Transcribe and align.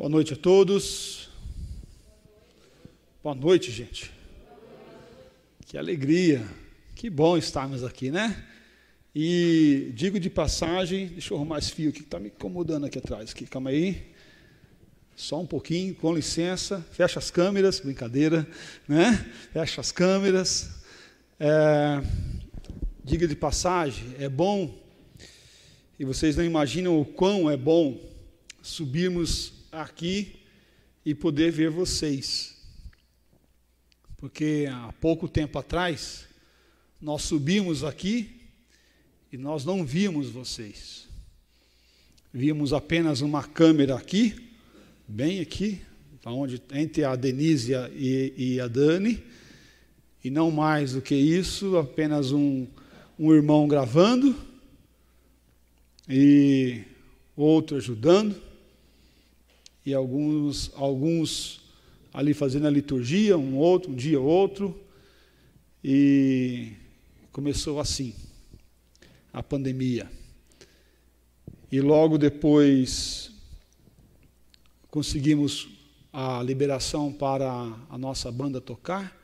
Boa 0.00 0.08
noite 0.08 0.32
a 0.32 0.36
todos. 0.36 1.28
Boa 3.22 3.34
noite, 3.34 3.70
gente. 3.70 4.10
Que 5.66 5.76
alegria. 5.76 6.42
Que 6.94 7.10
bom 7.10 7.36
estarmos 7.36 7.84
aqui, 7.84 8.10
né? 8.10 8.46
E 9.14 9.92
digo 9.94 10.18
de 10.18 10.30
passagem, 10.30 11.08
deixa 11.08 11.34
eu 11.34 11.36
arrumar 11.36 11.58
esse 11.58 11.72
fio 11.72 11.90
aqui 11.90 11.98
que 11.98 12.06
está 12.06 12.18
me 12.18 12.28
incomodando 12.28 12.86
aqui 12.86 12.96
atrás. 12.96 13.32
Aqui, 13.32 13.44
calma 13.44 13.68
aí. 13.68 14.06
Só 15.14 15.38
um 15.38 15.46
pouquinho, 15.46 15.94
com 15.94 16.14
licença. 16.14 16.82
Fecha 16.92 17.18
as 17.18 17.30
câmeras, 17.30 17.78
brincadeira, 17.80 18.48
né? 18.88 19.30
Fecha 19.52 19.82
as 19.82 19.92
câmeras. 19.92 20.80
É, 21.38 22.02
diga 23.04 23.28
de 23.28 23.36
passagem, 23.36 24.14
é 24.18 24.30
bom, 24.30 24.74
e 25.98 26.06
vocês 26.06 26.36
não 26.36 26.44
imaginam 26.44 26.98
o 26.98 27.04
quão 27.04 27.50
é 27.50 27.56
bom 27.58 28.00
subirmos 28.62 29.59
aqui 29.72 30.40
e 31.04 31.14
poder 31.14 31.50
ver 31.50 31.70
vocês. 31.70 32.56
Porque 34.16 34.68
há 34.70 34.92
pouco 35.00 35.28
tempo 35.28 35.58
atrás, 35.58 36.26
nós 37.00 37.22
subimos 37.22 37.82
aqui 37.84 38.40
e 39.32 39.38
nós 39.38 39.64
não 39.64 39.84
vimos 39.84 40.28
vocês. 40.28 41.08
Víamos 42.32 42.72
apenas 42.72 43.20
uma 43.22 43.42
câmera 43.42 43.96
aqui, 43.96 44.50
bem 45.08 45.40
aqui, 45.40 45.80
onde, 46.24 46.62
entre 46.72 47.02
a 47.02 47.16
Denise 47.16 47.72
e, 47.94 48.34
e 48.36 48.60
a 48.60 48.68
Dani, 48.68 49.22
e 50.22 50.30
não 50.30 50.50
mais 50.50 50.92
do 50.92 51.00
que 51.00 51.14
isso, 51.14 51.78
apenas 51.78 52.30
um, 52.30 52.66
um 53.18 53.32
irmão 53.32 53.66
gravando 53.66 54.36
e 56.08 56.82
outro 57.34 57.78
ajudando 57.78 58.49
e 59.90 59.94
alguns, 59.94 60.70
alguns 60.74 61.60
ali 62.12 62.32
fazendo 62.32 62.66
a 62.66 62.70
liturgia, 62.70 63.36
um 63.36 63.56
outro, 63.56 63.90
um 63.90 63.94
dia 63.94 64.20
outro, 64.20 64.80
e 65.82 66.72
começou 67.32 67.80
assim, 67.80 68.14
a 69.32 69.42
pandemia. 69.42 70.10
E 71.72 71.80
logo 71.80 72.18
depois 72.18 73.32
conseguimos 74.88 75.68
a 76.12 76.42
liberação 76.42 77.12
para 77.12 77.48
a 77.88 77.98
nossa 77.98 78.30
banda 78.30 78.60
tocar. 78.60 79.16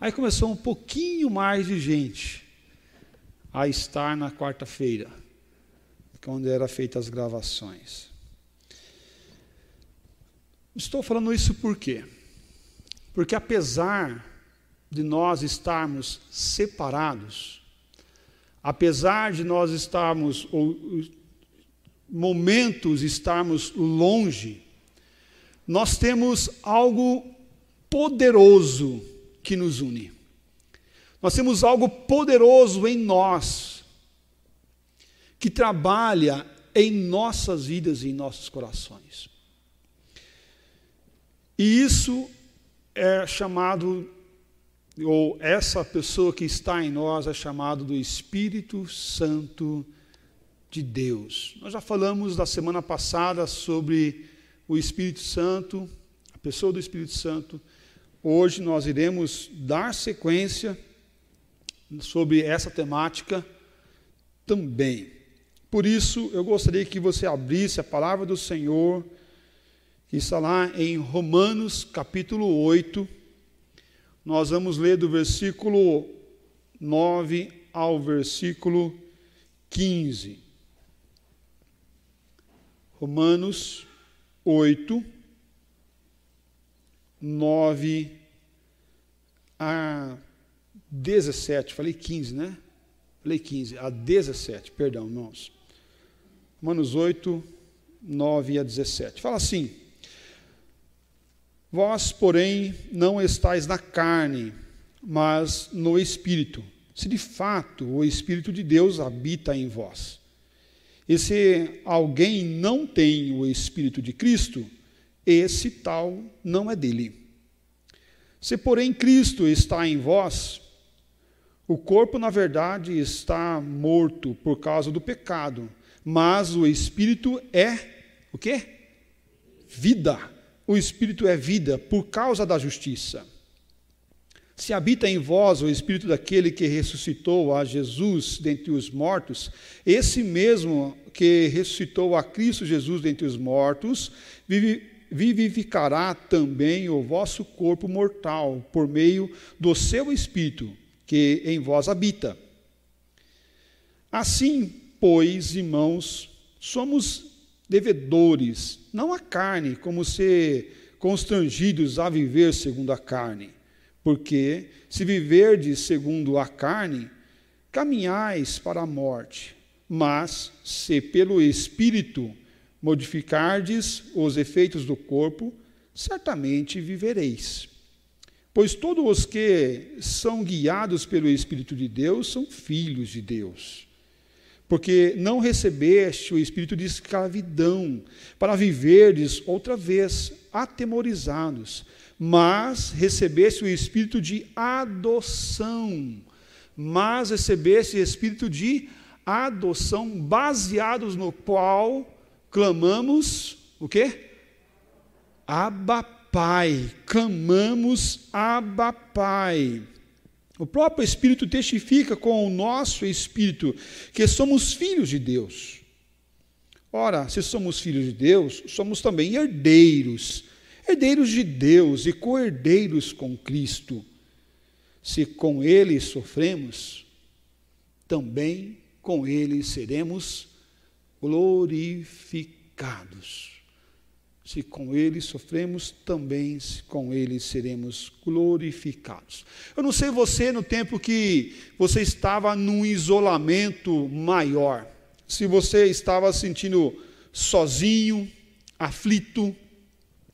Aí 0.00 0.12
começou 0.12 0.50
um 0.50 0.56
pouquinho 0.56 1.28
mais 1.30 1.66
de 1.66 1.78
gente 1.78 2.46
a 3.52 3.68
estar 3.68 4.16
na 4.16 4.30
quarta-feira, 4.30 5.10
quando 6.24 6.48
eram 6.48 6.68
feitas 6.68 7.06
as 7.06 7.10
gravações. 7.10 8.09
Estou 10.74 11.02
falando 11.02 11.32
isso 11.32 11.54
por 11.54 11.76
quê? 11.76 12.04
Porque 13.12 13.34
apesar 13.34 14.24
de 14.90 15.02
nós 15.02 15.42
estarmos 15.42 16.20
separados, 16.30 17.62
apesar 18.62 19.32
de 19.32 19.44
nós 19.44 19.70
estarmos, 19.70 20.48
ou, 20.50 20.76
momentos 22.08 23.02
estarmos 23.02 23.72
longe, 23.74 24.62
nós 25.66 25.96
temos 25.96 26.50
algo 26.62 27.24
poderoso 27.88 29.02
que 29.42 29.54
nos 29.56 29.80
une. 29.80 30.12
Nós 31.22 31.34
temos 31.34 31.62
algo 31.62 31.88
poderoso 31.88 32.86
em 32.86 32.96
nós, 32.96 33.84
que 35.38 35.50
trabalha 35.50 36.46
em 36.74 36.90
nossas 36.90 37.66
vidas 37.66 38.02
e 38.02 38.08
em 38.08 38.12
nossos 38.12 38.48
corações. 38.48 39.29
E 41.60 41.82
isso 41.82 42.26
é 42.94 43.26
chamado, 43.26 44.08
ou 44.98 45.36
essa 45.40 45.84
pessoa 45.84 46.32
que 46.32 46.46
está 46.46 46.82
em 46.82 46.90
nós 46.90 47.26
é 47.26 47.34
chamado 47.34 47.84
do 47.84 47.94
Espírito 47.94 48.88
Santo 48.88 49.84
de 50.70 50.82
Deus. 50.82 51.58
Nós 51.60 51.74
já 51.74 51.80
falamos 51.82 52.34
na 52.34 52.46
semana 52.46 52.80
passada 52.80 53.46
sobre 53.46 54.24
o 54.66 54.78
Espírito 54.78 55.20
Santo, 55.20 55.86
a 56.32 56.38
pessoa 56.38 56.72
do 56.72 56.80
Espírito 56.80 57.12
Santo. 57.12 57.60
Hoje 58.22 58.62
nós 58.62 58.86
iremos 58.86 59.50
dar 59.52 59.92
sequência 59.92 60.78
sobre 62.00 62.40
essa 62.40 62.70
temática 62.70 63.44
também. 64.46 65.12
Por 65.70 65.84
isso, 65.84 66.30
eu 66.32 66.42
gostaria 66.42 66.86
que 66.86 66.98
você 66.98 67.26
abrisse 67.26 67.80
a 67.80 67.84
palavra 67.84 68.24
do 68.24 68.34
Senhor 68.34 69.04
que 70.10 70.16
está 70.16 70.40
lá 70.40 70.66
em 70.74 70.96
Romanos 70.96 71.84
capítulo 71.84 72.44
8. 72.64 73.06
Nós 74.24 74.50
vamos 74.50 74.76
ler 74.76 74.96
do 74.96 75.08
versículo 75.08 76.04
9 76.80 77.52
ao 77.72 78.00
versículo 78.00 78.92
15. 79.70 80.40
Romanos 82.94 83.86
8, 84.44 85.04
9 87.20 88.10
a 89.60 90.18
17. 90.90 91.72
Falei 91.72 91.92
15, 91.92 92.34
né? 92.34 92.58
Falei 93.22 93.38
15, 93.38 93.78
a 93.78 93.88
17, 93.88 94.72
perdão, 94.72 95.06
irmãos. 95.06 95.52
Romanos 96.60 96.96
8, 96.96 97.44
9 98.02 98.58
a 98.58 98.64
17. 98.64 99.22
Fala 99.22 99.36
assim: 99.36 99.70
Vós, 101.72 102.10
porém, 102.10 102.74
não 102.90 103.22
estáis 103.22 103.64
na 103.64 103.78
carne, 103.78 104.52
mas 105.00 105.68
no 105.72 105.96
Espírito, 105.96 106.64
se 106.94 107.08
de 107.08 107.16
fato 107.16 107.86
o 107.86 108.04
Espírito 108.04 108.52
de 108.52 108.64
Deus 108.64 108.98
habita 108.98 109.56
em 109.56 109.68
vós. 109.68 110.18
E 111.08 111.16
se 111.16 111.80
alguém 111.84 112.44
não 112.44 112.86
tem 112.86 113.32
o 113.32 113.46
Espírito 113.46 114.02
de 114.02 114.12
Cristo, 114.12 114.68
esse 115.24 115.70
tal 115.70 116.20
não 116.42 116.68
é 116.68 116.74
dele. 116.74 117.28
Se, 118.40 118.56
porém, 118.56 118.92
Cristo 118.92 119.46
está 119.46 119.86
em 119.86 119.96
vós, 119.96 120.60
o 121.68 121.78
corpo, 121.78 122.18
na 122.18 122.30
verdade, 122.30 122.98
está 122.98 123.60
morto 123.60 124.34
por 124.42 124.58
causa 124.58 124.90
do 124.90 125.00
pecado, 125.00 125.70
mas 126.04 126.56
o 126.56 126.66
Espírito 126.66 127.40
é 127.52 127.78
o 128.32 128.38
quê? 128.38 128.66
Vida 129.68 130.39
o 130.70 130.78
Espírito 130.78 131.26
é 131.26 131.36
vida 131.36 131.76
por 131.76 132.04
causa 132.04 132.46
da 132.46 132.56
justiça. 132.56 133.26
Se 134.54 134.72
habita 134.72 135.10
em 135.10 135.18
vós 135.18 135.62
o 135.62 135.68
Espírito 135.68 136.06
daquele 136.06 136.52
que 136.52 136.64
ressuscitou 136.68 137.52
a 137.52 137.64
Jesus 137.64 138.38
dentre 138.38 138.70
os 138.70 138.88
mortos, 138.88 139.50
esse 139.84 140.22
mesmo 140.22 140.96
que 141.12 141.48
ressuscitou 141.48 142.14
a 142.14 142.22
Cristo 142.22 142.64
Jesus 142.64 143.02
dentre 143.02 143.26
os 143.26 143.36
mortos, 143.36 144.12
vivificará 145.10 146.14
também 146.14 146.88
o 146.88 147.02
vosso 147.02 147.44
corpo 147.44 147.88
mortal 147.88 148.64
por 148.72 148.86
meio 148.86 149.28
do 149.58 149.74
seu 149.74 150.12
Espírito 150.12 150.70
que 151.04 151.42
em 151.46 151.58
vós 151.58 151.88
habita. 151.88 152.38
Assim, 154.12 154.72
pois, 155.00 155.56
irmãos, 155.56 156.30
somos 156.60 157.29
devedores, 157.70 158.80
não 158.92 159.12
a 159.12 159.20
carne, 159.20 159.76
como 159.76 160.04
ser 160.04 160.96
constrangidos 160.98 162.00
a 162.00 162.10
viver 162.10 162.52
segundo 162.52 162.92
a 162.92 162.98
carne. 162.98 163.50
Porque 164.02 164.66
se 164.88 165.04
viverdes 165.04 165.78
segundo 165.78 166.36
a 166.36 166.48
carne, 166.48 167.08
caminhais 167.70 168.58
para 168.58 168.80
a 168.80 168.86
morte. 168.86 169.54
Mas 169.88 170.50
se 170.64 171.00
pelo 171.00 171.40
Espírito 171.40 172.34
modificardes 172.82 174.02
os 174.16 174.36
efeitos 174.36 174.84
do 174.84 174.96
corpo, 174.96 175.54
certamente 175.94 176.80
vivereis. 176.80 177.68
Pois 178.52 178.74
todos 178.74 179.04
os 179.06 179.24
que 179.24 179.92
são 180.00 180.42
guiados 180.42 181.06
pelo 181.06 181.28
Espírito 181.28 181.76
de 181.76 181.86
Deus 181.86 182.32
são 182.32 182.46
filhos 182.46 183.10
de 183.10 183.22
Deus 183.22 183.89
porque 184.70 185.14
não 185.16 185.40
recebeste 185.40 186.32
o 186.32 186.38
espírito 186.38 186.76
de 186.76 186.84
escravidão, 186.84 188.00
para 188.38 188.54
viverdes 188.54 189.42
outra 189.44 189.76
vez 189.76 190.32
atemorizados, 190.52 191.84
mas 192.16 192.92
recebeste 192.92 193.64
o 193.64 193.66
espírito 193.66 194.20
de 194.20 194.46
adoção, 194.54 196.18
mas 196.76 197.30
recebeste 197.30 197.96
o 197.96 198.00
espírito 198.00 198.48
de 198.48 198.88
adoção, 199.26 200.08
baseados 200.20 201.16
no 201.16 201.32
qual 201.32 202.08
clamamos 202.48 203.58
o 203.80 203.88
quê? 203.88 204.30
Abba 205.48 206.04
Pai, 206.04 206.88
clamamos 207.06 208.28
Abba 208.32 208.92
Pai. 208.92 209.82
O 210.60 210.66
próprio 210.66 211.02
Espírito 211.02 211.46
testifica 211.46 212.14
com 212.14 212.46
o 212.46 212.50
nosso 212.50 213.06
espírito 213.06 213.74
que 214.12 214.28
somos 214.28 214.74
filhos 214.74 215.08
de 215.08 215.18
Deus. 215.18 215.80
Ora, 216.92 217.30
se 217.30 217.42
somos 217.42 217.80
filhos 217.80 218.04
de 218.04 218.12
Deus, 218.12 218.62
somos 218.66 219.00
também 219.00 219.36
herdeiros, 219.36 220.44
herdeiros 220.86 221.30
de 221.30 221.42
Deus 221.42 222.04
e 222.04 222.12
co-herdeiros 222.12 223.10
com 223.10 223.38
Cristo. 223.38 224.04
Se 225.02 225.24
com 225.24 225.64
Ele 225.64 225.98
sofremos, 225.98 227.06
também 228.06 228.76
com 229.00 229.26
Ele 229.26 229.62
seremos 229.62 230.46
glorificados. 231.22 233.59
Se 234.52 234.64
com 234.64 234.96
Ele 234.96 235.20
sofremos, 235.20 235.94
também 236.04 236.58
com 236.88 237.14
Ele 237.14 237.38
seremos 237.38 238.10
glorificados. 238.24 239.46
Eu 239.76 239.82
não 239.84 239.92
sei 239.92 240.10
você 240.10 240.50
no 240.50 240.60
tempo 240.60 240.98
que 240.98 241.54
você 241.78 242.02
estava 242.02 242.56
num 242.56 242.84
isolamento 242.84 244.08
maior 244.08 244.88
se 245.28 245.46
você 245.46 245.86
estava 245.86 246.32
sentindo 246.32 247.00
sozinho, 247.32 248.28
aflito, 248.76 249.54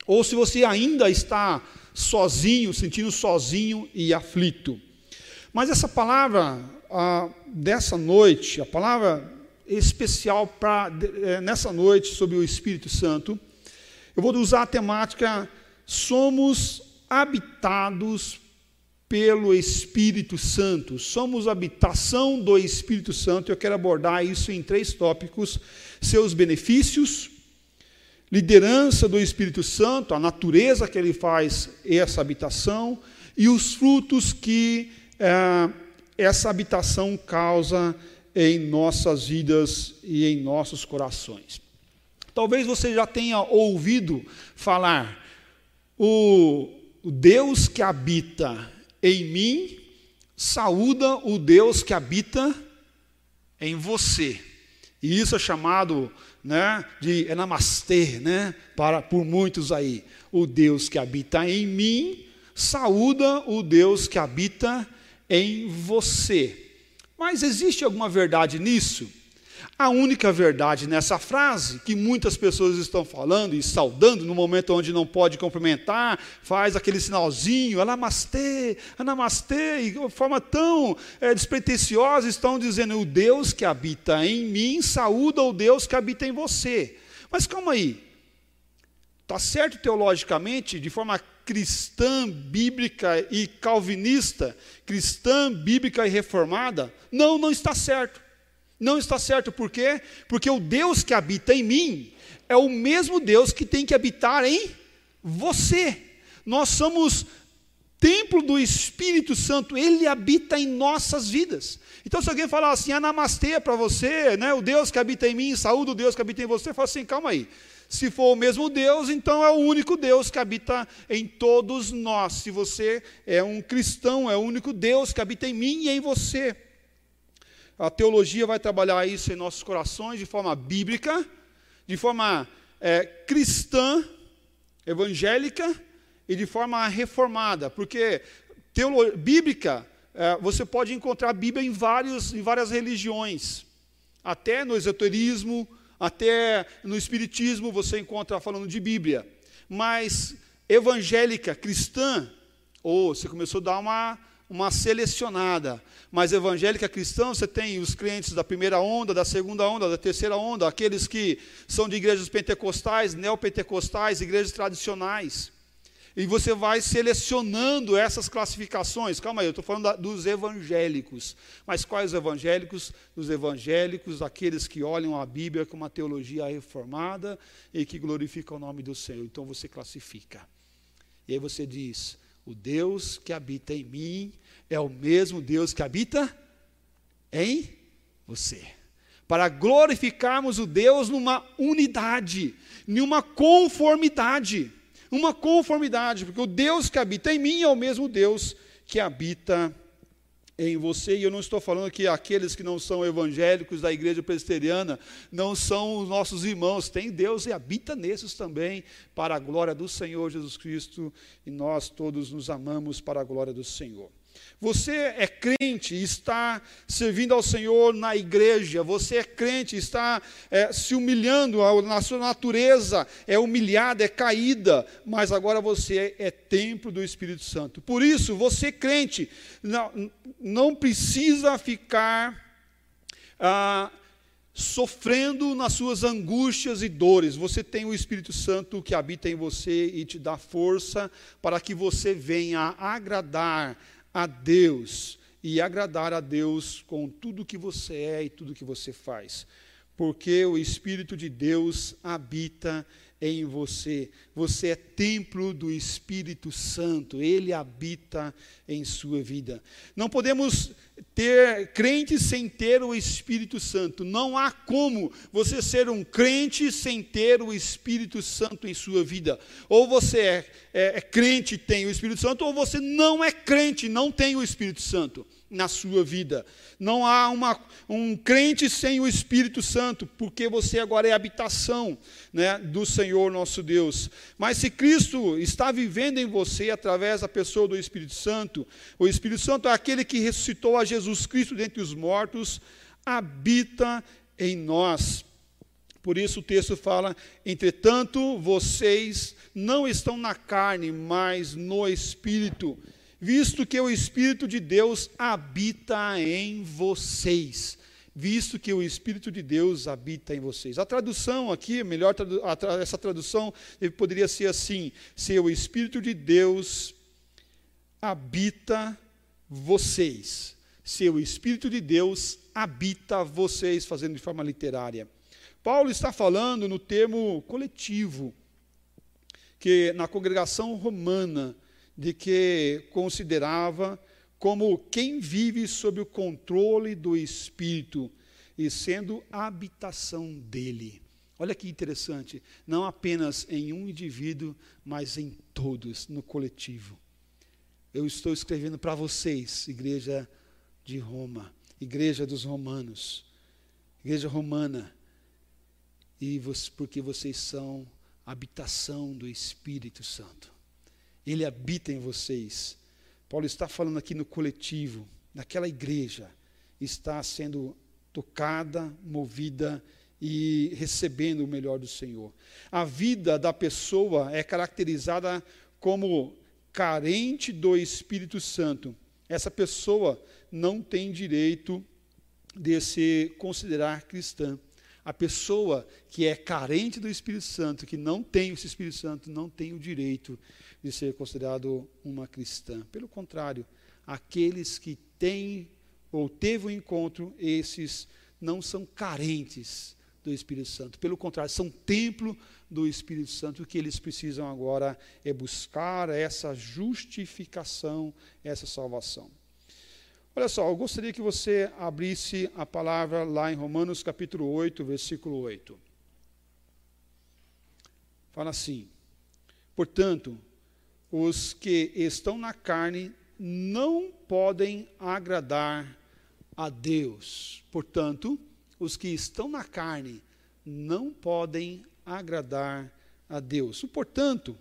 ou 0.06 0.24
se 0.24 0.34
você 0.34 0.64
ainda 0.64 1.10
está 1.10 1.62
sozinho, 1.92 2.72
sentindo 2.72 3.12
sozinho 3.12 3.86
e 3.94 4.14
aflito. 4.14 4.80
Mas 5.52 5.68
essa 5.68 5.86
palavra 5.86 6.58
ah, 6.90 7.28
dessa 7.48 7.98
noite, 7.98 8.62
a 8.62 8.64
palavra 8.64 9.30
especial 9.66 10.46
para 10.46 10.90
é, 11.22 11.42
nessa 11.42 11.70
noite 11.70 12.14
sobre 12.14 12.34
o 12.34 12.42
Espírito 12.42 12.88
Santo, 12.88 13.38
eu 14.16 14.22
vou 14.22 14.34
usar 14.36 14.62
a 14.62 14.66
temática 14.66 15.48
somos 15.86 16.82
habitados 17.08 18.40
pelo 19.08 19.54
Espírito 19.54 20.36
Santo. 20.36 20.98
Somos 20.98 21.46
habitação 21.46 22.40
do 22.40 22.58
Espírito 22.58 23.12
Santo. 23.12 23.52
Eu 23.52 23.56
quero 23.56 23.76
abordar 23.76 24.24
isso 24.24 24.50
em 24.50 24.62
três 24.62 24.92
tópicos: 24.92 25.60
seus 26.00 26.34
benefícios, 26.34 27.30
liderança 28.30 29.08
do 29.08 29.18
Espírito 29.18 29.62
Santo, 29.62 30.12
a 30.12 30.18
natureza 30.18 30.88
que 30.88 30.98
ele 30.98 31.12
faz 31.12 31.70
essa 31.84 32.20
habitação 32.20 32.98
e 33.36 33.48
os 33.48 33.74
frutos 33.74 34.32
que 34.32 34.90
é, 35.20 35.70
essa 36.18 36.50
habitação 36.50 37.16
causa 37.16 37.94
em 38.34 38.58
nossas 38.58 39.28
vidas 39.28 39.94
e 40.02 40.26
em 40.26 40.42
nossos 40.42 40.84
corações. 40.84 41.65
Talvez 42.36 42.66
você 42.66 42.92
já 42.92 43.06
tenha 43.06 43.40
ouvido 43.40 44.22
falar 44.54 45.24
o, 45.98 46.68
Deus 47.02 47.66
que 47.66 47.80
habita 47.80 48.70
em 49.02 49.24
mim, 49.24 49.78
saúda 50.36 51.16
o 51.26 51.38
Deus 51.38 51.82
que 51.82 51.94
habita 51.94 52.54
em 53.58 53.74
você. 53.74 54.38
E 55.02 55.18
isso 55.18 55.34
é 55.34 55.38
chamado 55.38 56.12
né, 56.44 56.84
de 57.00 57.24
namastê, 57.34 58.20
né, 58.20 58.54
para, 58.76 59.00
por 59.00 59.24
muitos 59.24 59.72
aí. 59.72 60.04
O 60.30 60.46
Deus 60.46 60.90
que 60.90 60.98
habita 60.98 61.48
em 61.48 61.66
mim, 61.66 62.22
saúda 62.54 63.48
o 63.48 63.62
Deus 63.62 64.06
que 64.06 64.18
habita 64.18 64.86
em 65.26 65.68
você. 65.68 66.74
Mas 67.18 67.42
existe 67.42 67.82
alguma 67.82 68.10
verdade 68.10 68.58
nisso? 68.58 69.10
A 69.78 69.88
única 69.88 70.32
verdade 70.32 70.86
nessa 70.86 71.18
frase, 71.18 71.80
que 71.80 71.94
muitas 71.94 72.36
pessoas 72.36 72.78
estão 72.78 73.04
falando 73.04 73.54
e 73.54 73.62
saudando 73.62 74.24
no 74.24 74.34
momento 74.34 74.72
onde 74.74 74.92
não 74.92 75.06
pode 75.06 75.36
cumprimentar, 75.36 76.18
faz 76.42 76.76
aquele 76.76 77.00
sinalzinho, 77.00 77.80
anamastê, 77.80 78.78
anamastê, 78.98 79.82
e 79.82 79.90
de 79.90 80.08
forma 80.10 80.40
tão 80.40 80.96
é, 81.20 81.34
despretensiosa 81.34 82.28
estão 82.28 82.58
dizendo: 82.58 82.98
o 82.98 83.04
Deus 83.04 83.52
que 83.52 83.64
habita 83.64 84.24
em 84.24 84.44
mim 84.46 84.80
saúda 84.80 85.42
o 85.42 85.52
Deus 85.52 85.86
que 85.86 85.96
habita 85.96 86.26
em 86.26 86.32
você. 86.32 86.96
Mas 87.30 87.46
calma 87.46 87.72
aí, 87.72 88.02
está 89.22 89.38
certo 89.38 89.78
teologicamente, 89.78 90.80
de 90.80 90.88
forma 90.88 91.20
cristã, 91.44 92.28
bíblica 92.28 93.26
e 93.30 93.46
calvinista, 93.46 94.56
cristã, 94.84 95.52
bíblica 95.52 96.06
e 96.06 96.10
reformada? 96.10 96.92
Não, 97.12 97.36
não 97.36 97.50
está 97.50 97.74
certo. 97.74 98.25
Não 98.78 98.98
está 98.98 99.18
certo, 99.18 99.50
por 99.50 99.70
quê? 99.70 100.00
Porque 100.28 100.50
o 100.50 100.60
Deus 100.60 101.02
que 101.02 101.14
habita 101.14 101.54
em 101.54 101.62
mim 101.62 102.12
é 102.48 102.56
o 102.56 102.68
mesmo 102.68 103.18
Deus 103.18 103.52
que 103.52 103.64
tem 103.64 103.86
que 103.86 103.94
habitar 103.94 104.44
em 104.44 104.70
você. 105.22 106.02
Nós 106.44 106.68
somos 106.68 107.26
templo 107.98 108.42
do 108.42 108.58
Espírito 108.58 109.34
Santo, 109.34 109.76
ele 109.76 110.06
habita 110.06 110.58
em 110.58 110.66
nossas 110.66 111.28
vidas. 111.28 111.78
Então, 112.04 112.20
se 112.22 112.28
alguém 112.28 112.46
falar 112.46 112.70
assim, 112.70 112.92
anamastê 112.92 113.58
para 113.58 113.74
você, 113.74 114.36
né, 114.36 114.52
o 114.54 114.62
Deus 114.62 114.90
que 114.90 114.98
habita 114.98 115.26
em 115.26 115.34
mim, 115.34 115.56
saúde 115.56 115.90
o 115.90 115.94
Deus 115.94 116.14
que 116.14 116.20
habita 116.20 116.42
em 116.42 116.46
você, 116.46 116.72
fala 116.72 116.84
assim, 116.84 117.04
calma 117.04 117.30
aí. 117.30 117.48
Se 117.88 118.10
for 118.10 118.32
o 118.32 118.36
mesmo 118.36 118.68
Deus, 118.68 119.08
então 119.08 119.44
é 119.44 119.50
o 119.50 119.54
único 119.54 119.96
Deus 119.96 120.30
que 120.30 120.38
habita 120.38 120.86
em 121.08 121.26
todos 121.26 121.92
nós. 121.92 122.34
Se 122.34 122.50
você 122.50 123.02
é 123.26 123.42
um 123.42 123.62
cristão, 123.62 124.30
é 124.30 124.36
o 124.36 124.40
único 124.40 124.72
Deus 124.72 125.12
que 125.12 125.20
habita 125.20 125.48
em 125.48 125.54
mim 125.54 125.84
e 125.84 125.88
em 125.88 126.00
você. 126.00 126.54
A 127.78 127.90
teologia 127.90 128.46
vai 128.46 128.58
trabalhar 128.58 129.06
isso 129.06 129.30
em 129.30 129.36
nossos 129.36 129.62
corações 129.62 130.18
de 130.18 130.24
forma 130.24 130.56
bíblica, 130.56 131.26
de 131.86 131.96
forma 131.96 132.48
é, 132.80 133.04
cristã, 133.04 134.02
evangélica 134.86 135.74
e 136.26 136.34
de 136.34 136.46
forma 136.46 136.86
reformada, 136.88 137.68
porque 137.68 138.22
bíblica, 139.16 139.86
é, 140.14 140.38
você 140.40 140.64
pode 140.64 140.94
encontrar 140.94 141.30
a 141.30 141.34
Bíblia 141.34 141.64
em, 141.64 141.70
vários, 141.70 142.32
em 142.32 142.40
várias 142.40 142.70
religiões, 142.70 143.66
até 144.24 144.64
no 144.64 144.74
esoterismo, 144.74 145.68
até 146.00 146.66
no 146.82 146.96
espiritismo 146.96 147.70
você 147.70 147.98
encontra 147.98 148.40
falando 148.40 148.66
de 148.66 148.80
Bíblia, 148.80 149.26
mas 149.68 150.34
evangélica, 150.66 151.54
cristã, 151.54 152.30
ou 152.82 153.14
você 153.14 153.28
começou 153.28 153.60
a 153.60 153.64
dar 153.64 153.78
uma 153.78 154.18
uma 154.48 154.70
selecionada. 154.70 155.82
Mas 156.10 156.32
evangélica 156.32 156.88
cristã, 156.88 157.28
você 157.28 157.46
tem 157.46 157.78
os 157.78 157.94
clientes 157.94 158.32
da 158.32 158.44
primeira 158.44 158.80
onda, 158.80 159.12
da 159.12 159.24
segunda 159.24 159.68
onda, 159.68 159.88
da 159.88 159.98
terceira 159.98 160.36
onda, 160.36 160.66
aqueles 160.66 161.06
que 161.06 161.38
são 161.66 161.88
de 161.88 161.96
igrejas 161.96 162.28
pentecostais, 162.28 163.14
neopentecostais, 163.14 164.20
igrejas 164.20 164.52
tradicionais. 164.52 165.52
E 166.16 166.26
você 166.26 166.54
vai 166.54 166.80
selecionando 166.80 167.94
essas 167.94 168.26
classificações. 168.26 169.20
Calma 169.20 169.42
aí, 169.42 169.48
eu 169.48 169.50
estou 169.50 169.62
falando 169.62 169.82
da, 169.82 169.96
dos 169.96 170.24
evangélicos. 170.24 171.36
Mas 171.66 171.84
quais 171.84 172.14
evangélicos? 172.14 172.90
Os 173.14 173.28
evangélicos, 173.28 174.22
aqueles 174.22 174.66
que 174.66 174.82
olham 174.82 175.20
a 175.20 175.26
Bíblia 175.26 175.66
com 175.66 175.76
uma 175.76 175.90
teologia 175.90 176.46
reformada 176.46 177.38
e 177.74 177.84
que 177.84 177.98
glorificam 177.98 178.56
o 178.56 178.60
nome 178.60 178.82
do 178.82 178.94
Senhor. 178.94 179.26
Então 179.26 179.44
você 179.44 179.68
classifica. 179.68 180.48
E 181.28 181.34
aí 181.34 181.38
você 181.38 181.66
diz: 181.66 182.16
o 182.46 182.54
Deus 182.54 183.18
que 183.18 183.32
habita 183.32 183.74
em 183.74 183.84
mim 183.84 184.32
é 184.70 184.78
o 184.78 184.88
mesmo 184.88 185.42
Deus 185.42 185.74
que 185.74 185.82
habita 185.82 186.34
em 187.32 187.68
você. 188.26 188.64
Para 189.26 189.48
glorificarmos 189.48 190.60
o 190.60 190.66
Deus 190.66 191.08
numa 191.08 191.44
unidade, 191.58 192.54
numa 192.86 193.20
conformidade. 193.20 194.72
Uma 195.10 195.34
conformidade, 195.34 196.24
porque 196.24 196.40
o 196.40 196.46
Deus 196.46 196.88
que 196.88 196.98
habita 196.98 197.32
em 197.32 197.38
mim 197.38 197.62
é 197.62 197.68
o 197.68 197.76
mesmo 197.76 198.08
Deus 198.08 198.56
que 198.86 199.00
habita 199.00 199.74
em 199.74 199.85
em 200.58 200.76
você, 200.76 201.16
e 201.16 201.22
eu 201.22 201.30
não 201.30 201.40
estou 201.40 201.60
falando 201.60 201.90
que 201.90 202.06
aqueles 202.06 202.56
que 202.56 202.62
não 202.62 202.78
são 202.78 203.04
evangélicos 203.04 203.82
da 203.82 203.92
igreja 203.92 204.22
presbiteriana 204.22 204.98
não 205.30 205.54
são 205.54 205.98
os 205.98 206.08
nossos 206.08 206.44
irmãos, 206.44 206.88
tem 206.88 207.10
Deus 207.10 207.44
e 207.44 207.52
habita 207.52 207.94
nesses 207.94 208.32
também, 208.32 208.82
para 209.14 209.34
a 209.34 209.38
glória 209.38 209.74
do 209.74 209.86
Senhor 209.86 210.30
Jesus 210.30 210.56
Cristo, 210.56 211.12
e 211.44 211.50
nós 211.50 211.90
todos 211.90 212.32
nos 212.32 212.48
amamos 212.48 213.00
para 213.00 213.20
a 213.20 213.24
glória 213.24 213.52
do 213.52 213.64
Senhor. 213.64 214.10
Você 214.60 214.92
é 214.92 215.26
crente, 215.26 215.94
está 215.94 216.62
servindo 216.88 217.34
ao 217.34 217.42
Senhor 217.42 217.92
na 217.92 218.16
igreja, 218.16 218.82
você 218.82 219.16
é 219.16 219.24
crente, 219.24 219.76
está 219.76 220.22
é, 220.50 220.72
se 220.72 220.94
humilhando, 220.94 221.58
na 221.82 222.00
sua 222.00 222.18
natureza 222.18 223.06
é 223.26 223.38
humilhada, 223.38 224.04
é 224.04 224.08
caída, 224.08 224.86
mas 225.04 225.32
agora 225.32 225.60
você 225.60 226.14
é, 226.18 226.26
é 226.26 226.30
templo 226.30 226.90
do 226.90 227.02
Espírito 227.02 227.44
Santo. 227.44 227.80
Por 227.80 228.02
isso, 228.02 228.34
você 228.34 228.72
crente, 228.72 229.28
não, 229.62 230.10
não 230.40 230.74
precisa 230.74 231.58
ficar. 231.58 232.44
Ah, 233.38 233.90
sofrendo 234.56 235.54
nas 235.54 235.74
suas 235.74 236.02
angústias 236.02 236.80
e 236.80 236.88
dores, 236.88 237.36
você 237.36 237.62
tem 237.62 237.84
o 237.84 237.92
Espírito 237.92 238.32
Santo 238.32 238.82
que 238.82 238.94
habita 238.94 239.28
em 239.28 239.34
você 239.34 239.84
e 239.84 240.02
te 240.06 240.18
dá 240.18 240.38
força 240.38 241.10
para 241.42 241.60
que 241.60 241.74
você 241.74 242.14
venha 242.14 242.74
agradar 242.78 243.76
a 244.16 244.26
Deus 244.26 245.18
e 245.42 245.60
agradar 245.60 246.14
a 246.14 246.20
Deus 246.20 246.82
com 246.86 247.06
tudo 247.06 247.44
que 247.44 247.58
você 247.58 247.94
é 247.96 248.24
e 248.24 248.30
tudo 248.30 248.54
que 248.54 248.64
você 248.64 248.90
faz. 248.90 249.46
porque 249.94 250.42
o 250.46 250.56
Espírito 250.56 251.16
de 251.16 251.28
Deus 251.28 251.94
habita 252.02 252.86
em 252.86 252.86
você. 253.48 254.10
Você 254.34 254.68
é 254.68 254.76
templo 254.76 255.54
do 255.54 255.70
Espírito 255.70 256.52
Santo, 256.52 257.22
ele 257.22 257.52
habita 257.52 258.34
em 258.68 258.84
sua 258.84 259.22
vida. 259.22 259.62
Não 259.94 260.08
podemos 260.08 260.72
ter 261.14 261.72
crentes 261.72 262.22
sem 262.22 262.48
ter 262.48 262.82
o 262.82 262.94
Espírito 262.94 263.58
Santo. 263.58 264.04
Não 264.04 264.36
há 264.36 264.50
como 264.50 265.10
você 265.32 265.62
ser 265.62 265.88
um 265.88 266.04
crente 266.04 266.70
sem 266.70 267.02
ter 267.02 267.40
o 267.40 267.52
Espírito 267.52 268.20
Santo 268.20 268.68
em 268.68 268.74
sua 268.74 269.02
vida. 269.02 269.38
Ou 269.68 269.88
você 269.88 270.18
é, 270.18 270.46
é, 270.74 270.98
é 270.98 271.00
crente 271.00 271.54
e 271.54 271.58
tem 271.58 271.86
o 271.86 271.90
Espírito 271.90 272.20
Santo, 272.20 272.44
ou 272.44 272.52
você 272.52 272.80
não 272.80 273.24
é 273.24 273.32
crente, 273.32 273.88
não 273.88 274.12
tem 274.12 274.36
o 274.36 274.42
Espírito 274.42 274.82
Santo 274.82 275.26
na 275.50 275.68
sua 275.68 276.04
vida. 276.04 276.44
Não 276.78 277.06
há 277.06 277.28
uma, 277.28 277.58
um 277.88 278.16
crente 278.16 278.68
sem 278.68 279.00
o 279.00 279.06
Espírito 279.06 279.62
Santo, 279.62 280.06
porque 280.06 280.48
você 280.48 280.78
agora 280.78 281.08
é 281.08 281.12
habitação 281.12 281.96
né, 282.32 282.58
do 282.58 282.84
Senhor 282.84 283.30
nosso 283.30 283.62
Deus. 283.62 284.10
Mas 284.36 284.58
se 284.58 284.70
Cristo 284.70 285.38
está 285.38 285.70
vivendo 285.70 286.18
em 286.18 286.26
você 286.26 286.70
através 286.70 287.20
da 287.20 287.28
pessoa 287.28 287.68
do 287.68 287.76
Espírito 287.76 288.14
Santo, 288.14 288.66
o 288.98 289.06
Espírito 289.06 289.40
Santo 289.40 289.68
é 289.68 289.72
aquele 289.72 290.04
que 290.04 290.18
ressuscitou 290.18 290.76
a 290.76 290.84
Jesus 290.84 291.26
Cristo 291.26 291.54
dentre 291.54 291.80
os 291.80 291.94
mortos, 291.94 292.60
habita 293.04 294.02
em 294.38 294.56
nós. 294.56 295.24
Por 296.02 296.18
isso 296.18 296.40
o 296.40 296.42
texto 296.42 296.76
fala: 296.76 297.16
entretanto, 297.44 298.38
vocês 298.38 299.34
não 299.54 299.88
estão 299.88 300.16
na 300.16 300.34
carne, 300.34 300.92
mas 300.92 301.54
no 301.54 301.88
Espírito 301.88 302.78
visto 303.20 303.66
que 303.66 303.80
o 303.80 303.90
Espírito 303.90 304.46
de 304.46 304.60
Deus 304.60 305.10
habita 305.18 306.20
em 306.20 306.62
vocês. 306.62 307.78
Visto 308.14 308.58
que 308.58 308.72
o 308.72 308.82
Espírito 308.82 309.30
de 309.30 309.42
Deus 309.42 309.86
habita 309.86 310.34
em 310.34 310.40
vocês. 310.40 310.78
A 310.78 310.86
tradução 310.86 311.52
aqui, 311.52 311.84
melhor 311.84 312.14
essa 312.80 312.96
tradução 312.96 313.52
poderia 313.96 314.26
ser 314.26 314.46
assim: 314.46 314.90
se 315.14 315.38
o 315.38 315.50
Espírito 315.50 316.00
de 316.00 316.14
Deus 316.14 316.94
habita 318.00 318.98
vocês. 319.48 320.56
Se 320.82 321.10
o 321.10 321.18
Espírito 321.18 321.68
de 321.68 321.80
Deus 321.80 322.38
habita 322.54 323.22
vocês, 323.22 323.84
fazendo 323.84 324.14
de 324.14 324.20
forma 324.20 324.42
literária. 324.42 325.06
Paulo 325.62 325.90
está 325.90 326.12
falando 326.12 326.68
no 326.68 326.78
termo 326.78 327.42
coletivo, 327.42 328.32
que 329.58 329.92
na 329.94 330.06
congregação 330.06 330.74
romana, 330.74 331.56
de 331.96 332.12
que 332.12 332.84
considerava 332.92 333.98
como 334.38 334.78
quem 334.78 335.18
vive 335.18 335.66
sob 335.66 336.00
o 336.00 336.06
controle 336.06 336.94
do 336.94 337.16
Espírito 337.16 338.10
e 338.56 338.70
sendo 338.70 339.22
a 339.30 339.46
habitação 339.46 340.38
dele. 340.38 341.02
Olha 341.38 341.54
que 341.54 341.68
interessante, 341.68 342.42
não 342.66 342.84
apenas 342.84 343.46
em 343.48 343.72
um 343.72 343.88
indivíduo, 343.88 344.54
mas 344.84 345.18
em 345.18 345.36
todos, 345.52 346.08
no 346.08 346.22
coletivo. 346.22 346.98
Eu 347.92 348.06
estou 348.06 348.32
escrevendo 348.32 348.78
para 348.78 348.94
vocês, 348.94 349.68
igreja 349.68 350.28
de 350.84 350.98
Roma, 350.98 351.52
igreja 351.80 352.26
dos 352.26 352.44
romanos, 352.44 353.24
igreja 354.02 354.28
romana, 354.28 354.94
e 356.18 356.40
porque 356.74 357.02
vocês 357.02 357.36
são 357.36 357.86
habitação 358.24 359.12
do 359.12 359.28
Espírito 359.28 360.02
Santo. 360.02 360.55
Ele 361.26 361.44
habita 361.44 361.92
em 361.92 361.98
vocês. 361.98 362.76
Paulo 363.28 363.46
está 363.46 363.66
falando 363.66 363.98
aqui 363.98 364.14
no 364.14 364.24
coletivo, 364.24 365.06
naquela 365.34 365.66
igreja, 365.66 366.30
está 366.80 367.22
sendo 367.22 367.76
tocada, 368.12 368.94
movida 369.02 369.82
e 370.20 370.72
recebendo 370.76 371.44
o 371.44 371.46
melhor 371.46 371.78
do 371.78 371.86
Senhor. 371.86 372.32
A 372.70 372.84
vida 372.84 373.38
da 373.38 373.52
pessoa 373.52 374.34
é 374.34 374.42
caracterizada 374.42 375.42
como 375.80 376.34
carente 376.72 377.52
do 377.52 377.76
Espírito 377.76 378.40
Santo. 378.40 378.94
Essa 379.28 379.50
pessoa 379.50 380.22
não 380.50 380.80
tem 380.80 381.10
direito 381.10 381.84
de 382.54 382.80
se 382.80 383.34
considerar 383.38 384.02
cristã. 384.02 384.58
A 385.06 385.14
pessoa 385.14 385.86
que 386.10 386.26
é 386.26 386.34
carente 386.34 386.98
do 386.98 387.08
Espírito 387.08 387.44
Santo, 387.44 387.86
que 387.86 387.96
não 387.96 388.24
tem 388.24 388.50
esse 388.50 388.66
Espírito 388.66 388.96
Santo, 388.96 389.30
não 389.30 389.48
tem 389.48 389.72
o 389.72 389.78
direito 389.78 390.36
de 390.82 390.90
ser 390.90 391.14
considerado 391.14 391.88
uma 392.04 392.26
cristã. 392.26 392.84
Pelo 392.90 393.06
contrário, 393.06 393.64
aqueles 394.04 394.80
que 394.80 394.98
têm 395.16 395.70
ou 396.10 396.28
teve 396.28 396.66
um 396.66 396.70
encontro, 396.70 397.32
esses 397.38 398.08
não 398.40 398.60
são 398.60 398.84
carentes 398.84 399.96
do 400.24 400.32
Espírito 400.32 400.68
Santo. 400.68 400.98
Pelo 400.98 401.16
contrário, 401.16 401.52
são 401.52 401.70
templo 401.70 402.36
do 402.68 402.84
Espírito 402.84 403.30
Santo. 403.30 403.62
O 403.62 403.66
que 403.66 403.78
eles 403.78 404.00
precisam 404.00 404.50
agora 404.50 404.98
é 405.24 405.32
buscar 405.32 406.08
essa 406.08 406.52
justificação, 406.52 408.12
essa 408.42 408.66
salvação. 408.66 409.30
Olha 410.38 410.48
só, 410.50 410.68
eu 410.68 410.76
gostaria 410.76 411.14
que 411.14 411.22
você 411.22 411.72
abrisse 411.78 412.50
a 412.54 412.66
palavra 412.66 413.24
lá 413.24 413.50
em 413.50 413.56
Romanos 413.56 414.02
capítulo 414.02 414.52
8, 414.52 414.84
versículo 414.84 415.38
8. 415.38 415.78
Fala 418.32 418.50
assim: 418.50 418.86
Portanto, 419.74 420.38
os 421.10 421.54
que 421.54 421.90
estão 421.94 422.36
na 422.36 422.52
carne 422.52 423.14
não 423.38 424.12
podem 424.28 424.86
agradar 425.00 425.96
a 426.54 426.68
Deus. 426.68 427.64
Portanto, 427.70 428.38
os 428.78 428.94
que 428.94 429.08
estão 429.08 429.48
na 429.48 429.64
carne 429.64 430.22
não 430.66 431.14
podem 431.14 431.82
agradar 432.04 432.92
a 433.26 433.40
Deus. 433.40 433.82
O 433.84 433.88
portanto 433.88 434.54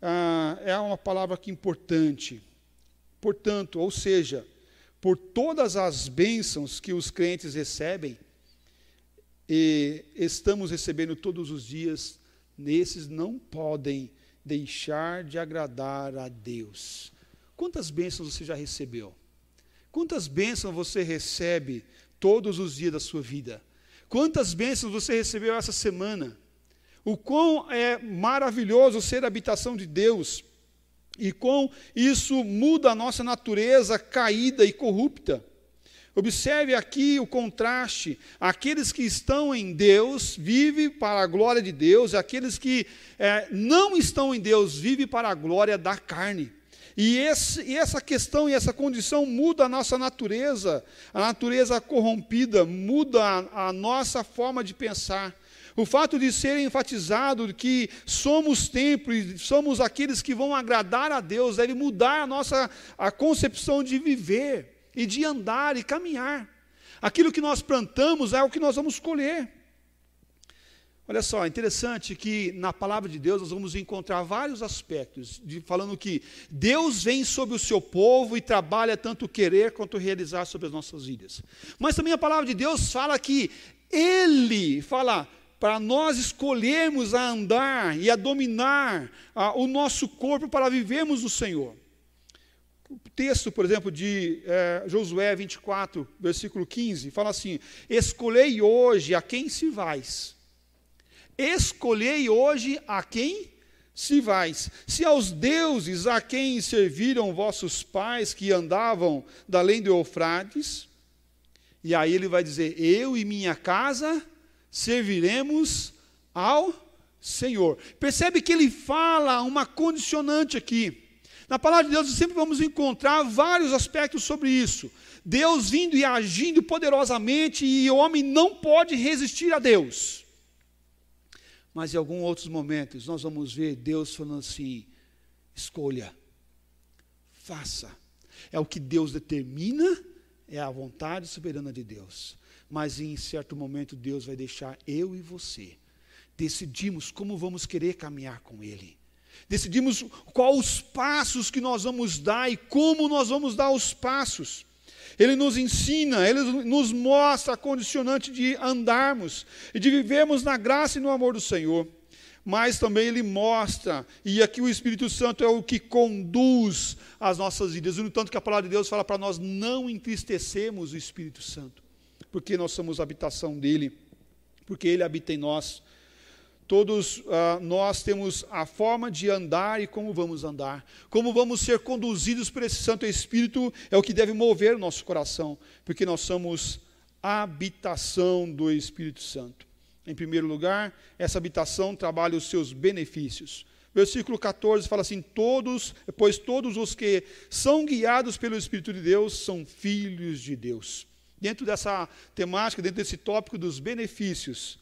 ah, 0.00 0.58
é 0.62 0.74
uma 0.78 0.96
palavra 0.96 1.36
que 1.36 1.50
é 1.50 1.52
importante. 1.52 2.42
Portanto, 3.20 3.78
ou 3.78 3.90
seja, 3.90 4.46
por 5.04 5.18
todas 5.18 5.76
as 5.76 6.08
bênçãos 6.08 6.80
que 6.80 6.94
os 6.94 7.10
crentes 7.10 7.52
recebem, 7.52 8.18
e 9.46 10.02
estamos 10.16 10.70
recebendo 10.70 11.14
todos 11.14 11.50
os 11.50 11.62
dias, 11.62 12.18
nesses 12.56 13.06
não 13.06 13.38
podem 13.38 14.10
deixar 14.42 15.22
de 15.22 15.38
agradar 15.38 16.16
a 16.16 16.30
Deus. 16.30 17.12
Quantas 17.54 17.90
bênçãos 17.90 18.32
você 18.32 18.46
já 18.46 18.54
recebeu? 18.54 19.14
Quantas 19.92 20.26
bênçãos 20.26 20.74
você 20.74 21.02
recebe 21.02 21.84
todos 22.18 22.58
os 22.58 22.76
dias 22.76 22.92
da 22.92 22.98
sua 22.98 23.20
vida? 23.20 23.62
Quantas 24.08 24.54
bênçãos 24.54 24.90
você 24.90 25.12
recebeu 25.12 25.54
essa 25.54 25.70
semana? 25.70 26.34
O 27.04 27.14
quão 27.14 27.70
é 27.70 27.98
maravilhoso 27.98 29.02
ser 29.02 29.22
a 29.22 29.26
habitação 29.26 29.76
de 29.76 29.84
Deus 29.84 30.42
e 31.18 31.32
com 31.32 31.70
isso 31.94 32.42
muda 32.42 32.90
a 32.90 32.94
nossa 32.94 33.22
natureza 33.22 33.98
caída 33.98 34.64
e 34.64 34.72
corrupta. 34.72 35.44
Observe 36.16 36.74
aqui 36.74 37.18
o 37.18 37.26
contraste. 37.26 38.18
Aqueles 38.38 38.92
que 38.92 39.02
estão 39.02 39.54
em 39.54 39.72
Deus 39.72 40.36
vivem 40.36 40.88
para 40.88 41.20
a 41.20 41.26
glória 41.26 41.60
de 41.60 41.72
Deus, 41.72 42.14
aqueles 42.14 42.56
que 42.56 42.86
é, 43.18 43.48
não 43.50 43.96
estão 43.96 44.32
em 44.34 44.38
Deus 44.38 44.78
vivem 44.78 45.08
para 45.08 45.28
a 45.28 45.34
glória 45.34 45.76
da 45.76 45.96
carne. 45.96 46.52
E, 46.96 47.18
esse, 47.18 47.62
e, 47.62 47.76
essa 47.76 48.00
questão 48.00 48.48
e 48.48 48.54
essa 48.54 48.72
condição 48.72 49.26
muda 49.26 49.64
a 49.64 49.68
nossa 49.68 49.98
natureza, 49.98 50.84
a 51.12 51.20
natureza 51.20 51.80
corrompida, 51.80 52.64
muda 52.64 53.22
a, 53.22 53.68
a 53.68 53.72
nossa 53.72 54.22
forma 54.22 54.62
de 54.62 54.72
pensar. 54.72 55.34
O 55.76 55.84
fato 55.84 56.20
de 56.20 56.30
ser 56.30 56.56
enfatizado 56.58 57.52
que 57.52 57.90
somos 58.06 58.68
templo 58.68 59.12
e 59.12 59.36
somos 59.36 59.80
aqueles 59.80 60.22
que 60.22 60.32
vão 60.32 60.54
agradar 60.54 61.10
a 61.10 61.20
Deus 61.20 61.56
deve 61.56 61.74
mudar 61.74 62.22
a 62.22 62.26
nossa 62.28 62.70
a 62.96 63.10
concepção 63.10 63.82
de 63.82 63.98
viver 63.98 64.88
e 64.94 65.04
de 65.04 65.24
andar 65.24 65.76
e 65.76 65.82
caminhar. 65.82 66.48
Aquilo 67.02 67.32
que 67.32 67.40
nós 67.40 67.60
plantamos 67.60 68.32
é 68.32 68.40
o 68.40 68.48
que 68.48 68.60
nós 68.60 68.76
vamos 68.76 69.00
colher. 69.00 69.63
Olha 71.06 71.20
só, 71.20 71.46
interessante 71.46 72.14
que 72.14 72.50
na 72.52 72.72
palavra 72.72 73.10
de 73.10 73.18
Deus 73.18 73.42
nós 73.42 73.50
vamos 73.50 73.74
encontrar 73.74 74.22
vários 74.22 74.62
aspectos, 74.62 75.38
de, 75.44 75.60
falando 75.60 75.98
que 75.98 76.22
Deus 76.50 77.04
vem 77.04 77.24
sobre 77.24 77.54
o 77.54 77.58
seu 77.58 77.78
povo 77.78 78.38
e 78.38 78.40
trabalha 78.40 78.96
tanto 78.96 79.28
querer 79.28 79.72
quanto 79.72 79.98
realizar 79.98 80.46
sobre 80.46 80.68
as 80.68 80.72
nossas 80.72 81.04
vidas. 81.04 81.42
Mas 81.78 81.94
também 81.94 82.14
a 82.14 82.18
palavra 82.18 82.46
de 82.46 82.54
Deus 82.54 82.90
fala 82.90 83.18
que 83.18 83.50
Ele, 83.90 84.80
fala, 84.80 85.28
para 85.60 85.78
nós 85.78 86.16
escolhermos 86.16 87.12
a 87.12 87.28
andar 87.28 87.98
e 87.98 88.10
a 88.10 88.16
dominar 88.16 89.12
a, 89.34 89.54
o 89.54 89.66
nosso 89.66 90.08
corpo 90.08 90.48
para 90.48 90.70
vivermos 90.70 91.22
o 91.22 91.28
Senhor. 91.28 91.76
O 92.88 93.10
texto, 93.14 93.52
por 93.52 93.66
exemplo, 93.66 93.90
de 93.90 94.42
é, 94.46 94.84
Josué 94.86 95.36
24, 95.36 96.08
versículo 96.18 96.64
15, 96.64 97.10
fala 97.10 97.28
assim: 97.28 97.58
Escolhei 97.90 98.62
hoje 98.62 99.14
a 99.14 99.20
quem 99.20 99.50
se 99.50 99.68
vais. 99.68 100.33
Escolhei 101.36 102.28
hoje 102.28 102.80
a 102.86 103.02
quem 103.02 103.52
se 103.94 104.20
vais. 104.20 104.70
Se 104.86 105.04
aos 105.04 105.30
deuses 105.30 106.06
a 106.06 106.20
quem 106.20 106.60
serviram 106.60 107.32
vossos 107.32 107.82
pais 107.82 108.34
que 108.34 108.50
andavam 108.50 109.24
da 109.48 109.60
além 109.60 109.80
do 109.80 109.90
Eufrates, 109.90 110.88
e 111.82 111.94
aí 111.94 112.12
ele 112.12 112.28
vai 112.28 112.42
dizer: 112.42 112.80
Eu 112.80 113.16
e 113.16 113.24
minha 113.24 113.54
casa 113.54 114.24
serviremos 114.70 115.92
ao 116.34 116.74
Senhor. 117.20 117.78
Percebe 118.00 118.40
que 118.40 118.52
ele 118.52 118.70
fala 118.70 119.42
uma 119.42 119.64
condicionante 119.64 120.56
aqui. 120.56 121.02
Na 121.48 121.58
palavra 121.58 121.84
de 121.84 121.90
Deus 121.90 122.10
sempre 122.16 122.34
vamos 122.34 122.60
encontrar 122.60 123.22
vários 123.22 123.72
aspectos 123.72 124.24
sobre 124.24 124.48
isso. 124.48 124.90
Deus 125.24 125.70
vindo 125.70 125.96
e 125.96 126.04
agindo 126.04 126.62
poderosamente 126.62 127.64
e 127.64 127.90
o 127.90 127.96
homem 127.96 128.22
não 128.22 128.54
pode 128.54 128.94
resistir 128.94 129.52
a 129.52 129.58
Deus. 129.58 130.23
Mas 131.74 131.92
em 131.92 131.96
alguns 131.98 132.22
outros 132.22 132.46
momentos 132.46 133.06
nós 133.06 133.22
vamos 133.22 133.52
ver 133.52 133.76
Deus 133.76 134.14
falando 134.14 134.38
assim: 134.38 134.86
escolha, 135.54 136.16
faça. 137.32 137.94
É 138.50 138.58
o 138.58 138.64
que 138.64 138.80
Deus 138.80 139.12
determina, 139.12 140.02
é 140.48 140.58
a 140.58 140.70
vontade 140.70 141.26
soberana 141.26 141.72
de 141.72 141.84
Deus. 141.84 142.38
Mas 142.70 143.00
em 143.00 143.16
certo 143.16 143.54
momento 143.54 143.94
Deus 143.94 144.24
vai 144.24 144.36
deixar 144.36 144.78
eu 144.86 145.14
e 145.14 145.20
você 145.20 145.76
decidimos 146.36 147.10
como 147.10 147.36
vamos 147.36 147.66
querer 147.66 147.94
caminhar 147.94 148.40
com 148.40 148.62
Ele. 148.62 148.96
Decidimos 149.48 150.04
quais 150.32 150.58
os 150.58 150.80
passos 150.80 151.50
que 151.50 151.60
nós 151.60 151.82
vamos 151.82 152.18
dar 152.18 152.50
e 152.50 152.56
como 152.56 153.08
nós 153.08 153.28
vamos 153.28 153.56
dar 153.56 153.70
os 153.70 153.92
passos. 153.92 154.64
Ele 155.18 155.36
nos 155.36 155.56
ensina, 155.56 156.28
ele 156.28 156.40
nos 156.64 156.92
mostra 156.92 157.54
a 157.54 157.56
condicionante 157.56 158.30
de 158.30 158.56
andarmos 158.56 159.46
e 159.72 159.78
de 159.78 159.90
vivermos 159.90 160.42
na 160.42 160.56
graça 160.56 160.98
e 160.98 161.00
no 161.00 161.10
amor 161.10 161.34
do 161.34 161.40
Senhor. 161.40 161.86
Mas 162.44 162.78
também 162.78 163.06
ele 163.06 163.22
mostra, 163.22 164.06
e 164.22 164.42
aqui 164.42 164.60
o 164.60 164.68
Espírito 164.68 165.08
Santo 165.08 165.42
é 165.42 165.46
o 165.46 165.62
que 165.62 165.78
conduz 165.78 166.96
as 167.18 167.38
nossas 167.38 167.72
vidas. 167.72 167.96
No 167.96 168.10
tanto 168.10 168.30
que 168.30 168.36
a 168.36 168.40
palavra 168.40 168.68
de 168.68 168.74
Deus 168.74 168.88
fala 168.88 169.02
para 169.02 169.16
nós 169.16 169.38
não 169.38 169.88
entristecermos 169.88 170.92
o 170.92 170.96
Espírito 170.96 171.42
Santo, 171.42 171.82
porque 172.30 172.58
nós 172.58 172.72
somos 172.72 173.00
habitação 173.00 173.58
dele, 173.58 173.96
porque 174.66 174.86
ele 174.86 175.02
habita 175.02 175.32
em 175.32 175.38
nós. 175.38 175.82
Todos 176.66 177.18
uh, 177.18 177.60
nós 177.60 178.02
temos 178.02 178.44
a 178.50 178.64
forma 178.64 179.10
de 179.10 179.28
andar 179.28 179.82
e 179.82 179.86
como 179.86 180.14
vamos 180.14 180.44
andar. 180.44 180.84
Como 181.10 181.32
vamos 181.32 181.60
ser 181.60 181.78
conduzidos 181.80 182.48
por 182.48 182.62
esse 182.62 182.82
Santo 182.82 183.04
Espírito 183.04 183.72
é 183.90 183.96
o 183.96 184.02
que 184.02 184.14
deve 184.14 184.32
mover 184.32 184.74
o 184.74 184.78
nosso 184.78 185.04
coração, 185.04 185.58
porque 185.84 186.06
nós 186.06 186.20
somos 186.20 186.80
habitação 187.22 188.50
do 188.50 188.70
Espírito 188.70 189.22
Santo. 189.22 189.66
Em 190.06 190.14
primeiro 190.14 190.46
lugar, 190.46 190.92
essa 191.18 191.38
habitação 191.38 191.94
trabalha 191.94 192.36
os 192.36 192.48
seus 192.48 192.72
benefícios. 192.72 193.66
Versículo 193.94 194.38
14 194.38 194.88
fala 194.88 195.02
assim: 195.02 195.22
Todos, 195.22 195.94
pois 196.16 196.36
todos 196.36 196.76
os 196.76 196.94
que 196.94 197.24
são 197.48 197.86
guiados 197.86 198.36
pelo 198.36 198.56
Espírito 198.56 198.92
de 198.92 199.00
Deus 199.00 199.38
são 199.38 199.64
filhos 199.64 200.40
de 200.40 200.56
Deus. 200.56 201.06
Dentro 201.40 201.64
dessa 201.64 202.08
temática, 202.34 202.82
dentro 202.82 202.96
desse 202.96 203.16
tópico 203.16 203.56
dos 203.56 203.78
benefícios, 203.78 204.78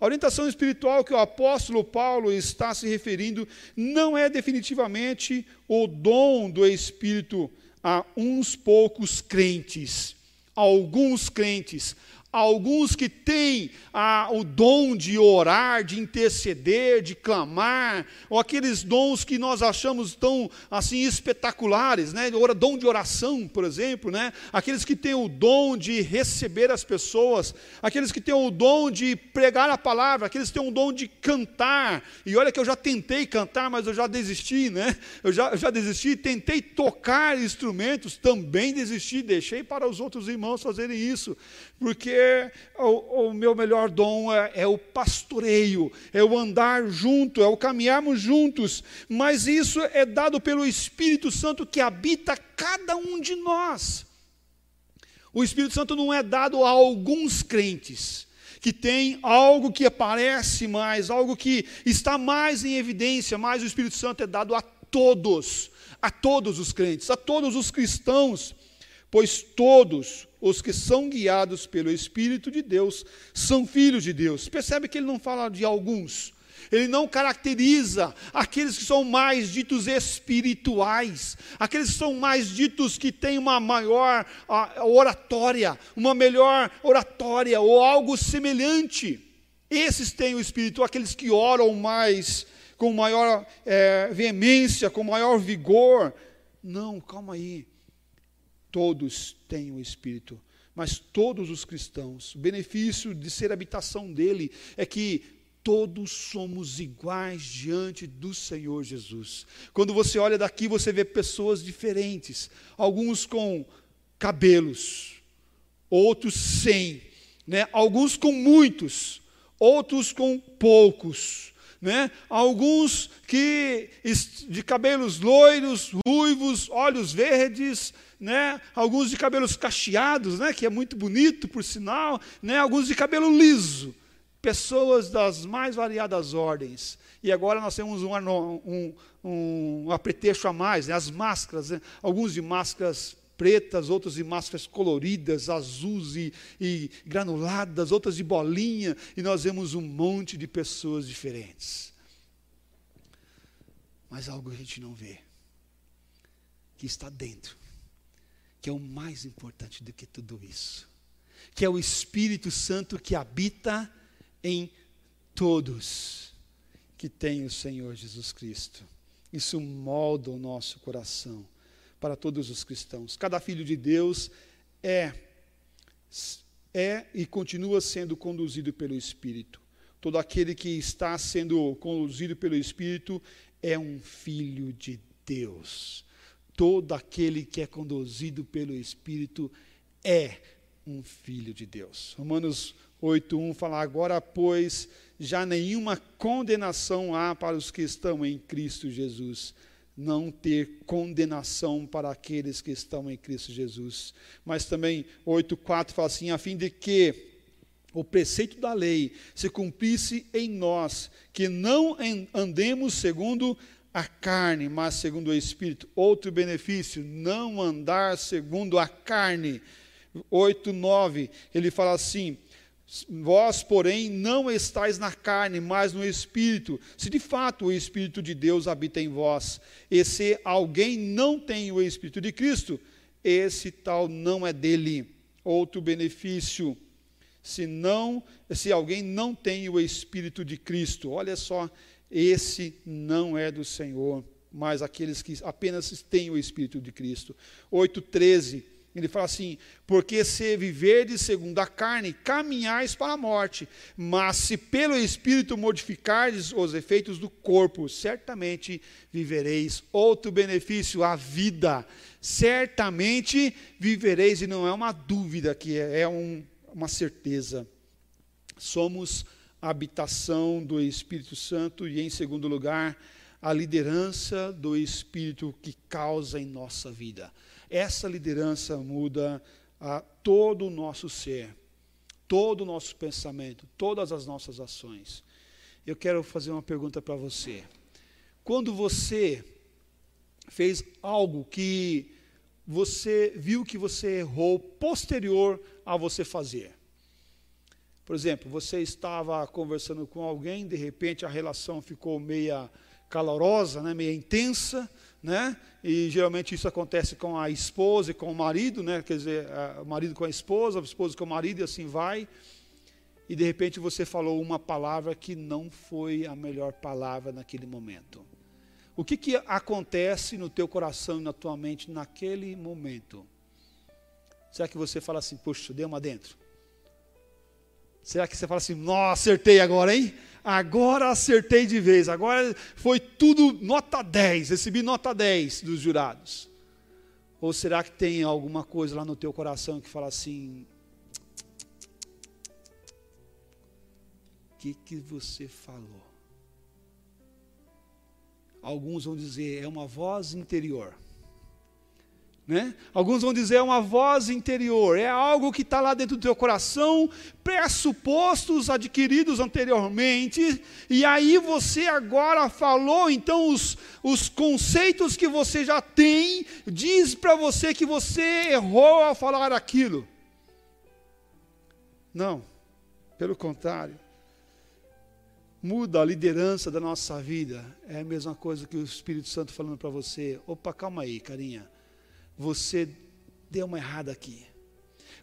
a 0.00 0.04
orientação 0.04 0.48
espiritual 0.48 1.02
que 1.02 1.14
o 1.14 1.18
apóstolo 1.18 1.82
Paulo 1.82 2.30
está 2.30 2.74
se 2.74 2.86
referindo 2.86 3.48
não 3.74 4.16
é 4.16 4.28
definitivamente 4.28 5.46
o 5.66 5.86
dom 5.86 6.50
do 6.50 6.66
Espírito 6.66 7.50
a 7.82 8.04
uns 8.16 8.54
poucos 8.54 9.20
crentes, 9.20 10.14
a 10.54 10.60
alguns 10.60 11.28
crentes, 11.28 11.96
alguns 12.40 12.94
que 12.94 13.08
têm 13.08 13.70
ah, 13.92 14.28
o 14.30 14.44
dom 14.44 14.94
de 14.94 15.18
orar, 15.18 15.82
de 15.82 15.98
interceder, 15.98 17.02
de 17.02 17.14
clamar, 17.14 18.06
ou 18.28 18.38
aqueles 18.38 18.82
dons 18.82 19.24
que 19.24 19.38
nós 19.38 19.62
achamos 19.62 20.14
tão 20.14 20.50
assim 20.70 20.98
espetaculares, 20.98 22.12
né? 22.12 22.30
Dom 22.56 22.76
de 22.76 22.86
oração, 22.86 23.48
por 23.48 23.64
exemplo, 23.64 24.10
né? 24.10 24.32
Aqueles 24.52 24.84
que 24.84 24.94
têm 24.94 25.14
o 25.14 25.28
dom 25.28 25.76
de 25.76 26.02
receber 26.02 26.70
as 26.70 26.84
pessoas, 26.84 27.54
aqueles 27.80 28.12
que 28.12 28.20
têm 28.20 28.34
o 28.34 28.50
dom 28.50 28.90
de 28.90 29.16
pregar 29.16 29.70
a 29.70 29.78
palavra, 29.78 30.26
aqueles 30.26 30.48
que 30.48 30.58
têm 30.58 30.68
o 30.68 30.72
dom 30.72 30.92
de 30.92 31.08
cantar. 31.08 32.02
E 32.26 32.36
olha 32.36 32.52
que 32.52 32.60
eu 32.60 32.64
já 32.64 32.76
tentei 32.76 33.26
cantar, 33.26 33.70
mas 33.70 33.86
eu 33.86 33.94
já 33.94 34.06
desisti, 34.06 34.68
né? 34.68 34.94
Eu 35.24 35.32
já, 35.32 35.50
eu 35.50 35.56
já 35.56 35.70
desisti, 35.70 36.16
tentei 36.16 36.60
tocar 36.60 37.40
instrumentos, 37.40 38.16
também 38.16 38.74
desisti, 38.74 39.22
deixei 39.22 39.62
para 39.62 39.88
os 39.88 40.00
outros 40.00 40.28
irmãos 40.28 40.62
fazerem 40.62 40.98
isso, 40.98 41.36
porque 41.78 42.50
o, 42.78 43.28
o 43.28 43.34
meu 43.34 43.54
melhor 43.54 43.90
dom 43.90 44.32
é, 44.32 44.50
é 44.54 44.66
o 44.66 44.78
pastoreio, 44.78 45.92
é 46.12 46.24
o 46.24 46.36
andar 46.36 46.88
junto, 46.88 47.42
é 47.42 47.46
o 47.46 47.56
caminharmos 47.56 48.20
juntos, 48.20 48.82
mas 49.08 49.46
isso 49.46 49.80
é 49.92 50.06
dado 50.06 50.40
pelo 50.40 50.64
Espírito 50.64 51.30
Santo 51.30 51.66
que 51.66 51.80
habita 51.80 52.36
cada 52.36 52.96
um 52.96 53.20
de 53.20 53.36
nós. 53.36 54.06
O 55.34 55.44
Espírito 55.44 55.74
Santo 55.74 55.94
não 55.94 56.12
é 56.12 56.22
dado 56.22 56.64
a 56.64 56.70
alguns 56.70 57.42
crentes, 57.42 58.26
que 58.58 58.72
tem 58.72 59.18
algo 59.22 59.70
que 59.70 59.84
aparece 59.84 60.66
mais, 60.66 61.10
algo 61.10 61.36
que 61.36 61.66
está 61.84 62.16
mais 62.16 62.64
em 62.64 62.76
evidência, 62.76 63.36
mas 63.36 63.62
o 63.62 63.66
Espírito 63.66 63.96
Santo 63.96 64.22
é 64.22 64.26
dado 64.26 64.54
a 64.54 64.62
todos, 64.62 65.70
a 66.00 66.10
todos 66.10 66.58
os 66.58 66.72
crentes, 66.72 67.10
a 67.10 67.16
todos 67.18 67.54
os 67.54 67.70
cristãos, 67.70 68.55
pois 69.16 69.42
todos 69.42 70.28
os 70.42 70.60
que 70.60 70.74
são 70.74 71.08
guiados 71.08 71.66
pelo 71.66 71.90
Espírito 71.90 72.50
de 72.50 72.60
Deus 72.60 73.02
são 73.32 73.66
filhos 73.66 74.04
de 74.04 74.12
Deus. 74.12 74.46
Percebe 74.46 74.88
que 74.88 74.98
ele 74.98 75.06
não 75.06 75.18
fala 75.18 75.48
de 75.48 75.64
alguns, 75.64 76.34
ele 76.70 76.86
não 76.86 77.08
caracteriza 77.08 78.14
aqueles 78.30 78.76
que 78.76 78.84
são 78.84 79.04
mais 79.04 79.48
ditos 79.48 79.86
espirituais, 79.86 81.34
aqueles 81.58 81.92
que 81.92 81.96
são 81.96 82.12
mais 82.12 82.50
ditos 82.50 82.98
que 82.98 83.10
têm 83.10 83.38
uma 83.38 83.58
maior 83.58 84.26
oratória, 84.84 85.78
uma 85.96 86.14
melhor 86.14 86.70
oratória 86.82 87.58
ou 87.58 87.82
algo 87.82 88.18
semelhante. 88.18 89.18
Esses 89.70 90.12
têm 90.12 90.34
o 90.34 90.40
Espírito, 90.40 90.84
aqueles 90.84 91.14
que 91.14 91.30
oram 91.30 91.72
mais, 91.72 92.46
com 92.76 92.92
maior 92.92 93.46
é, 93.64 94.10
veemência, 94.12 94.90
com 94.90 95.02
maior 95.02 95.38
vigor. 95.38 96.12
Não, 96.62 97.00
calma 97.00 97.32
aí 97.32 97.66
todos 98.76 99.34
têm 99.48 99.72
o 99.72 99.80
Espírito, 99.80 100.38
mas 100.74 100.98
todos 100.98 101.48
os 101.48 101.64
cristãos, 101.64 102.34
o 102.34 102.38
benefício 102.38 103.14
de 103.14 103.30
ser 103.30 103.50
habitação 103.50 104.12
dele 104.12 104.52
é 104.76 104.84
que 104.84 105.24
todos 105.64 106.10
somos 106.10 106.78
iguais 106.78 107.40
diante 107.40 108.06
do 108.06 108.34
Senhor 108.34 108.84
Jesus. 108.84 109.46
Quando 109.72 109.94
você 109.94 110.18
olha 110.18 110.36
daqui, 110.36 110.68
você 110.68 110.92
vê 110.92 111.06
pessoas 111.06 111.64
diferentes, 111.64 112.50
alguns 112.76 113.24
com 113.24 113.64
cabelos, 114.18 115.22
outros 115.88 116.34
sem, 116.34 117.00
né? 117.46 117.66
alguns 117.72 118.14
com 118.14 118.30
muitos, 118.30 119.22
outros 119.58 120.12
com 120.12 120.38
poucos. 120.38 121.54
Né? 121.80 122.10
Alguns 122.28 123.08
que 123.26 123.90
de 124.48 124.62
cabelos 124.62 125.20
loiros, 125.20 125.92
ruivos, 126.06 126.68
olhos 126.70 127.12
verdes, 127.12 127.92
né? 128.18 128.60
alguns 128.74 129.10
de 129.10 129.16
cabelos 129.16 129.56
cacheados, 129.56 130.38
né? 130.38 130.52
que 130.52 130.66
é 130.66 130.70
muito 130.70 130.96
bonito, 130.96 131.46
por 131.46 131.62
sinal, 131.62 132.20
né? 132.42 132.58
alguns 132.58 132.86
de 132.86 132.94
cabelo 132.94 133.36
liso, 133.36 133.94
pessoas 134.40 135.10
das 135.10 135.44
mais 135.44 135.76
variadas 135.76 136.34
ordens. 136.34 136.98
E 137.22 137.30
agora 137.30 137.60
nós 137.60 137.74
temos 137.74 138.02
um, 138.02 138.12
um, 138.14 138.94
um, 139.24 139.90
apretexto 139.90 140.48
a 140.48 140.52
mais, 140.52 140.86
né? 140.86 140.94
as 140.94 141.10
máscaras, 141.10 141.70
né? 141.70 141.80
alguns 142.02 142.32
de 142.32 142.40
máscaras 142.40 143.16
pretas, 143.36 143.90
outros 143.90 144.14
de 144.14 144.24
máscaras 144.24 144.66
coloridas, 144.66 145.50
azuis 145.50 146.16
e, 146.16 146.32
e 146.58 146.90
granuladas, 147.04 147.92
outras 147.92 148.16
de 148.16 148.24
bolinha, 148.24 148.96
e 149.14 149.20
nós 149.20 149.44
vemos 149.44 149.74
um 149.74 149.82
monte 149.82 150.38
de 150.38 150.46
pessoas 150.46 151.06
diferentes. 151.06 151.92
Mas 154.08 154.26
algo 154.30 154.50
a 154.50 154.54
gente 154.54 154.80
não 154.80 154.94
vê, 154.94 155.18
que 156.78 156.86
está 156.86 157.10
dentro 157.10 157.65
que 158.66 158.70
é 158.70 158.72
o 158.72 158.80
mais 158.80 159.24
importante 159.24 159.84
do 159.84 159.92
que 159.92 160.04
tudo 160.04 160.40
isso, 160.42 160.88
que 161.54 161.64
é 161.64 161.68
o 161.68 161.78
Espírito 161.78 162.50
Santo 162.50 162.98
que 162.98 163.14
habita 163.14 163.88
em 164.42 164.68
todos 165.36 166.34
que 166.98 167.08
têm 167.08 167.44
o 167.44 167.50
Senhor 167.50 167.94
Jesus 167.94 168.32
Cristo. 168.32 168.84
Isso 169.32 169.60
molda 169.60 170.32
o 170.32 170.36
nosso 170.36 170.80
coração 170.80 171.46
para 172.00 172.16
todos 172.16 172.50
os 172.50 172.64
cristãos. 172.64 173.16
Cada 173.16 173.38
filho 173.38 173.64
de 173.64 173.76
Deus 173.76 174.32
é 174.82 175.12
é 176.74 177.06
e 177.14 177.24
continua 177.24 177.80
sendo 177.80 178.16
conduzido 178.16 178.72
pelo 178.72 178.96
Espírito. 178.96 179.60
Todo 180.00 180.18
aquele 180.18 180.56
que 180.56 180.70
está 180.70 181.16
sendo 181.18 181.76
conduzido 181.76 182.34
pelo 182.34 182.56
Espírito 182.56 183.22
é 183.62 183.78
um 183.78 184.00
filho 184.00 184.72
de 184.72 184.98
Deus 185.24 186.04
todo 186.56 186.92
aquele 186.92 187.44
que 187.44 187.60
é 187.60 187.66
conduzido 187.66 188.42
pelo 188.44 188.74
Espírito 188.74 189.52
é 190.02 190.38
um 190.86 191.02
filho 191.02 191.52
de 191.52 191.66
Deus. 191.66 192.14
Romanos 192.16 192.74
8:1 193.00 193.54
fala: 193.54 193.80
"Agora, 193.80 194.20
pois, 194.20 194.88
já 195.20 195.44
nenhuma 195.44 195.96
condenação 196.18 197.14
há 197.14 197.34
para 197.34 197.56
os 197.56 197.70
que 197.70 197.82
estão 197.82 198.24
em 198.24 198.38
Cristo 198.38 198.90
Jesus." 198.90 199.54
Não 199.98 200.30
ter 200.30 200.82
condenação 200.84 201.86
para 201.86 202.10
aqueles 202.10 202.60
que 202.60 202.70
estão 202.70 203.10
em 203.10 203.16
Cristo 203.16 203.50
Jesus. 203.50 204.12
Mas 204.44 204.66
também 204.66 205.06
8,4 205.24 205.94
fala 205.94 206.06
assim: 206.06 206.30
a 206.30 206.36
fim 206.36 206.54
de 206.54 206.68
que 206.68 207.36
o 207.94 208.04
preceito 208.04 208.60
da 208.60 208.74
lei 208.74 209.12
se 209.34 209.48
cumprisse 209.48 210.26
em 210.34 210.50
nós, 210.50 211.10
que 211.32 211.48
não 211.48 211.96
andemos 212.34 212.92
segundo 212.92 213.56
a 213.96 214.04
carne, 214.04 214.68
mas 214.68 214.92
segundo 214.96 215.28
o 215.28 215.34
Espírito. 215.34 215.88
Outro 215.96 216.30
benefício, 216.30 217.02
não 217.02 217.62
andar 217.62 218.18
segundo 218.18 218.78
a 218.78 218.86
carne. 218.86 219.62
8, 220.30 220.70
9, 220.70 221.30
ele 221.54 221.70
fala 221.70 221.92
assim: 221.92 222.36
Vós, 223.08 223.62
porém, 223.62 224.10
não 224.10 224.50
estáis 224.50 224.98
na 224.98 225.10
carne, 225.10 225.60
mas 225.60 225.94
no 225.94 226.04
Espírito, 226.04 226.78
se 226.94 227.08
de 227.08 227.18
fato 227.18 227.64
o 227.64 227.72
Espírito 227.72 228.20
de 228.22 228.34
Deus 228.34 228.68
habita 228.68 229.00
em 229.00 229.08
vós. 229.08 229.62
E 229.90 230.04
se 230.04 230.38
alguém 230.44 230.98
não 230.98 231.40
tem 231.40 231.72
o 231.72 231.80
Espírito 231.80 232.20
de 232.20 232.32
Cristo, 232.32 232.78
esse 233.24 233.70
tal 233.70 234.08
não 234.08 234.46
é 234.46 234.52
dele. 234.52 235.08
Outro 235.42 235.80
benefício, 235.80 236.76
se 237.42 237.66
não, 237.66 238.22
se 238.50 238.70
alguém 238.70 239.02
não 239.02 239.34
tem 239.34 239.70
o 239.70 239.80
Espírito 239.80 240.44
de 240.44 240.58
Cristo, 240.58 241.12
olha 241.12 241.34
só, 241.34 241.70
esse 242.10 242.74
não 242.84 243.36
é 243.36 243.50
do 243.50 243.64
Senhor, 243.64 244.24
mas 244.52 244.82
aqueles 244.82 245.22
que 245.22 245.38
apenas 245.42 246.02
têm 246.02 246.30
o 246.30 246.38
Espírito 246.38 246.80
de 246.80 246.92
Cristo. 246.92 247.36
8,13 247.72 248.62
ele 248.96 249.08
fala 249.08 249.26
assim: 249.26 249.58
porque 249.86 250.24
se 250.24 250.56
viverdes 250.56 251.20
segundo 251.20 251.58
a 251.58 251.66
carne, 251.66 252.14
caminhais 252.14 252.94
para 252.94 253.12
a 253.12 253.16
morte, 253.16 253.68
mas 253.94 254.36
se 254.36 254.56
pelo 254.56 254.96
Espírito 254.96 255.56
modificardes 255.56 256.50
os 256.52 256.72
efeitos 256.72 257.18
do 257.18 257.28
corpo, 257.28 257.88
certamente 257.90 258.80
vivereis. 259.12 259.82
Outro 259.92 260.32
benefício, 260.32 261.04
a 261.04 261.14
vida. 261.14 261.86
Certamente 262.22 263.54
vivereis, 263.78 264.40
e 264.40 264.46
não 264.46 264.66
é 264.66 264.72
uma 264.72 264.92
dúvida, 264.92 265.54
que 265.54 265.78
é, 265.78 266.00
é 266.00 266.08
um, 266.08 266.42
uma 266.72 266.88
certeza. 266.88 267.68
Somos 268.56 269.26
a 269.60 269.70
habitação 269.70 270.62
do 270.62 270.80
Espírito 270.80 271.34
Santo, 271.34 271.88
e 271.88 272.00
em 272.00 272.10
segundo 272.10 272.48
lugar, 272.48 272.96
a 273.40 273.52
liderança 273.52 274.52
do 274.52 274.76
Espírito 274.76 275.54
que 275.62 275.74
causa 275.88 276.40
em 276.40 276.46
nossa 276.46 276.90
vida. 276.90 277.32
Essa 277.68 278.08
liderança 278.08 278.76
muda 278.76 279.42
a 279.80 280.00
todo 280.00 280.66
o 280.66 280.70
nosso 280.70 281.08
ser, 281.08 281.54
todo 282.26 282.62
o 282.62 282.66
nosso 282.66 282.96
pensamento, 282.96 283.68
todas 283.76 284.12
as 284.12 284.26
nossas 284.26 284.60
ações. 284.60 285.22
Eu 285.86 285.96
quero 285.96 286.22
fazer 286.22 286.50
uma 286.50 286.62
pergunta 286.62 287.00
para 287.00 287.14
você. 287.14 287.64
Quando 288.42 288.74
você 288.74 289.44
fez 290.48 290.84
algo 291.02 291.44
que 291.44 292.12
você 292.66 293.32
viu 293.36 293.64
que 293.64 293.78
você 293.78 294.18
errou 294.18 294.58
posterior 294.58 295.60
a 295.84 295.96
você 295.96 296.24
fazer. 296.24 296.75
Por 298.06 298.14
exemplo, 298.14 298.48
você 298.48 298.80
estava 298.80 299.44
conversando 299.48 300.06
com 300.06 300.22
alguém, 300.22 300.64
de 300.64 300.76
repente 300.76 301.26
a 301.26 301.28
relação 301.28 301.82
ficou 301.82 302.20
meia 302.20 302.70
calorosa, 303.10 303.82
né, 303.82 303.94
meia 303.94 304.14
intensa, 304.14 304.88
né? 305.20 305.56
E 305.82 306.08
geralmente 306.08 306.54
isso 306.54 306.68
acontece 306.68 307.16
com 307.16 307.36
a 307.36 307.50
esposa 307.50 308.12
e 308.12 308.14
com 308.14 308.30
o 308.30 308.34
marido, 308.34 308.80
né? 308.80 309.02
Quer 309.02 309.16
dizer, 309.16 309.48
o 309.82 309.84
marido 309.84 310.14
com 310.14 310.24
a 310.24 310.30
esposa, 310.30 310.78
a 310.78 310.82
esposa 310.82 311.16
com 311.16 311.24
o 311.24 311.26
marido 311.26 311.60
e 311.60 311.64
assim 311.64 311.88
vai. 311.88 312.28
E 313.28 313.34
de 313.34 313.42
repente 313.42 313.80
você 313.80 314.04
falou 314.04 314.40
uma 314.40 314.58
palavra 314.58 315.12
que 315.12 315.34
não 315.34 315.68
foi 315.68 316.26
a 316.26 316.36
melhor 316.36 316.74
palavra 316.74 317.32
naquele 317.32 317.66
momento. 317.66 318.24
O 318.94 319.04
que, 319.04 319.16
que 319.16 319.34
acontece 319.48 320.38
no 320.38 320.48
teu 320.48 320.68
coração 320.68 321.18
e 321.18 321.24
na 321.24 321.32
tua 321.32 321.56
mente 321.56 321.90
naquele 321.90 322.54
momento? 322.54 323.26
Será 324.52 324.68
que 324.68 324.78
você 324.78 325.00
fala 325.00 325.18
assim, 325.18 325.36
puxa, 325.36 325.74
deu 325.74 325.88
uma 325.88 326.00
dentro? 326.00 326.45
Será 328.06 328.28
que 328.28 328.36
você 328.36 328.46
fala 328.46 328.58
assim, 328.58 328.76
nossa, 328.76 329.14
acertei 329.14 329.58
agora, 329.58 329.92
hein? 329.92 330.14
Agora 330.44 331.10
acertei 331.10 331.66
de 331.66 331.80
vez, 331.80 332.08
agora 332.08 332.54
foi 332.76 333.00
tudo 333.00 333.52
nota 333.54 334.00
10, 334.00 334.50
recebi 334.50 334.80
nota 334.80 335.12
10 335.12 335.62
dos 335.62 335.80
jurados. 335.80 336.48
Ou 337.40 337.52
será 337.52 337.82
que 337.82 337.90
tem 337.90 338.22
alguma 338.22 338.62
coisa 338.62 338.94
lá 338.94 339.04
no 339.04 339.16
teu 339.16 339.32
coração 339.32 339.80
que 339.80 339.88
fala 339.88 340.06
assim: 340.06 340.64
O 344.52 344.56
que, 344.56 344.72
que 344.72 344.94
você 345.00 345.48
falou? 345.48 346.06
Alguns 348.62 349.04
vão 349.04 349.16
dizer, 349.16 349.64
é 349.64 349.66
uma 349.66 349.84
voz 349.84 350.32
interior. 350.32 350.94
Né? 352.46 352.76
Alguns 352.94 353.22
vão 353.22 353.32
dizer 353.32 353.56
é 353.56 353.62
uma 353.62 353.80
voz 353.80 354.28
interior, 354.28 354.96
é 354.96 355.08
algo 355.08 355.50
que 355.50 355.62
está 355.62 355.80
lá 355.80 355.94
dentro 355.94 356.16
do 356.16 356.22
teu 356.22 356.36
coração, 356.36 357.10
pressupostos 357.42 358.70
adquiridos 358.70 359.40
anteriormente, 359.40 360.62
e 360.88 361.04
aí 361.04 361.38
você 361.38 361.86
agora 361.88 362.48
falou, 362.48 363.10
então 363.10 363.48
os, 363.48 363.76
os 364.00 364.28
conceitos 364.28 365.16
que 365.16 365.26
você 365.26 365.64
já 365.64 365.80
tem, 365.80 366.46
diz 366.64 367.16
para 367.16 367.34
você 367.34 367.74
que 367.74 367.84
você 367.84 368.52
errou 368.52 369.02
ao 369.02 369.14
falar 369.16 369.52
aquilo. 369.52 370.06
Não, 372.14 372.44
pelo 373.18 373.34
contrário, 373.34 373.98
muda 375.60 376.00
a 376.00 376.04
liderança 376.04 376.70
da 376.70 376.78
nossa 376.78 377.20
vida, 377.20 377.66
é 377.88 378.02
a 378.02 378.04
mesma 378.04 378.36
coisa 378.36 378.68
que 378.68 378.76
o 378.76 378.84
Espírito 378.84 379.28
Santo 379.28 379.52
falando 379.52 379.76
para 379.76 379.90
você: 379.90 380.40
opa, 380.46 380.72
calma 380.72 381.02
aí, 381.02 381.18
carinha 381.18 381.68
você 382.38 382.88
deu 383.50 383.66
uma 383.66 383.78
errada 383.78 384.12
aqui. 384.12 384.44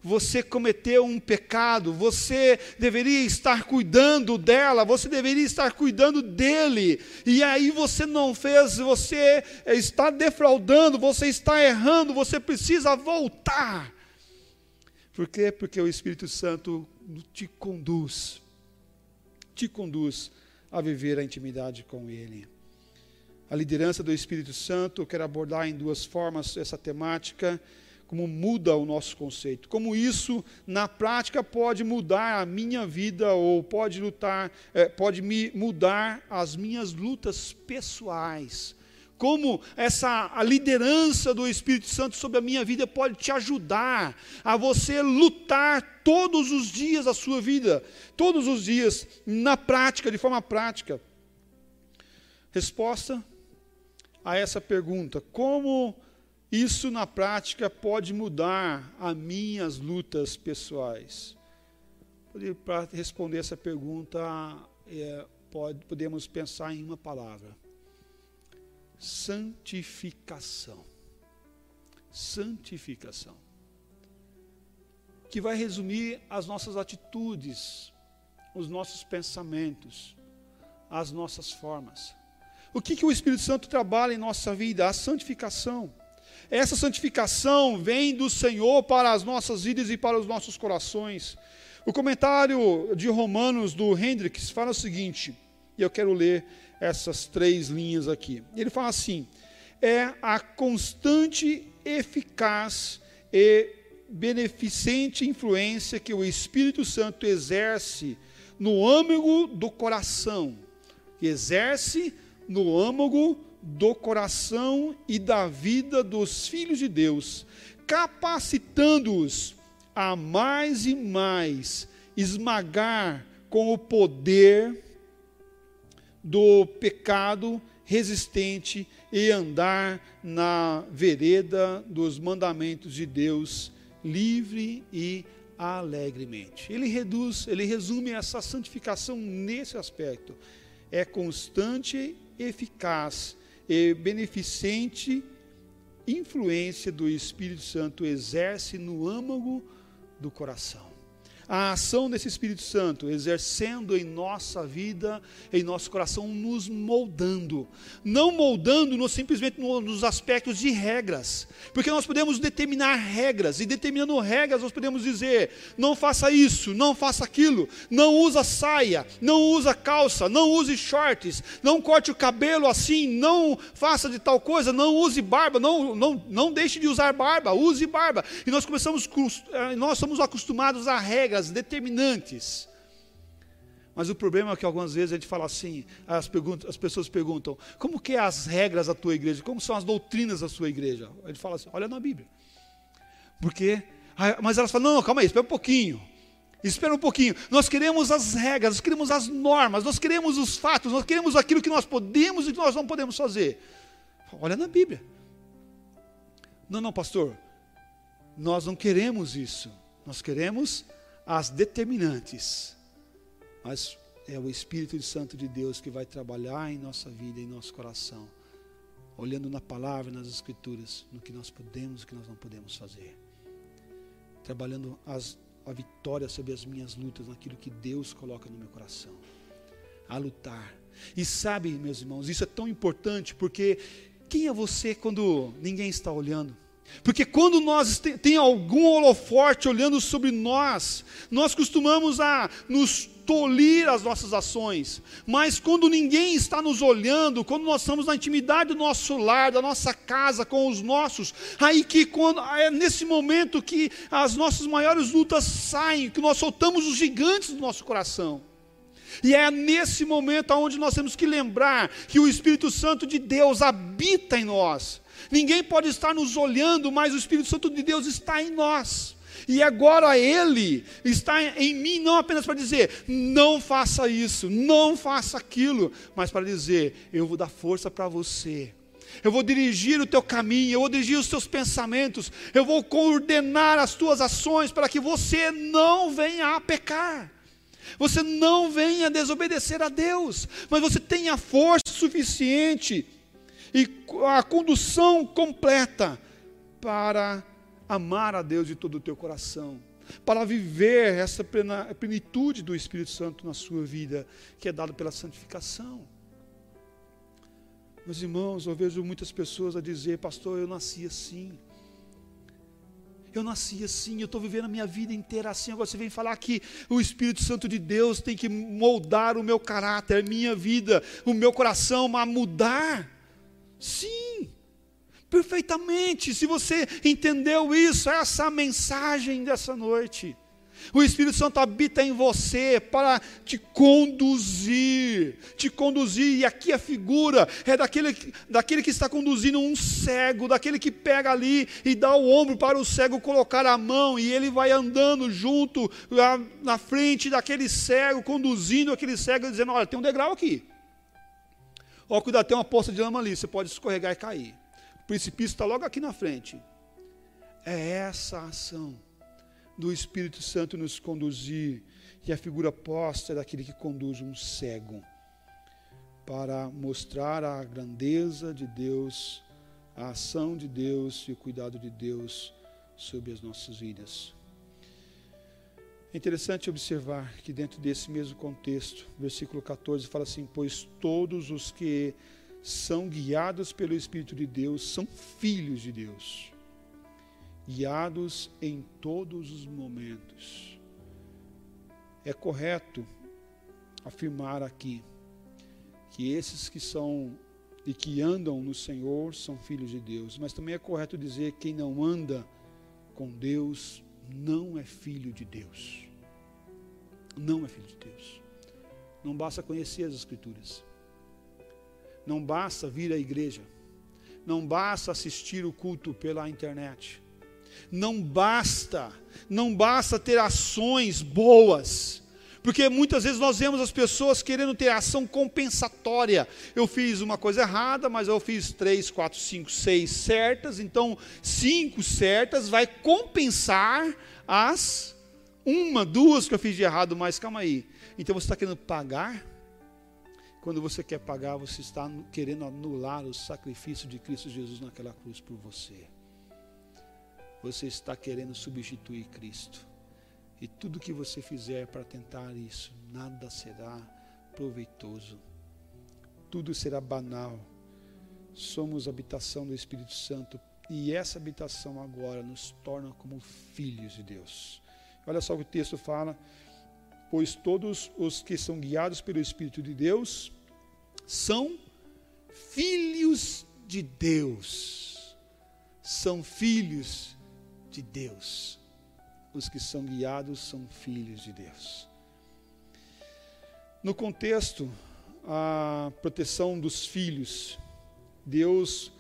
Você 0.02 0.43
cometeu 0.43 1.06
um 1.06 1.17
pecado, 1.17 1.93
você 1.93 2.60
deveria 2.78 3.26
estar 3.26 3.63
cuidando 3.63 4.38
dela, 4.38 4.84
você 4.84 5.08
deveria 5.08 5.45
estar 5.45 5.71
cuidando 5.71 6.21
dele, 6.21 6.99
e 7.26 7.41
aí 7.41 7.71
você 7.71 8.06
não 8.06 8.36
fez, 8.36 8.80
você 8.80 9.41
está 9.65 10.10
defraudando, 10.10 10.99
você 10.99 11.28
está 11.28 11.63
errando, 11.63 12.13
você 12.13 12.38
precisa 12.38 12.97
voltar. 12.97 13.93
Por 15.13 15.26
quê? 15.26 15.54
Porque 15.54 15.80
o 15.80 15.88
Espírito 15.88 16.28
Santo 16.28 16.86
te 17.32 17.47
conduz, 17.47 18.41
te 19.56 19.69
conduz 19.69 20.32
a 20.69 20.82
viver 20.82 21.17
a 21.17 21.23
intimidade 21.23 21.84
com 21.84 22.10
Ele 22.10 22.52
a 23.53 23.55
liderança 23.55 24.01
do 24.01 24.11
Espírito 24.11 24.51
Santo. 24.51 25.03
Eu 25.03 25.05
quero 25.05 25.23
abordar 25.23 25.67
em 25.67 25.75
duas 25.75 26.03
formas 26.03 26.57
essa 26.57 26.75
temática, 26.75 27.61
como 28.07 28.27
muda 28.27 28.75
o 28.75 28.83
nosso 28.83 29.15
conceito, 29.15 29.69
como 29.69 29.95
isso 29.95 30.43
na 30.65 30.87
prática 30.87 31.43
pode 31.43 31.83
mudar 31.83 32.41
a 32.41 32.47
minha 32.47 32.87
vida 32.87 33.31
ou 33.33 33.61
pode 33.61 34.01
lutar, 34.01 34.51
é, 34.73 34.85
pode 34.85 35.21
me 35.21 35.51
mudar 35.53 36.25
as 36.31 36.55
minhas 36.55 36.93
lutas 36.93 37.53
pessoais. 37.53 38.75
Como 39.19 39.61
essa 39.77 40.31
a 40.33 40.41
liderança 40.41 41.31
do 41.31 41.47
Espírito 41.47 41.85
Santo 41.85 42.15
sobre 42.15 42.39
a 42.39 42.41
minha 42.41 42.65
vida 42.65 42.87
pode 42.87 43.13
te 43.13 43.31
ajudar 43.31 44.19
a 44.43 44.57
você 44.57 44.99
lutar 45.03 46.01
todos 46.03 46.51
os 46.51 46.71
dias 46.71 47.05
da 47.05 47.13
sua 47.13 47.39
vida, 47.39 47.83
todos 48.17 48.47
os 48.47 48.63
dias, 48.63 49.07
na 49.27 49.55
prática, 49.55 50.11
de 50.11 50.17
forma 50.17 50.41
prática. 50.41 50.99
Resposta: 52.51 53.23
a 54.23 54.38
essa 54.38 54.62
pergunta: 54.62 55.19
como 55.19 55.95
isso 56.51 56.89
na 56.91 57.05
prática 57.05 57.69
pode 57.69 58.13
mudar 58.13 58.95
as 58.99 59.15
minhas 59.15 59.77
lutas 59.77 60.38
pessoais? 60.38 61.36
Para 62.65 62.88
responder 62.91 63.38
essa 63.38 63.57
pergunta, 63.57 64.19
é, 64.88 65.25
pode, 65.51 65.86
podemos 65.86 66.25
pensar 66.27 66.73
em 66.73 66.83
uma 66.83 66.97
palavra: 66.97 67.55
santificação. 68.97 70.86
Santificação. 72.12 73.36
Que 75.29 75.41
vai 75.41 75.55
resumir 75.55 76.21
as 76.29 76.45
nossas 76.45 76.77
atitudes, 76.77 77.91
os 78.53 78.69
nossos 78.69 79.03
pensamentos, 79.03 80.15
as 80.89 81.12
nossas 81.12 81.51
formas. 81.51 82.15
O 82.73 82.81
que, 82.81 82.95
que 82.95 83.05
o 83.05 83.12
Espírito 83.12 83.41
Santo 83.43 83.69
trabalha 83.69 84.13
em 84.13 84.17
nossa 84.17 84.55
vida? 84.55 84.88
A 84.88 84.93
santificação. 84.93 85.93
Essa 86.49 86.75
santificação 86.75 87.77
vem 87.77 88.15
do 88.15 88.29
Senhor 88.29 88.81
para 88.83 89.12
as 89.12 89.23
nossas 89.23 89.63
vidas 89.63 89.91
e 89.91 89.97
para 89.97 90.17
os 90.17 90.25
nossos 90.25 90.57
corações. 90.57 91.38
O 91.86 91.93
comentário 91.93 92.95
de 92.95 93.07
Romanos 93.09 93.73
do 93.73 93.97
Hendricks 93.97 94.49
fala 94.49 94.71
o 94.71 94.73
seguinte, 94.73 95.36
e 95.77 95.81
eu 95.83 95.89
quero 95.89 96.13
ler 96.13 96.43
essas 96.79 97.25
três 97.27 97.67
linhas 97.67 98.07
aqui. 98.07 98.41
Ele 98.55 98.69
fala 98.71 98.88
assim: 98.88 99.27
é 99.79 100.13
a 100.21 100.39
constante, 100.39 101.67
eficaz 101.86 102.99
e 103.31 103.69
beneficente 104.09 105.27
influência 105.27 105.99
que 105.99 106.13
o 106.13 106.23
Espírito 106.23 106.83
Santo 106.83 107.25
exerce 107.25 108.17
no 108.57 108.88
âmago 108.88 109.47
do 109.47 109.69
coração, 109.69 110.57
exerce 111.21 112.13
no 112.47 112.79
âmago 112.79 113.38
do 113.62 113.95
coração 113.95 114.95
e 115.08 115.17
da 115.17 115.47
vida 115.47 116.03
dos 116.03 116.47
filhos 116.47 116.79
de 116.79 116.88
Deus, 116.88 117.45
capacitando-os 117.88 119.56
a 119.95 120.15
mais 120.15 120.86
e 120.86 120.95
mais 120.95 121.88
esmagar 122.17 123.25
com 123.49 123.71
o 123.71 123.77
poder 123.77 124.84
do 126.23 126.65
pecado 126.65 127.62
resistente 127.86 128.88
e 129.12 129.29
andar 129.29 130.01
na 130.23 130.84
vereda 130.91 131.84
dos 131.88 132.17
mandamentos 132.17 132.93
de 132.93 133.06
Deus 133.06 133.71
livre 134.03 134.84
e 134.91 135.25
alegremente. 135.58 136.71
Ele 136.71 136.88
reduz, 136.88 137.47
ele 137.47 137.65
resume 137.65 138.12
essa 138.12 138.41
santificação 138.41 139.15
nesse 139.15 139.77
aspecto. 139.77 140.36
É 140.91 141.06
constante, 141.06 142.15
eficaz 142.43 143.36
e 143.67 143.93
beneficente 143.93 145.23
influência 146.08 146.91
do 146.91 147.10
Espírito 147.10 147.62
Santo 147.62 148.06
exerce 148.06 148.77
no 148.77 149.08
âmago 149.08 149.63
do 150.19 150.29
coração 150.29 150.92
a 151.47 151.71
ação 151.71 152.10
desse 152.10 152.27
Espírito 152.27 152.62
Santo 152.62 153.10
exercendo 153.10 153.97
em 153.97 154.03
nossa 154.03 154.65
vida, 154.65 155.21
em 155.51 155.63
nosso 155.63 155.89
coração, 155.91 156.27
nos 156.27 156.69
moldando. 156.69 157.67
Não 158.03 158.32
moldando-nos 158.32 159.12
simplesmente 159.12 159.60
nos 159.60 160.03
aspectos 160.03 160.58
de 160.58 160.69
regras, 160.69 161.47
porque 161.73 161.89
nós 161.89 162.06
podemos 162.06 162.39
determinar 162.39 162.95
regras, 162.95 163.60
e 163.60 163.65
determinando 163.65 164.17
regras, 164.19 164.62
nós 164.62 164.71
podemos 164.71 165.03
dizer: 165.03 165.51
não 165.77 165.95
faça 165.95 166.32
isso, 166.32 166.73
não 166.73 166.95
faça 166.95 167.23
aquilo, 167.23 167.67
não 167.89 168.13
usa 168.15 168.43
saia, 168.43 169.06
não 169.21 169.41
usa 169.41 169.73
calça, 169.73 170.29
não 170.29 170.49
use 170.49 170.77
shorts, 170.77 171.43
não 171.62 171.82
corte 171.82 172.12
o 172.12 172.15
cabelo 172.15 172.67
assim, 172.67 173.08
não 173.08 173.58
faça 173.73 174.10
de 174.10 174.19
tal 174.19 174.39
coisa, 174.39 174.71
não 174.71 174.95
use 174.95 175.21
barba, 175.21 175.60
não, 175.60 175.95
não, 175.95 176.23
não 176.29 176.51
deixe 176.51 176.79
de 176.79 176.88
usar 176.88 177.13
barba, 177.13 177.51
use 177.53 177.86
barba. 177.86 178.23
E 178.45 178.51
nós 178.51 178.65
começamos, 178.65 179.10
eh, 179.51 179.75
nós 179.75 179.97
somos 179.97 180.19
acostumados 180.19 180.88
a 180.88 180.99
regras 180.99 181.32
regras 181.33 181.49
determinantes. 181.49 182.69
Mas 183.95 184.09
o 184.09 184.15
problema 184.15 184.51
é 184.51 184.55
que 184.55 184.65
algumas 184.65 184.93
vezes 184.93 185.11
a 185.11 185.15
gente 185.15 185.27
fala 185.27 185.45
assim, 185.45 185.85
as, 186.07 186.29
as 186.67 186.77
pessoas 186.77 187.09
perguntam, 187.09 187.57
como 187.77 187.99
que 187.99 188.13
é 188.13 188.19
as 188.19 188.45
regras 188.45 188.87
da 188.87 188.95
tua 188.95 189.13
igreja? 189.13 189.43
Como 189.43 189.61
são 189.61 189.75
as 189.75 189.83
doutrinas 189.83 190.39
da 190.39 190.49
sua 190.49 190.69
igreja? 190.69 191.11
A 191.23 191.27
gente 191.27 191.39
fala 191.39 191.55
assim, 191.55 191.69
olha 191.71 191.87
na 191.87 191.99
Bíblia. 191.99 192.27
Porque, 193.39 193.83
mas 194.41 194.57
elas 194.57 194.71
falam, 194.71 194.95
não 194.95 195.03
calma 195.03 195.21
aí, 195.21 195.27
espera 195.27 195.43
um 195.43 195.47
pouquinho. 195.49 196.01
Espera 196.63 196.93
um 196.93 196.97
pouquinho. 196.97 197.35
Nós 197.51 197.67
queremos 197.67 198.09
as 198.09 198.33
regras, 198.33 198.75
nós 198.75 198.81
queremos 198.81 199.11
as 199.11 199.27
normas, 199.27 199.83
nós 199.83 199.99
queremos 199.99 200.37
os 200.37 200.57
fatos, 200.57 200.91
nós 200.91 201.03
queremos 201.03 201.35
aquilo 201.35 201.61
que 201.61 201.69
nós 201.69 201.85
podemos 201.85 202.47
e 202.47 202.51
que 202.51 202.57
nós 202.57 202.73
não 202.73 202.87
podemos 202.87 203.17
fazer. 203.17 203.61
Olha 204.41 204.55
na 204.55 204.67
Bíblia. 204.67 205.03
Não, 206.69 206.81
não, 206.81 206.93
pastor. 206.93 207.37
Nós 208.35 208.65
não 208.65 208.75
queremos 208.75 209.35
isso. 209.35 209.69
Nós 210.05 210.21
queremos 210.21 210.85
as 211.25 211.49
determinantes, 211.49 212.75
mas 213.63 213.97
é 214.27 214.38
o 214.39 214.49
Espírito 214.49 215.01
Santo 215.01 215.36
de 215.36 215.47
Deus 215.47 215.79
que 215.81 215.89
vai 215.89 216.05
trabalhar 216.05 216.71
em 216.71 216.77
nossa 216.77 217.09
vida, 217.09 217.39
em 217.39 217.47
nosso 217.47 217.73
coração, 217.73 218.27
olhando 219.17 219.49
na 219.49 219.62
palavra, 219.62 220.12
nas 220.12 220.27
Escrituras, 220.27 221.05
no 221.12 221.19
que 221.19 221.31
nós 221.31 221.49
podemos 221.49 222.01
e 222.01 222.03
o 222.05 222.07
que 222.07 222.15
nós 222.15 222.27
não 222.27 222.36
podemos 222.36 222.75
fazer, 222.75 223.17
trabalhando 224.43 224.97
as, 225.05 225.38
a 225.65 225.71
vitória 225.71 226.27
sobre 226.27 226.53
as 226.53 226.65
minhas 226.65 226.95
lutas, 226.95 227.27
naquilo 227.27 227.55
que 227.55 227.69
Deus 227.69 228.13
coloca 228.13 228.49
no 228.49 228.57
meu 228.57 228.67
coração, 228.67 229.13
a 230.09 230.17
lutar. 230.17 230.75
E 231.15 231.25
sabe, 231.25 231.71
meus 231.71 232.01
irmãos, 232.01 232.29
isso 232.29 232.43
é 232.43 232.47
tão 232.47 232.67
importante 232.67 233.33
porque 233.33 233.79
quem 234.29 234.47
é 234.47 234.53
você 234.53 234.93
quando 234.93 235.53
ninguém 235.62 235.89
está 235.89 236.12
olhando? 236.12 236.55
Porque 237.03 237.25
quando 237.25 237.59
nós 237.59 237.99
tem, 237.99 238.17
tem 238.17 238.37
algum 238.37 238.85
holoforte 238.85 239.67
olhando 239.67 239.99
sobre 239.99 240.31
nós, 240.31 241.03
nós 241.29 241.53
costumamos 241.53 242.19
a 242.19 242.49
nos 242.69 243.09
tolir 243.25 243.89
as 243.89 244.03
nossas 244.03 244.33
ações. 244.33 245.01
Mas 245.25 245.59
quando 245.59 245.89
ninguém 245.89 246.35
está 246.35 246.61
nos 246.61 246.81
olhando, 246.81 247.43
quando 247.43 247.63
nós 247.63 247.81
estamos 247.81 248.05
na 248.05 248.15
intimidade 248.15 248.69
do 248.69 248.75
nosso 248.75 249.17
lar, 249.17 249.51
da 249.51 249.61
nossa 249.61 249.93
casa, 249.93 250.45
com 250.45 250.67
os 250.67 250.81
nossos, 250.81 251.33
aí 251.59 251.83
que 251.83 252.05
quando 252.05 252.39
é 252.41 252.69
nesse 252.69 253.05
momento 253.05 253.61
que 253.61 253.91
as 254.11 254.35
nossas 254.35 254.67
maiores 254.67 255.11
lutas 255.11 255.43
saem, 255.43 256.09
que 256.09 256.21
nós 256.21 256.37
soltamos 256.37 256.85
os 256.85 256.95
gigantes 256.95 257.49
do 257.51 257.61
nosso 257.61 257.83
coração. 257.83 258.41
E 259.23 259.35
é 259.35 259.51
nesse 259.51 260.05
momento 260.05 260.51
onde 260.53 260.79
nós 260.79 260.95
temos 260.95 261.15
que 261.15 261.25
lembrar 261.25 261.89
que 262.07 262.19
o 262.19 262.27
Espírito 262.27 262.71
Santo 262.71 263.05
de 263.05 263.19
Deus 263.19 263.61
habita 263.61 264.39
em 264.39 264.45
nós. 264.45 265.02
Ninguém 265.31 265.63
pode 265.63 265.88
estar 265.88 266.13
nos 266.13 266.38
olhando, 266.38 266.91
mas 266.91 267.13
o 267.13 267.17
Espírito 267.17 267.49
Santo 267.49 267.69
de 267.69 267.83
Deus 267.83 268.05
está 268.05 268.41
em 268.41 268.51
nós. 268.51 269.15
E 269.47 269.62
agora 269.62 270.17
Ele 270.17 270.86
está 271.03 271.41
em 271.57 271.73
mim, 271.73 271.99
não 271.99 272.15
apenas 272.15 272.45
para 272.45 272.53
dizer, 272.53 273.03
não 273.07 273.59
faça 273.59 274.07
isso, 274.07 274.49
não 274.49 274.95
faça 274.95 275.38
aquilo, 275.38 275.91
mas 276.15 276.31
para 276.31 276.45
dizer, 276.45 277.09
eu 277.12 277.27
vou 277.27 277.38
dar 277.38 277.49
força 277.49 277.91
para 277.91 278.07
você. 278.07 278.73
Eu 279.23 279.31
vou 279.31 279.43
dirigir 279.43 279.99
o 280.01 280.07
teu 280.07 280.23
caminho, 280.23 280.73
eu 280.73 280.79
vou 280.79 280.89
dirigir 280.89 281.19
os 281.19 281.27
teus 281.27 281.45
pensamentos, 281.45 282.31
eu 282.53 282.65
vou 282.65 282.83
coordenar 282.83 283.77
as 283.77 283.93
tuas 283.93 284.21
ações 284.21 284.71
para 284.71 284.89
que 284.89 284.99
você 284.99 285.51
não 285.51 286.12
venha 286.12 286.55
a 286.55 286.62
pecar. 286.62 287.31
Você 287.99 288.23
não 288.23 288.71
venha 288.71 289.09
desobedecer 289.09 289.81
a 289.81 289.89
Deus, 289.89 290.47
mas 290.69 290.81
você 290.81 290.99
tenha 290.99 291.38
força 291.38 291.83
suficiente 291.88 293.05
e 293.73 294.05
a 294.27 294.43
condução 294.43 295.25
completa 295.25 296.19
para 296.79 297.43
amar 297.88 298.36
a 298.36 298.41
Deus 298.41 298.67
de 298.67 298.75
todo 298.75 298.95
o 298.95 298.99
teu 298.99 299.15
coração, 299.15 299.81
para 300.25 300.45
viver 300.45 301.13
essa 301.15 301.43
plenitude 301.43 302.62
do 302.62 302.75
Espírito 302.75 303.09
Santo 303.09 303.47
na 303.47 303.53
sua 303.53 303.83
vida, 303.83 304.27
que 304.59 304.69
é 304.69 304.71
dado 304.71 304.93
pela 304.93 305.12
santificação. 305.12 306.01
Meus 308.05 308.21
irmãos, 308.21 308.67
eu 308.67 308.75
vejo 308.75 309.03
muitas 309.03 309.31
pessoas 309.31 309.77
a 309.77 309.81
dizer, 309.81 310.17
pastor, 310.17 310.59
eu 310.59 310.67
nasci 310.67 311.05
assim. 311.05 311.57
Eu 313.33 313.41
nasci 313.41 313.83
assim, 313.83 314.19
eu 314.19 314.25
estou 314.25 314.39
vivendo 314.39 314.65
a 314.65 314.67
minha 314.67 314.86
vida 314.86 315.13
inteira 315.13 315.49
assim. 315.49 315.71
Agora 315.71 315.88
você 315.88 315.97
vem 315.97 316.09
falar 316.09 316.36
que 316.38 316.62
o 316.89 316.99
Espírito 316.99 317.41
Santo 317.41 317.67
de 317.67 317.79
Deus 317.79 318.21
tem 318.21 318.36
que 318.36 318.49
moldar 318.49 319.38
o 319.38 319.43
meu 319.43 319.59
caráter, 319.59 320.23
a 320.23 320.27
minha 320.27 320.53
vida, 320.53 321.01
o 321.25 321.33
meu 321.33 321.51
coração 321.51 322.15
a 322.15 322.25
mudar. 322.25 323.12
Sim, 323.83 324.49
perfeitamente. 325.29 326.33
Se 326.33 326.45
você 326.45 326.87
entendeu 327.03 327.75
isso, 327.75 328.09
essa 328.09 328.45
é 328.45 328.49
mensagem 328.49 329.43
dessa 329.43 329.75
noite. 329.75 330.37
O 330.93 331.03
Espírito 331.03 331.35
Santo 331.35 331.59
habita 331.59 332.01
em 332.01 332.13
você 332.13 332.79
para 332.79 333.21
te 333.43 333.57
conduzir, 333.57 335.37
te 335.57 335.69
conduzir, 335.69 336.39
e 336.39 336.45
aqui 336.45 336.71
a 336.71 336.79
figura 336.79 337.45
é 337.65 337.75
daquele, 337.75 338.15
daquele 338.49 338.81
que 338.81 338.89
está 338.89 339.09
conduzindo 339.09 339.59
um 339.59 339.75
cego, 339.75 340.47
daquele 340.47 340.79
que 340.79 340.89
pega 340.89 341.33
ali 341.33 341.67
e 341.83 341.93
dá 341.93 342.15
o 342.15 342.29
ombro 342.29 342.55
para 342.55 342.77
o 342.77 342.85
cego 342.85 343.19
colocar 343.19 343.65
a 343.65 343.77
mão, 343.77 344.17
e 344.17 344.31
ele 344.31 344.49
vai 344.49 344.71
andando 344.71 345.29
junto 345.29 345.91
na 346.61 346.77
frente 346.77 347.29
daquele 347.29 347.67
cego, 347.67 348.23
conduzindo 348.23 348.93
aquele 348.93 349.17
cego, 349.17 349.51
dizendo: 349.51 349.73
Olha, 349.73 349.85
tem 349.85 349.99
um 349.99 350.01
degrau 350.01 350.31
aqui. 350.31 350.63
Ó, 352.09 352.19
cuidado, 352.21 352.45
tem 352.45 352.57
uma 352.57 352.63
poça 352.63 352.91
de 352.91 353.01
lama 353.01 353.19
ali, 353.19 353.35
você 353.35 353.47
pode 353.47 353.69
escorregar 353.69 354.11
e 354.11 354.15
cair. 354.15 354.55
O 355.03 355.07
precipício 355.07 355.53
está 355.53 355.65
logo 355.65 355.85
aqui 355.85 355.99
na 355.99 356.13
frente. 356.13 356.61
É 357.65 357.89
essa 357.91 358.41
ação 358.45 358.99
do 359.77 359.91
Espírito 359.91 360.41
Santo 360.41 360.77
nos 360.77 360.99
conduzir, 360.99 361.83
e 362.25 362.31
a 362.31 362.37
figura 362.37 362.71
posta 362.71 363.33
é 363.33 363.35
daquele 363.35 363.63
que 363.63 363.73
conduz 363.73 364.21
um 364.21 364.35
cego, 364.35 365.01
para 366.25 366.69
mostrar 366.69 367.43
a 367.43 367.63
grandeza 367.63 368.53
de 368.53 368.67
Deus, 368.67 369.43
a 369.95 370.09
ação 370.09 370.55
de 370.55 370.67
Deus 370.67 371.25
e 371.27 371.33
o 371.33 371.35
cuidado 371.35 371.77
de 371.77 371.89
Deus 371.89 372.53
sobre 372.95 373.31
as 373.31 373.41
nossas 373.41 373.77
vidas. 373.77 374.33
É 376.13 376.17
interessante 376.17 376.69
observar 376.69 377.34
que, 377.38 377.52
dentro 377.52 377.82
desse 377.82 378.12
mesmo 378.12 378.38
contexto, 378.38 379.10
versículo 379.17 379.62
14 379.62 380.08
fala 380.08 380.23
assim: 380.23 380.47
Pois 380.54 380.88
todos 381.02 381.49
os 381.49 381.71
que 381.71 382.13
são 382.62 383.10
guiados 383.10 383.73
pelo 383.73 383.93
Espírito 383.93 384.36
de 384.36 384.45
Deus 384.45 384.88
são 384.88 385.06
filhos 385.06 385.82
de 385.82 385.91
Deus 385.91 386.54
guiados 387.67 388.52
em 388.62 388.84
todos 388.99 389.52
os 389.52 389.65
momentos. 389.65 390.80
É 392.26 392.34
correto 392.34 393.06
afirmar 394.04 394.62
aqui 394.62 395.04
que 396.12 396.32
esses 396.34 396.69
que 396.69 396.80
são 396.80 397.38
e 397.86 397.93
que 397.93 398.21
andam 398.21 398.62
no 398.62 398.73
Senhor 398.73 399.36
são 399.36 399.58
filhos 399.58 399.89
de 399.89 399.99
Deus, 399.99 400.38
mas 400.38 400.54
também 400.54 400.76
é 400.76 400.80
correto 400.80 401.17
dizer 401.17 401.52
que 401.54 401.60
quem 401.60 401.73
não 401.73 402.04
anda 402.04 402.45
com 403.13 403.30
Deus 403.30 404.02
não 404.29 404.77
é 404.77 404.83
filho 404.83 405.31
de 405.33 405.45
Deus. 405.45 406.05
Não 407.38 407.65
é 407.65 407.67
filho 407.67 407.88
de 407.88 407.95
Deus. 407.95 408.41
Não 409.23 409.36
basta 409.36 409.62
conhecer 409.62 410.03
as 410.03 410.13
Escrituras. 410.13 410.83
Não 412.25 412.43
basta 412.43 412.89
vir 412.89 413.12
à 413.12 413.17
igreja. 413.17 413.62
Não 414.45 414.65
basta 414.65 415.12
assistir 415.12 415.65
o 415.65 415.71
culto 415.71 416.13
pela 416.13 416.49
internet 416.49 417.21
Não 417.89 418.21
basta, 418.21 419.12
não 419.49 419.75
basta 419.75 420.19
ter 420.19 420.38
ações 420.38 421.21
boas. 421.21 422.22
Porque 422.63 422.88
muitas 422.88 423.26
vezes 423.26 423.39
nós 423.39 423.60
vemos 423.60 423.82
as 423.82 423.91
pessoas 423.91 424.41
querendo 424.41 424.73
ter 424.73 424.88
ação 424.88 425.28
compensatória. 425.28 426.47
Eu 426.73 426.88
fiz 426.88 427.19
uma 427.19 427.38
coisa 427.38 427.62
errada, 427.62 428.08
mas 428.08 428.30
eu 428.30 428.39
fiz 428.39 428.71
três, 428.71 429.12
quatro, 429.12 429.38
cinco, 429.38 429.69
seis 429.69 430.10
certas, 430.10 430.80
então 430.80 431.17
cinco 431.41 432.02
certas 432.02 432.69
vai 432.69 432.88
compensar 432.88 434.15
as 434.47 435.13
uma, 435.65 436.06
duas 436.06 436.47
que 436.47 436.54
eu 436.54 436.60
fiz 436.60 436.76
de 436.76 436.84
errado, 436.84 437.15
mas 437.15 437.38
calma 437.38 437.60
aí. 437.60 437.86
Então 438.17 438.34
você 438.34 438.45
está 438.45 438.56
querendo 438.56 438.78
pagar? 438.78 439.45
Quando 440.62 440.82
você 440.82 441.04
quer 441.04 441.19
pagar, 441.19 441.58
você 441.58 441.82
está 441.82 442.10
querendo 442.32 442.63
anular 442.63 443.26
o 443.26 443.34
sacrifício 443.34 444.08
de 444.08 444.17
Cristo 444.19 444.49
Jesus 444.49 444.80
naquela 444.80 445.12
cruz 445.12 445.41
por 445.41 445.58
você. 445.58 446.08
Você 447.62 447.88
está 447.88 448.15
querendo 448.15 448.56
substituir 448.56 449.26
Cristo. 449.26 449.86
E 450.63 450.67
tudo 450.69 450.97
que 450.97 451.12
você 451.12 451.41
fizer 451.41 451.88
para 451.88 452.06
tentar 452.06 452.54
isso, 452.56 452.93
nada 453.12 453.49
será 453.49 453.97
proveitoso. 454.56 455.38
Tudo 456.49 456.73
será 456.73 457.02
banal. 457.02 457.60
Somos 458.54 459.10
habitação 459.10 459.67
do 459.67 459.76
Espírito 459.76 460.13
Santo 460.13 460.58
e 460.89 461.13
essa 461.13 461.38
habitação 461.38 462.02
agora 462.02 462.41
nos 462.41 462.71
torna 462.82 463.12
como 463.15 463.41
filhos 463.41 464.13
de 464.13 464.23
Deus. 464.23 464.82
Olha 465.28 465.41
só 465.41 465.54
o 465.54 465.58
que 465.58 465.63
o 465.63 465.65
texto 465.65 465.97
fala: 465.97 466.39
pois 467.30 467.56
todos 467.56 468.10
os 468.17 468.41
que 468.41 468.58
são 468.58 468.80
guiados 468.80 469.19
pelo 469.19 469.41
Espírito 469.41 469.82
de 469.82 469.93
Deus 469.93 470.49
são 471.28 471.78
filhos 472.71 473.67
de 473.86 474.02
Deus. 474.02 475.36
São 476.02 476.41
filhos 476.41 477.36
de 477.91 478.02
Deus 478.02 478.82
os 479.53 479.69
que 479.69 479.79
são 479.79 480.03
guiados 480.03 480.59
são 480.59 480.87
filhos 480.87 481.41
de 481.41 481.53
Deus. 481.53 482.07
No 484.03 484.13
contexto, 484.13 484.91
a 485.45 486.11
proteção 486.21 486.79
dos 486.79 487.05
filhos, 487.05 487.77
Deus 488.45 489.11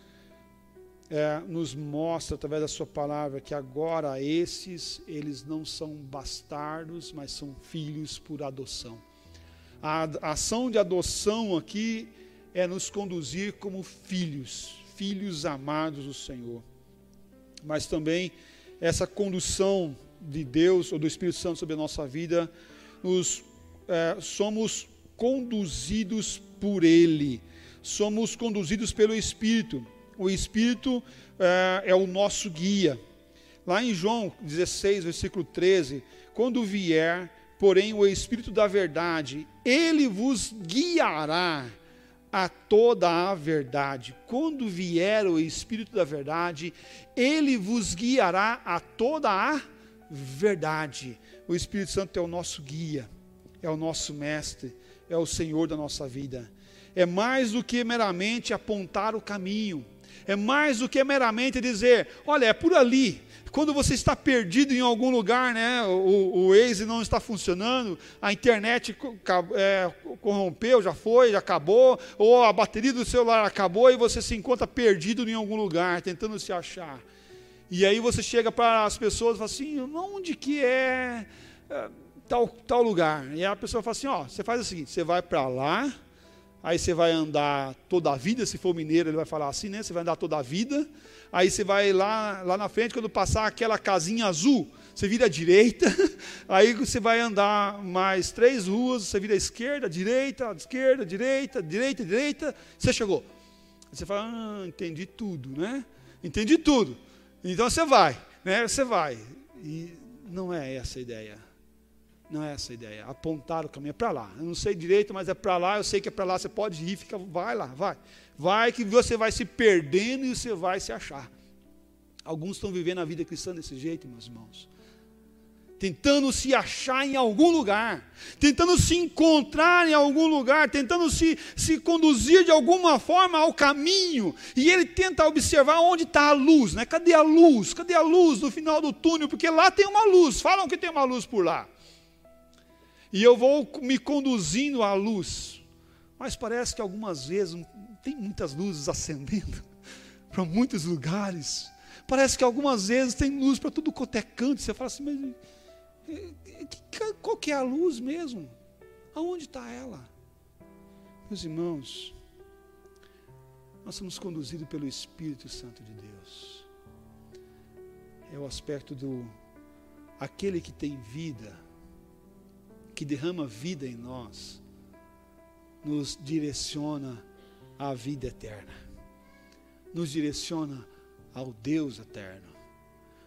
é, 1.09 1.39
nos 1.47 1.75
mostra 1.75 2.35
através 2.35 2.61
da 2.61 2.67
sua 2.67 2.87
palavra 2.87 3.39
que 3.39 3.53
agora 3.53 4.21
esses, 4.21 5.01
eles 5.07 5.43
não 5.45 5.63
são 5.63 5.93
bastardos, 5.95 7.11
mas 7.11 7.31
são 7.31 7.55
filhos 7.61 8.17
por 8.17 8.41
adoção. 8.41 8.99
A, 9.81 10.31
ação 10.31 10.71
de 10.71 10.77
adoção 10.77 11.55
aqui 11.55 12.07
é 12.53 12.65
nos 12.65 12.89
conduzir 12.89 13.53
como 13.53 13.83
filhos, 13.83 14.75
filhos 14.95 15.45
amados 15.45 16.05
do 16.05 16.13
Senhor. 16.13 16.63
Mas 17.63 17.85
também 17.85 18.31
essa 18.81 19.05
condução 19.05 19.95
de 20.27 20.43
Deus 20.43 20.91
ou 20.91 20.99
do 20.99 21.07
Espírito 21.07 21.37
Santo 21.37 21.59
sobre 21.59 21.73
a 21.73 21.77
nossa 21.77 22.07
vida, 22.07 22.51
nos, 23.03 23.43
é, 23.87 24.17
somos 24.19 24.87
conduzidos 25.15 26.41
por 26.59 26.83
Ele, 26.83 27.41
somos 27.81 28.35
conduzidos 28.35 28.91
pelo 28.91 29.13
Espírito. 29.13 29.85
O 30.17 30.29
Espírito 30.29 31.03
é, 31.39 31.83
é 31.87 31.95
o 31.95 32.07
nosso 32.07 32.49
guia. 32.49 32.99
Lá 33.65 33.83
em 33.83 33.93
João 33.93 34.31
16, 34.41 35.05
versículo 35.05 35.43
13, 35.43 36.03
quando 36.33 36.63
vier, 36.63 37.29
porém, 37.59 37.93
o 37.93 38.05
Espírito 38.05 38.51
da 38.51 38.67
verdade, 38.67 39.47
ele 39.63 40.07
vos 40.07 40.53
guiará 40.65 41.65
a 42.31 42.49
toda 42.49 43.29
a 43.29 43.35
verdade. 43.35 44.15
Quando 44.27 44.67
vier 44.67 45.27
o 45.27 45.39
Espírito 45.39 45.91
da 45.91 46.03
verdade, 46.03 46.73
ele 47.15 47.55
vos 47.55 47.93
guiará 47.93 48.59
a 48.65 48.79
toda 48.79 49.29
a 49.29 49.51
verdade. 49.51 49.72
O 51.47 51.55
Espírito 51.55 51.91
Santo 51.91 52.17
é 52.17 52.21
o 52.21 52.27
nosso 52.27 52.61
guia, 52.61 53.09
é 53.61 53.69
o 53.69 53.77
nosso 53.77 54.13
mestre, 54.13 54.75
é 55.09 55.17
o 55.17 55.25
Senhor 55.25 55.67
da 55.67 55.75
nossa 55.75 56.07
vida. 56.07 56.51
É 56.95 57.05
mais 57.05 57.51
do 57.51 57.63
que 57.63 57.83
meramente 57.83 58.53
apontar 58.53 59.15
o 59.15 59.21
caminho, 59.21 59.85
é 60.27 60.35
mais 60.35 60.79
do 60.79 60.89
que 60.89 61.03
meramente 61.03 61.59
dizer: 61.59 62.07
olha, 62.25 62.45
é 62.45 62.53
por 62.53 62.73
ali. 62.73 63.21
Quando 63.51 63.71
você 63.71 63.93
está 63.93 64.15
perdido 64.15 64.73
em 64.73 64.79
algum 64.79 65.11
lugar, 65.11 65.53
né, 65.53 65.83
o, 65.83 66.35
o 66.35 66.49
Waze 66.49 66.85
não 66.85 67.03
está 67.03 67.19
funcionando, 67.19 67.99
a 68.19 68.33
internet 68.33 68.97
é, 69.53 69.91
corrompeu, 70.21 70.81
já 70.81 70.95
foi, 70.95 71.31
já 71.31 71.37
acabou, 71.37 71.99
ou 72.17 72.43
a 72.43 72.51
bateria 72.51 72.91
do 72.91 73.05
celular 73.05 73.45
acabou 73.45 73.91
e 73.91 73.95
você 73.95 74.23
se 74.23 74.35
encontra 74.35 74.65
perdido 74.65 75.29
em 75.29 75.35
algum 75.35 75.55
lugar, 75.55 76.01
tentando 76.01 76.39
se 76.39 76.51
achar. 76.51 76.99
E 77.75 77.87
aí 77.87 77.99
você 77.99 78.21
chega 78.21 78.51
para 78.51 78.85
as 78.85 78.99
pessoas 78.99 79.33
e 79.33 79.39
fala 79.39 79.45
assim, 79.49 79.79
onde 79.79 80.35
que 80.35 80.63
é, 80.63 81.25
é 81.67 81.89
tal, 82.29 82.47
tal 82.47 82.83
lugar? 82.83 83.35
E 83.35 83.43
a 83.43 83.55
pessoa 83.55 83.81
fala 83.81 83.93
assim, 83.93 84.05
ó, 84.05 84.25
você 84.25 84.43
faz 84.43 84.61
o 84.61 84.63
seguinte, 84.63 84.91
você 84.91 85.03
vai 85.03 85.23
para 85.23 85.47
lá, 85.47 85.91
aí 86.61 86.77
você 86.77 86.93
vai 86.93 87.09
andar 87.09 87.73
toda 87.89 88.11
a 88.11 88.15
vida, 88.15 88.45
se 88.45 88.59
for 88.59 88.75
mineiro 88.75 89.09
ele 89.09 89.15
vai 89.15 89.25
falar 89.25 89.47
assim, 89.47 89.69
né? 89.69 89.81
Você 89.81 89.91
vai 89.91 90.03
andar 90.03 90.17
toda 90.17 90.37
a 90.37 90.41
vida, 90.43 90.87
aí 91.31 91.49
você 91.49 91.63
vai 91.63 91.91
lá, 91.91 92.43
lá 92.43 92.59
na 92.59 92.69
frente, 92.69 92.93
quando 92.93 93.09
passar 93.09 93.47
aquela 93.47 93.79
casinha 93.79 94.27
azul, 94.27 94.71
você 94.93 95.07
vira 95.07 95.25
à 95.25 95.27
direita, 95.27 95.87
aí 96.47 96.75
você 96.75 96.99
vai 96.99 97.21
andar 97.21 97.83
mais 97.83 98.31
três 98.31 98.67
ruas, 98.67 99.01
você 99.01 99.19
vira 99.19 99.33
à 99.33 99.37
esquerda, 99.37 99.87
à 99.87 99.89
direita, 99.89 100.47
à 100.47 100.53
esquerda, 100.53 101.01
à 101.01 101.05
direita, 101.07 101.57
à 101.57 101.61
direita, 101.63 102.03
à 102.03 102.05
direita, 102.05 102.55
você 102.77 102.93
chegou. 102.93 103.25
Aí 103.91 103.97
você 103.97 104.05
fala, 104.05 104.29
ah, 104.31 104.67
entendi 104.67 105.07
tudo, 105.07 105.59
né? 105.59 105.83
Entendi 106.23 106.59
tudo. 106.59 106.95
Então 107.43 107.69
você 107.69 107.85
vai, 107.85 108.17
né? 108.43 108.67
Você 108.67 108.83
vai. 108.83 109.17
E 109.63 109.93
não 110.27 110.53
é 110.53 110.75
essa 110.75 110.99
a 110.99 111.01
ideia. 111.01 111.37
Não 112.29 112.43
é 112.43 112.53
essa 112.53 112.71
a 112.71 112.75
ideia. 112.75 113.05
Apontar 113.05 113.65
o 113.65 113.69
caminho 113.69 113.91
é 113.91 113.93
para 113.93 114.11
lá. 114.11 114.31
Eu 114.37 114.43
não 114.43 114.55
sei 114.55 114.73
direito, 114.73 115.13
mas 115.13 115.27
é 115.29 115.33
para 115.33 115.57
lá. 115.57 115.77
Eu 115.77 115.83
sei 115.83 115.99
que 115.99 116.07
é 116.07 116.11
para 116.11 116.25
lá. 116.25 116.39
Você 116.39 116.49
pode 116.49 116.83
ir, 116.83 116.95
fica, 116.95 117.17
vai 117.17 117.55
lá, 117.55 117.67
vai. 117.67 117.97
Vai 118.37 118.71
que 118.71 118.83
você 118.83 119.17
vai 119.17 119.31
se 119.31 119.45
perdendo 119.45 120.25
e 120.25 120.35
você 120.35 120.53
vai 120.53 120.79
se 120.79 120.91
achar. 120.91 121.29
Alguns 122.23 122.57
estão 122.57 122.71
vivendo 122.71 122.99
a 122.99 123.05
vida 123.05 123.23
cristã 123.25 123.53
desse 123.53 123.77
jeito, 123.77 124.07
meus 124.07 124.25
irmãos 124.27 124.73
tentando 125.83 126.31
se 126.31 126.55
achar 126.55 127.05
em 127.05 127.17
algum 127.17 127.51
lugar, 127.51 128.09
tentando 128.39 128.79
se 128.79 128.95
encontrar 128.95 129.85
em 129.85 129.93
algum 129.93 130.27
lugar, 130.27 130.69
tentando 130.69 131.11
se, 131.11 131.37
se 131.57 131.77
conduzir 131.77 132.45
de 132.45 132.51
alguma 132.51 132.97
forma 132.97 133.37
ao 133.37 133.53
caminho, 133.53 134.33
e 134.55 134.71
ele 134.71 134.85
tenta 134.85 135.27
observar 135.27 135.81
onde 135.81 136.03
está 136.03 136.29
a 136.29 136.31
luz, 136.31 136.73
né? 136.73 136.85
cadê 136.85 137.13
a 137.13 137.21
luz? 137.21 137.73
Cadê 137.73 137.93
a 137.95 138.01
luz 138.01 138.39
no 138.39 138.49
final 138.49 138.79
do 138.79 138.93
túnel? 138.93 139.27
Porque 139.27 139.49
lá 139.49 139.69
tem 139.69 139.85
uma 139.85 140.05
luz, 140.05 140.39
falam 140.39 140.69
que 140.69 140.77
tem 140.77 140.89
uma 140.89 141.03
luz 141.03 141.25
por 141.25 141.43
lá. 141.43 141.67
E 143.11 143.21
eu 143.21 143.35
vou 143.35 143.69
me 143.81 143.97
conduzindo 143.97 144.83
à 144.83 144.93
luz, 144.93 145.61
mas 146.17 146.33
parece 146.33 146.73
que 146.73 146.81
algumas 146.81 147.25
vezes 147.25 147.61
tem 148.01 148.15
muitas 148.15 148.55
luzes 148.55 148.87
acendendo 148.87 149.61
para 150.31 150.45
muitos 150.45 150.85
lugares. 150.85 151.69
Parece 152.07 152.37
que 152.37 152.43
algumas 152.45 152.87
vezes 152.87 153.13
tem 153.13 153.37
luz 153.37 153.59
para 153.59 153.69
tudo 153.69 153.91
quanto 153.91 154.15
é 154.15 154.21
canto. 154.21 154.61
Você 154.61 154.73
fala 154.73 154.87
assim, 154.87 155.03
mas 155.03 155.35
qual 157.21 157.37
que 157.37 157.51
é 157.51 157.55
a 157.55 157.61
luz 157.61 157.99
mesmo? 157.99 158.49
Aonde 159.15 159.45
está 159.45 159.69
ela? 159.69 160.03
Meus 161.29 161.43
irmãos, 161.43 162.15
nós 163.85 163.95
somos 163.95 164.17
conduzidos 164.17 164.67
pelo 164.67 164.87
Espírito 164.87 165.49
Santo 165.49 165.83
de 165.83 165.93
Deus. 165.93 166.65
É 168.31 168.37
o 168.37 168.45
aspecto 168.45 168.95
do 168.95 169.29
aquele 170.19 170.61
que 170.61 170.71
tem 170.71 170.97
vida, 171.01 171.57
que 172.95 173.03
derrama 173.03 173.45
vida 173.45 173.85
em 173.85 173.95
nós, 173.95 174.61
nos 175.83 176.17
direciona 176.21 177.23
à 177.77 177.93
vida 177.93 178.27
eterna, 178.27 178.73
nos 179.93 180.11
direciona 180.11 180.87
ao 181.33 181.51
Deus 181.51 181.99
eterno, 181.99 182.53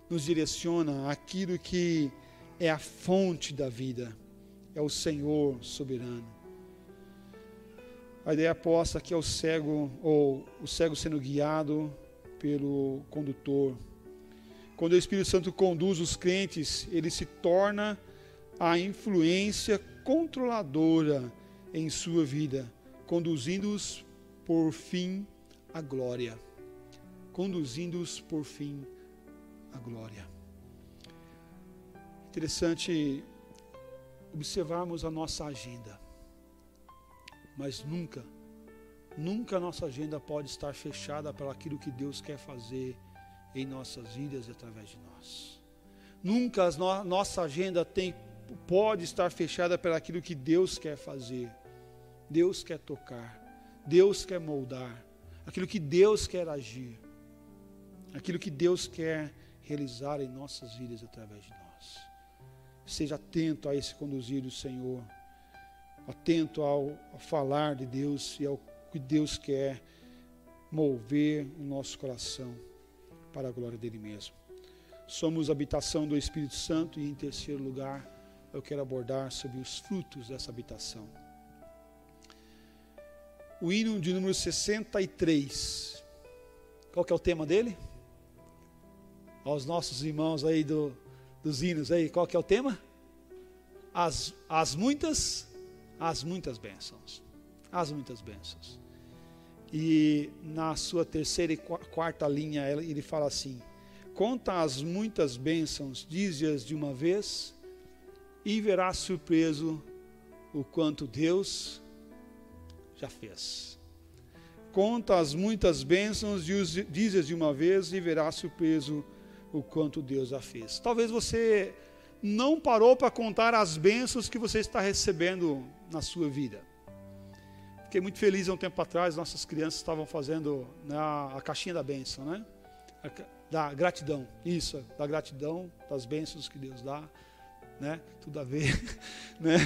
nos 0.09 0.25
direciona 0.25 1.11
àquilo 1.11 1.59
que 1.59 2.11
é 2.59 2.71
a 2.71 2.79
fonte 2.79 3.53
da 3.53 3.69
vida, 3.69 4.17
é 4.75 4.81
o 4.81 4.89
Senhor 4.89 5.63
soberano. 5.63 6.27
A 8.25 8.35
ideia 8.35 8.55
posta 8.55 8.99
aqui 8.99 9.15
é 9.15 9.17
o 9.17 9.23
cego, 9.23 9.91
ou 10.03 10.45
o 10.61 10.67
cego 10.67 10.97
sendo 10.97 11.21
guiado 11.21 11.93
pelo 12.41 13.03
condutor. 13.09 13.77
Quando 14.77 14.93
o 14.93 14.99
Espírito 14.99 15.29
Santo 15.29 15.53
conduz 15.53 16.01
os 16.01 16.17
crentes, 16.17 16.89
ele 16.91 17.11
se 17.11 17.25
torna 17.25 17.99
a 18.59 18.79
influência 18.79 19.79
controladora 20.03 21.33
em 21.73 21.89
sua 21.89 22.25
vida, 22.25 22.71
conduzindo-os 23.07 24.05
por 24.45 24.73
fim 24.73 25.27
à 25.73 25.81
glória. 25.81 26.39
Conduzindo-os 27.33 28.21
por 28.21 28.45
fim 28.45 28.85
à 29.73 29.79
glória. 29.79 30.36
Interessante 32.37 33.25
observarmos 34.35 35.07
a 35.07 35.11
nossa 35.11 35.47
agenda. 35.47 35.99
Mas 37.57 37.83
nunca, 37.83 38.23
nunca 39.17 39.57
a 39.57 39.61
nossa 39.61 39.87
agenda 39.87 40.21
pode 40.21 40.51
estar 40.51 40.75
fechada 40.75 41.33
para 41.33 41.51
aquilo 41.51 41.79
que 41.79 41.91
Deus 41.91 42.21
quer 42.21 42.37
fazer 42.37 42.95
em 43.55 43.65
nossas 43.65 44.15
vidas 44.15 44.49
e 44.49 44.51
através 44.51 44.91
de 44.91 44.99
nós. 44.99 45.63
Nunca 46.23 46.65
a 46.65 46.71
no, 46.73 47.05
nossa 47.05 47.41
agenda 47.41 47.87
tem, 47.87 48.15
pode 48.67 49.03
estar 49.03 49.31
fechada 49.31 49.79
para 49.79 49.97
aquilo 49.97 50.21
que 50.21 50.35
Deus 50.35 50.79
quer 50.79 50.99
fazer. 50.99 51.51
Deus 52.29 52.63
quer 52.63 52.79
tocar, 52.81 53.41
Deus 53.87 54.27
quer 54.27 54.41
moldar, 54.41 55.03
aquilo 55.47 55.67
que 55.67 55.79
Deus 55.79 56.27
quer 56.27 56.47
agir, 56.51 57.01
aquilo 58.13 58.39
que 58.39 58.51
Deus 58.51 58.87
quer 58.87 59.33
realizar 59.63 60.21
em 60.21 60.29
nossas 60.29 60.75
vidas 60.75 61.03
através 61.03 61.43
de 61.43 61.51
nós. 61.51 61.66
Seja 62.87 63.17
atento 63.17 63.69
a 63.69 63.75
esse 63.75 63.95
conduzir 63.95 64.41
do 64.41 64.51
Senhor, 64.51 65.03
atento 66.07 66.63
ao, 66.63 66.91
ao 67.13 67.19
falar 67.19 67.75
de 67.75 67.85
Deus 67.85 68.39
e 68.39 68.47
ao 68.47 68.61
que 68.93 68.99
Deus 68.99 69.37
quer 69.37 69.83
mover 70.71 71.47
o 71.59 71.63
nosso 71.63 71.99
coração 71.99 72.55
para 73.33 73.49
a 73.49 73.53
glória 73.53 73.77
dele 73.77 73.99
mesmo. 73.99 74.35
Somos 75.07 75.51
habitação 75.51 76.07
do 76.07 76.17
Espírito 76.17 76.55
Santo 76.55 76.99
e 76.99 77.09
em 77.09 77.15
terceiro 77.15 77.63
lugar, 77.63 78.05
eu 78.53 78.63
quero 78.63 78.81
abordar 78.81 79.31
sobre 79.31 79.61
os 79.61 79.79
frutos 79.81 80.29
dessa 80.29 80.51
habitação. 80.51 81.09
O 83.61 83.73
hino 83.73 84.01
de 84.01 84.13
número 84.13 84.35
63. 84.35 86.05
Qual 86.93 87.05
que 87.05 87.13
é 87.13 87.17
o 87.17 87.19
tema 87.19 87.47
dele? 87.47 87.77
Aos 89.45 89.65
nossos 89.65 90.03
irmãos 90.03 90.45
aí 90.45 90.65
do, 90.65 90.97
dos 91.47 91.63
hinos 91.63 91.93
aí, 91.93 92.09
qual 92.09 92.27
que 92.27 92.35
é 92.35 92.39
o 92.41 92.43
tema? 92.43 92.77
As, 93.95 94.35
as 94.49 94.75
muitas, 94.75 95.47
as 95.99 96.25
muitas 96.25 96.59
bênçãos. 96.59 97.23
As 97.71 97.93
muitas 97.93 98.21
bênçãos. 98.21 98.81
E 99.73 100.29
na 100.43 100.75
sua 100.75 101.05
terceira 101.05 101.53
e 101.53 101.57
quarta 101.57 102.27
linha 102.27 102.69
ele 102.69 103.01
fala 103.01 103.27
assim: 103.27 103.63
Conta 104.13 104.61
as 104.61 104.83
muitas 104.83 105.37
bênçãos, 105.37 106.05
dize-as 106.09 106.65
de 106.65 106.75
uma 106.75 106.93
vez, 106.93 107.55
e 108.45 108.61
verás 108.61 108.99
surpreso 108.99 109.81
o 110.53 110.65
quanto 110.65 111.07
Deus 111.07 111.81
já 112.97 113.09
fez. 113.09 113.79
Conta 114.73 115.21
as 115.21 115.33
muitas 115.33 115.85
bênçãos, 115.85 116.45
dize-as 116.45 117.29
de 117.29 117.35
uma 117.35 117.55
vez, 117.55 117.93
e 117.93 118.01
verás 118.01 118.35
surpreso 118.35 118.99
o 118.99 119.16
quanto 119.63 120.03
Deus 120.03 120.29
já 120.29 120.41
fez. 120.41 120.79
Talvez 120.79 121.11
você 121.11 121.75
não 122.23 122.59
parou 122.59 122.97
para 122.97 123.11
contar 123.11 123.55
as 123.55 123.77
bênçãos 123.77 124.29
que 124.29 124.39
você 124.39 124.61
está 124.61 124.81
recebendo 124.81 125.65
na 125.91 126.03
sua 126.03 126.29
vida. 126.29 126.61
Fiquei 127.85 128.01
muito 128.01 128.19
feliz 128.19 128.49
há 128.49 128.53
um 128.53 128.57
tempo 128.57 128.81
atrás, 128.83 129.17
nossas 129.17 129.45
crianças 129.45 129.77
estavam 129.77 130.05
fazendo 130.05 130.67
né, 130.85 130.97
a 130.99 131.41
caixinha 131.41 131.75
da 131.75 131.83
bênção, 131.83 132.25
né? 132.25 132.45
Da 133.51 133.73
gratidão, 133.73 134.27
isso, 134.45 134.85
da 134.99 135.07
gratidão, 135.07 135.71
das 135.89 136.05
bênçãos 136.05 136.49
que 136.49 136.59
Deus 136.59 136.83
dá, 136.83 137.09
né? 137.81 138.01
Tudo 138.21 138.41
a 138.41 138.45
ver, 138.45 138.75
né? 139.39 139.57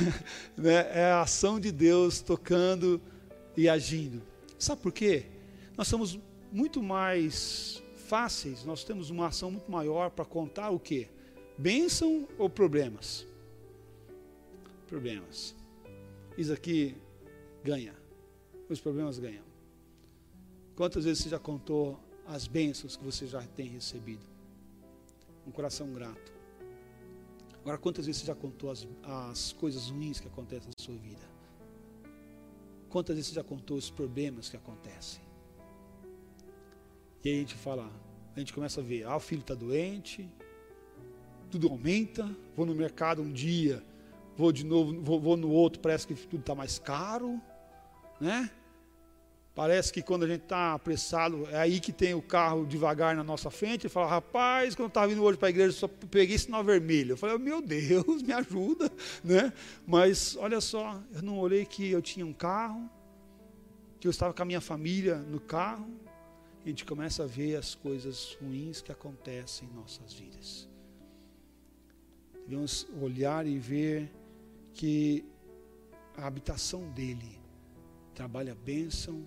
né? 0.56 0.90
É 0.92 1.12
a 1.12 1.22
ação 1.22 1.58
de 1.58 1.72
Deus 1.72 2.20
tocando 2.20 3.00
e 3.56 3.68
agindo. 3.68 4.22
Sabe 4.58 4.82
por 4.82 4.92
quê? 4.92 5.26
Nós 5.76 5.88
somos 5.88 6.18
muito 6.52 6.82
mais 6.82 7.82
fáceis, 8.10 8.64
nós 8.64 8.84
temos 8.84 9.08
uma 9.08 9.28
ação 9.28 9.50
muito 9.50 9.70
maior 9.70 10.10
para 10.10 10.24
contar 10.24 10.70
o 10.70 10.78
quê? 10.78 11.08
Bênção 11.56 12.28
ou 12.36 12.50
problemas? 12.50 13.26
Problemas. 14.88 15.54
Isso 16.36 16.52
aqui 16.52 16.96
ganha 17.62 18.00
os 18.72 18.80
problemas 18.80 19.18
ganham. 19.18 19.44
Quantas 20.76 21.04
vezes 21.04 21.22
você 21.22 21.28
já 21.28 21.38
contou 21.38 21.98
as 22.26 22.46
bênçãos 22.46 22.96
que 22.96 23.04
você 23.04 23.26
já 23.26 23.42
tem 23.42 23.68
recebido? 23.68 24.24
Um 25.46 25.50
coração 25.50 25.92
grato. 25.92 26.32
Agora, 27.60 27.76
quantas 27.76 28.06
vezes 28.06 28.22
você 28.22 28.26
já 28.28 28.34
contou 28.34 28.70
as, 28.70 28.86
as 29.02 29.52
coisas 29.52 29.90
ruins 29.90 30.20
que 30.20 30.28
acontecem 30.28 30.68
na 30.68 30.84
sua 30.84 30.94
vida? 30.96 31.28
Quantas 32.88 33.16
vezes 33.16 33.30
você 33.30 33.34
já 33.34 33.44
contou 33.44 33.76
os 33.76 33.90
problemas 33.90 34.48
que 34.48 34.56
acontecem? 34.56 35.20
E 37.24 37.28
aí 37.28 37.36
a 37.36 37.38
gente 37.38 37.54
fala, 37.54 37.90
a 38.34 38.38
gente 38.38 38.52
começa 38.52 38.80
a 38.80 38.84
ver, 38.84 39.04
ah, 39.04 39.16
o 39.16 39.20
filho 39.20 39.40
está 39.40 39.54
doente, 39.54 40.28
tudo 41.50 41.68
aumenta, 41.68 42.28
vou 42.56 42.64
no 42.64 42.74
mercado 42.74 43.20
um 43.20 43.30
dia, 43.30 43.82
vou 44.36 44.52
de 44.52 44.64
novo, 44.64 45.00
vou, 45.02 45.20
vou 45.20 45.36
no 45.36 45.50
outro, 45.50 45.80
parece 45.80 46.06
que 46.06 46.14
tudo 46.14 46.40
está 46.40 46.54
mais 46.54 46.78
caro, 46.78 47.40
né? 48.20 48.50
Parece 49.54 49.92
que 49.92 50.00
quando 50.00 50.22
a 50.22 50.28
gente 50.28 50.44
está 50.44 50.74
apressado, 50.74 51.46
é 51.50 51.58
aí 51.58 51.80
que 51.80 51.92
tem 51.92 52.14
o 52.14 52.22
carro 52.22 52.64
devagar 52.64 53.16
na 53.16 53.24
nossa 53.24 53.50
frente. 53.50 53.86
E 53.86 53.90
fala, 53.90 54.06
rapaz, 54.06 54.74
quando 54.74 54.84
eu 54.84 54.88
estava 54.88 55.08
vindo 55.08 55.22
hoje 55.22 55.36
para 55.36 55.48
a 55.48 55.50
igreja, 55.50 55.72
só 55.72 55.88
peguei 55.88 56.38
sinal 56.38 56.62
vermelho. 56.62 57.12
Eu 57.12 57.16
falei, 57.16 57.36
meu 57.36 57.60
Deus, 57.60 58.22
me 58.22 58.32
ajuda. 58.32 58.90
Né? 59.24 59.52
Mas 59.86 60.36
olha 60.36 60.60
só, 60.60 61.02
eu 61.12 61.20
não 61.20 61.36
olhei 61.36 61.66
que 61.66 61.90
eu 61.90 62.00
tinha 62.00 62.24
um 62.24 62.32
carro, 62.32 62.88
que 63.98 64.06
eu 64.06 64.10
estava 64.10 64.32
com 64.32 64.40
a 64.40 64.46
minha 64.46 64.60
família 64.60 65.16
no 65.16 65.40
carro. 65.40 65.90
A 66.64 66.68
gente 66.68 66.84
começa 66.84 67.24
a 67.24 67.26
ver 67.26 67.56
as 67.56 67.74
coisas 67.74 68.36
ruins 68.40 68.82
que 68.82 68.92
acontecem 68.92 69.68
em 69.68 69.72
nossas 69.72 70.12
vidas. 70.12 70.68
Devemos 72.46 72.86
olhar 73.00 73.46
e 73.46 73.58
ver 73.58 74.12
que 74.74 75.24
a 76.16 76.26
habitação 76.26 76.90
dele 76.90 77.40
trabalha 78.14 78.54
bênção 78.54 79.26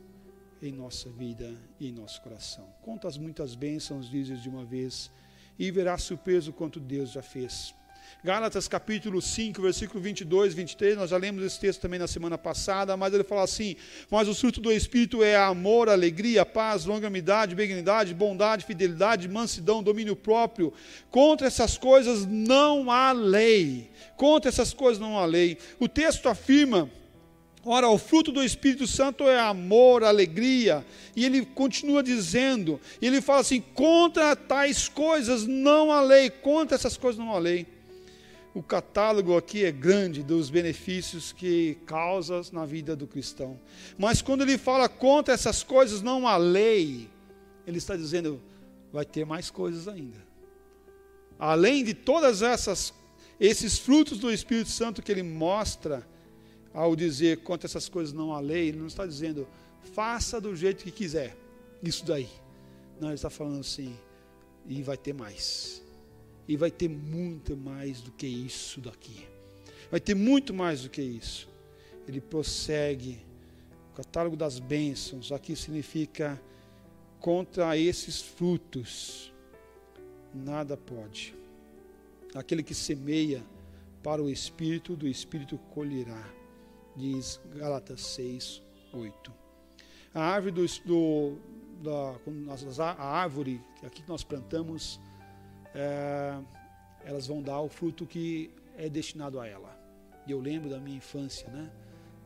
em 0.61 0.71
nossa 0.71 1.09
vida 1.09 1.59
e 1.79 1.87
em 1.87 1.91
nosso 1.91 2.21
coração. 2.21 2.67
Conta 2.81 3.07
as 3.07 3.17
muitas 3.17 3.55
bênçãos, 3.55 4.09
dizes 4.09 4.43
de 4.43 4.49
uma 4.49 4.63
vez, 4.63 5.11
e 5.57 5.71
verás 5.71 6.03
surpreso 6.03 6.53
quanto 6.53 6.79
Deus 6.79 7.11
já 7.11 7.21
fez. 7.21 7.73
Gálatas 8.21 8.67
capítulo 8.67 9.21
5, 9.21 9.61
versículo 9.61 10.01
22, 10.01 10.53
23, 10.53 10.97
nós 10.97 11.09
já 11.09 11.17
lemos 11.17 11.43
esse 11.43 11.59
texto 11.59 11.81
também 11.81 11.99
na 11.99 12.07
semana 12.07 12.37
passada, 12.37 12.97
mas 12.97 13.13
ele 13.13 13.23
fala 13.23 13.43
assim: 13.43 13.75
Mas 14.11 14.27
o 14.27 14.35
fruto 14.35 14.59
do 14.59 14.71
Espírito 14.71 15.23
é 15.23 15.35
amor, 15.35 15.87
alegria, 15.87 16.45
paz, 16.45 16.85
longanimidade, 16.85 17.55
benignidade, 17.55 18.13
bondade, 18.13 18.65
fidelidade, 18.65 19.27
mansidão, 19.27 19.83
domínio 19.83 20.15
próprio. 20.15 20.73
Contra 21.09 21.47
essas 21.47 21.77
coisas 21.77 22.25
não 22.25 22.91
há 22.91 23.11
lei. 23.11 23.89
Contra 24.17 24.49
essas 24.49 24.73
coisas 24.73 24.99
não 24.99 25.17
há 25.17 25.25
lei. 25.25 25.57
O 25.79 25.87
texto 25.87 26.27
afirma 26.27 26.89
Ora, 27.65 27.87
o 27.87 27.97
fruto 27.97 28.29
do 28.29 28.43
Espírito 28.43 28.85
Santo 28.85 29.23
é 29.27 29.39
amor, 29.39 30.03
alegria. 30.03 30.85
E 31.15 31.23
ele 31.23 31.45
continua 31.45 32.03
dizendo, 32.03 32.79
ele 33.01 33.21
fala 33.21 33.39
assim: 33.39 33.61
contra 33.61 34.35
tais 34.35 34.89
coisas 34.89 35.47
não 35.47 35.89
há 35.89 36.01
lei, 36.01 36.29
contra 36.29 36.75
essas 36.75 36.97
coisas 36.97 37.17
não 37.17 37.33
há 37.33 37.39
lei. 37.39 37.65
O 38.53 38.61
catálogo 38.61 39.35
aqui 39.35 39.65
é 39.65 39.71
grande 39.71 40.21
dos 40.21 40.49
benefícios 40.49 41.31
que 41.31 41.75
causa 41.85 42.41
na 42.51 42.65
vida 42.65 42.95
do 42.95 43.07
cristão. 43.07 43.59
Mas 43.97 44.21
quando 44.21 44.43
ele 44.43 44.57
fala 44.57 44.87
contra 44.87 45.33
essas 45.33 45.63
coisas 45.63 46.01
não 46.01 46.27
há 46.27 46.37
lei, 46.37 47.09
ele 47.65 47.77
está 47.77 47.95
dizendo 47.95 48.41
vai 48.91 49.05
ter 49.05 49.25
mais 49.25 49.49
coisas 49.49 49.87
ainda. 49.87 50.23
Além 51.39 51.83
de 51.83 51.93
todas 51.93 52.41
essas 52.41 52.93
esses 53.39 53.77
frutos 53.77 54.19
do 54.19 54.31
Espírito 54.31 54.69
Santo 54.69 55.01
que 55.01 55.11
ele 55.11 55.23
mostra, 55.23 56.07
ao 56.73 56.95
dizer 56.95 57.37
quanto 57.37 57.65
essas 57.65 57.89
coisas 57.89 58.13
não 58.13 58.33
há 58.33 58.39
lei, 58.39 58.69
ele 58.69 58.79
não 58.79 58.87
está 58.87 59.05
dizendo 59.05 59.47
faça 59.93 60.39
do 60.39 60.55
jeito 60.55 60.83
que 60.83 60.91
quiser, 60.91 61.35
isso 61.81 62.05
daí. 62.05 62.29
Não, 62.99 63.09
ele 63.09 63.15
está 63.15 63.29
falando 63.29 63.59
assim, 63.59 63.97
e 64.65 64.81
vai 64.81 64.95
ter 64.95 65.13
mais. 65.13 65.82
E 66.47 66.57
vai 66.57 66.69
ter 66.69 66.89
muito 66.89 67.55
mais 67.55 68.01
do 68.01 68.11
que 68.11 68.27
isso 68.27 68.81
daqui. 68.81 69.27
Vai 69.89 69.99
ter 69.99 70.15
muito 70.15 70.53
mais 70.53 70.83
do 70.83 70.89
que 70.89 71.01
isso. 71.01 71.49
Ele 72.07 72.19
prossegue. 72.19 73.19
O 73.91 73.95
catálogo 73.95 74.35
das 74.35 74.59
bênçãos 74.59 75.31
aqui 75.31 75.55
significa 75.55 76.41
contra 77.19 77.77
esses 77.77 78.21
frutos 78.21 79.31
nada 80.33 80.75
pode. 80.75 81.35
Aquele 82.33 82.63
que 82.63 82.73
semeia 82.73 83.43
para 84.01 84.21
o 84.21 84.29
espírito, 84.29 84.95
do 84.95 85.07
espírito 85.07 85.57
colherá 85.73 86.43
diz 86.95 87.39
Gálatas 87.55 88.01
6, 88.01 88.61
8. 88.93 89.33
A 90.13 90.21
árvore 90.21 90.51
do, 90.51 90.65
do 90.85 91.37
da, 91.81 92.15
a 92.97 93.05
árvore 93.05 93.61
que 93.79 93.85
aqui 93.85 94.03
nós 94.07 94.23
plantamos, 94.23 94.99
é, 95.73 96.39
elas 97.03 97.27
vão 97.27 97.41
dar 97.41 97.59
o 97.59 97.69
fruto 97.69 98.05
que 98.05 98.53
é 98.77 98.89
destinado 98.89 99.39
a 99.39 99.47
ela. 99.47 99.77
E 100.25 100.31
eu 100.31 100.39
lembro 100.39 100.69
da 100.69 100.79
minha 100.79 100.97
infância, 100.97 101.49
né? 101.49 101.69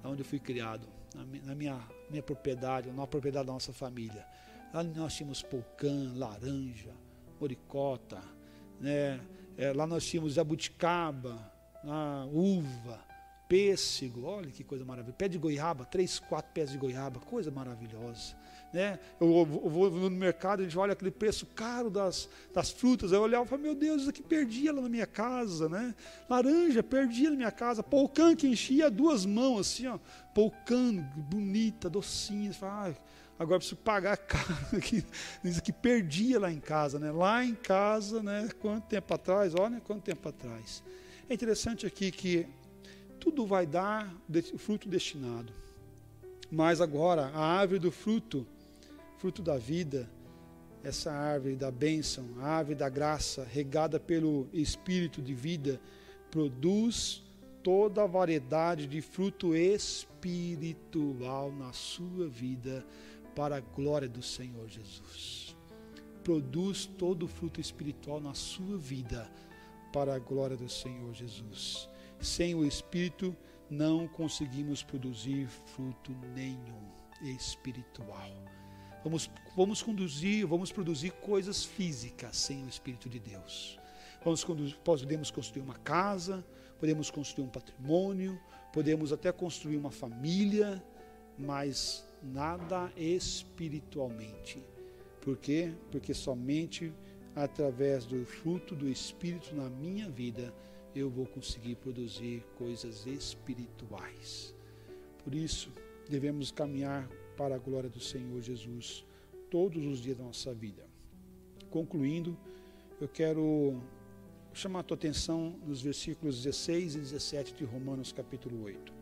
Da 0.03 0.09
onde 0.09 0.21
eu 0.21 0.25
fui 0.25 0.39
criado, 0.39 0.87
na, 1.15 1.25
na 1.43 1.55
minha, 1.55 1.79
minha 2.09 2.21
propriedade, 2.21 2.91
na 2.91 3.07
propriedade 3.07 3.47
da 3.47 3.53
nossa 3.53 3.73
família. 3.73 4.25
Lá 4.73 4.83
nós 4.83 5.15
tínhamos 5.15 5.41
polcã, 5.41 6.13
laranja, 6.15 6.91
moricota, 7.39 8.21
né? 8.79 9.19
É, 9.57 9.73
lá 9.73 9.87
nós 9.87 10.05
tínhamos 10.05 10.33
jabuticaba, 10.33 11.51
uva, 12.31 13.06
pêssego, 13.47 14.25
olha 14.25 14.51
que 14.51 14.63
coisa 14.63 14.83
maravilhosa. 14.83 15.17
Pé 15.17 15.27
de 15.27 15.37
goiaba, 15.37 15.85
três, 15.85 16.19
quatro 16.19 16.51
pés 16.53 16.69
de 16.69 16.77
goiaba, 16.77 17.19
coisa 17.19 17.49
maravilhosa. 17.49 18.35
Né? 18.73 18.99
Eu, 19.19 19.29
eu, 19.29 19.69
vou 19.69 19.89
no 19.89 20.09
mercado, 20.09 20.59
a 20.59 20.63
gente 20.63 20.77
olha 20.77 20.91
aquele 20.91 21.11
preço 21.11 21.45
caro 21.45 21.89
das, 21.89 22.29
das 22.53 22.69
frutas, 22.69 23.13
eu 23.13 23.21
olhava 23.21 23.45
e 23.45 23.47
falava, 23.47 23.65
meu 23.65 23.75
Deus, 23.75 24.01
isso 24.01 24.09
aqui 24.09 24.21
perdia 24.21 24.73
lá 24.73 24.81
na 24.81 24.89
minha 24.89 25.07
casa, 25.07 25.69
né? 25.69 25.95
Laranja, 26.29 26.83
perdia 26.83 27.29
na 27.29 27.37
minha 27.37 27.51
casa, 27.51 27.81
polcã 27.81 28.35
que 28.35 28.45
enchia 28.45 28.91
duas 28.91 29.25
mãos, 29.25 29.61
assim, 29.61 29.87
ó, 29.87 29.97
polcã, 30.33 30.93
bonita, 31.15 31.89
docinha, 31.89 32.51
fala, 32.53 32.89
ah, 32.89 33.01
agora 33.39 33.59
preciso 33.59 33.77
pagar 33.77 34.17
caro, 34.27 34.55
isso 35.43 35.59
aqui 35.59 35.71
perdia 35.71 36.37
lá 36.37 36.51
em 36.51 36.59
casa, 36.59 36.99
né? 36.99 37.09
Lá 37.09 37.45
em 37.45 37.55
casa, 37.55 38.21
né? 38.21 38.49
Quanto 38.59 38.85
tempo 38.87 39.13
atrás, 39.13 39.55
olha 39.55 39.79
quanto 39.79 40.03
tempo 40.03 40.27
atrás. 40.27 40.83
É 41.29 41.33
interessante 41.33 41.85
aqui 41.85 42.11
que 42.11 42.45
tudo 43.19 43.45
vai 43.45 43.65
dar 43.65 44.13
o 44.53 44.57
fruto 44.57 44.87
destinado. 44.87 45.53
Mas 46.51 46.79
agora, 46.79 47.27
a 47.27 47.45
árvore 47.45 47.79
do 47.79 47.91
fruto, 47.91 48.45
fruto 49.17 49.41
da 49.41 49.57
vida, 49.57 50.09
essa 50.83 51.11
árvore 51.11 51.55
da 51.55 51.69
bênção, 51.69 52.25
a 52.39 52.47
árvore 52.47 52.75
da 52.75 52.87
graça, 52.87 53.43
regada 53.43 53.99
pelo 53.99 54.47
Espírito 54.53 55.21
de 55.21 55.33
vida, 55.33 55.81
produz 56.31 57.23
toda 57.61 58.03
a 58.03 58.07
variedade 58.07 58.87
de 58.87 59.01
fruto 59.01 59.53
espiritual 59.55 61.51
na 61.51 61.73
sua 61.73 62.27
vida, 62.27 62.85
para 63.35 63.57
a 63.57 63.59
glória 63.59 64.07
do 64.09 64.21
Senhor 64.23 64.67
Jesus. 64.67 65.55
Produz 66.23 66.85
todo 66.85 67.23
o 67.23 67.27
fruto 67.27 67.61
espiritual 67.61 68.19
na 68.19 68.33
sua 68.33 68.77
vida, 68.77 69.29
para 69.93 70.15
a 70.15 70.19
glória 70.19 70.57
do 70.57 70.69
Senhor 70.69 71.13
Jesus. 71.13 71.87
Sem 72.19 72.55
o 72.55 72.65
Espírito, 72.65 73.35
não 73.69 74.07
conseguimos 74.07 74.83
produzir 74.83 75.47
fruto 75.47 76.15
nenhum 76.33 76.81
espiritual. 77.21 78.31
Vamos, 79.03 79.29
vamos 79.55 79.81
conduzir, 79.81 80.45
vamos 80.45 80.71
produzir 80.71 81.11
coisas 81.11 81.63
físicas 81.63 82.35
sem 82.35 82.63
o 82.63 82.69
Espírito 82.69 83.09
de 83.09 83.19
Deus. 83.19 83.79
Vamos 84.23 84.43
podemos 84.83 85.31
construir 85.31 85.61
uma 85.61 85.75
casa, 85.75 86.45
podemos 86.79 87.09
construir 87.09 87.45
um 87.45 87.49
patrimônio, 87.49 88.39
podemos 88.73 89.13
até 89.13 89.31
construir 89.31 89.77
uma 89.77 89.91
família, 89.91 90.83
mas 91.37 92.05
nada 92.21 92.91
espiritualmente. 92.97 94.63
Por 95.21 95.37
quê? 95.37 95.73
Porque 95.91 96.13
somente 96.13 96.93
através 97.35 98.05
do 98.05 98.25
fruto 98.25 98.75
do 98.75 98.89
Espírito 98.89 99.55
na 99.55 99.69
minha 99.69 100.09
vida 100.09 100.53
eu 100.95 101.09
vou 101.09 101.25
conseguir 101.25 101.75
produzir 101.75 102.43
coisas 102.57 103.05
espirituais. 103.05 104.55
Por 105.23 105.35
isso, 105.35 105.71
devemos 106.09 106.51
caminhar 106.51 107.07
para 107.35 107.55
a 107.55 107.59
glória 107.59 107.89
do 107.89 107.99
Senhor 107.99 108.41
Jesus 108.41 109.05
todos 109.49 109.85
os 109.85 109.99
dias 109.99 110.17
da 110.17 110.23
nossa 110.23 110.53
vida. 110.53 110.85
Concluindo, 111.69 112.37
eu 112.99 113.07
quero 113.07 113.81
chamar 114.53 114.79
a 114.79 114.83
tua 114.83 114.95
atenção 114.95 115.55
nos 115.65 115.81
versículos 115.81 116.41
16 116.43 116.95
e 116.95 116.99
17 116.99 117.53
de 117.53 117.63
Romanos 117.63 118.11
capítulo 118.11 118.63
8. 118.63 118.97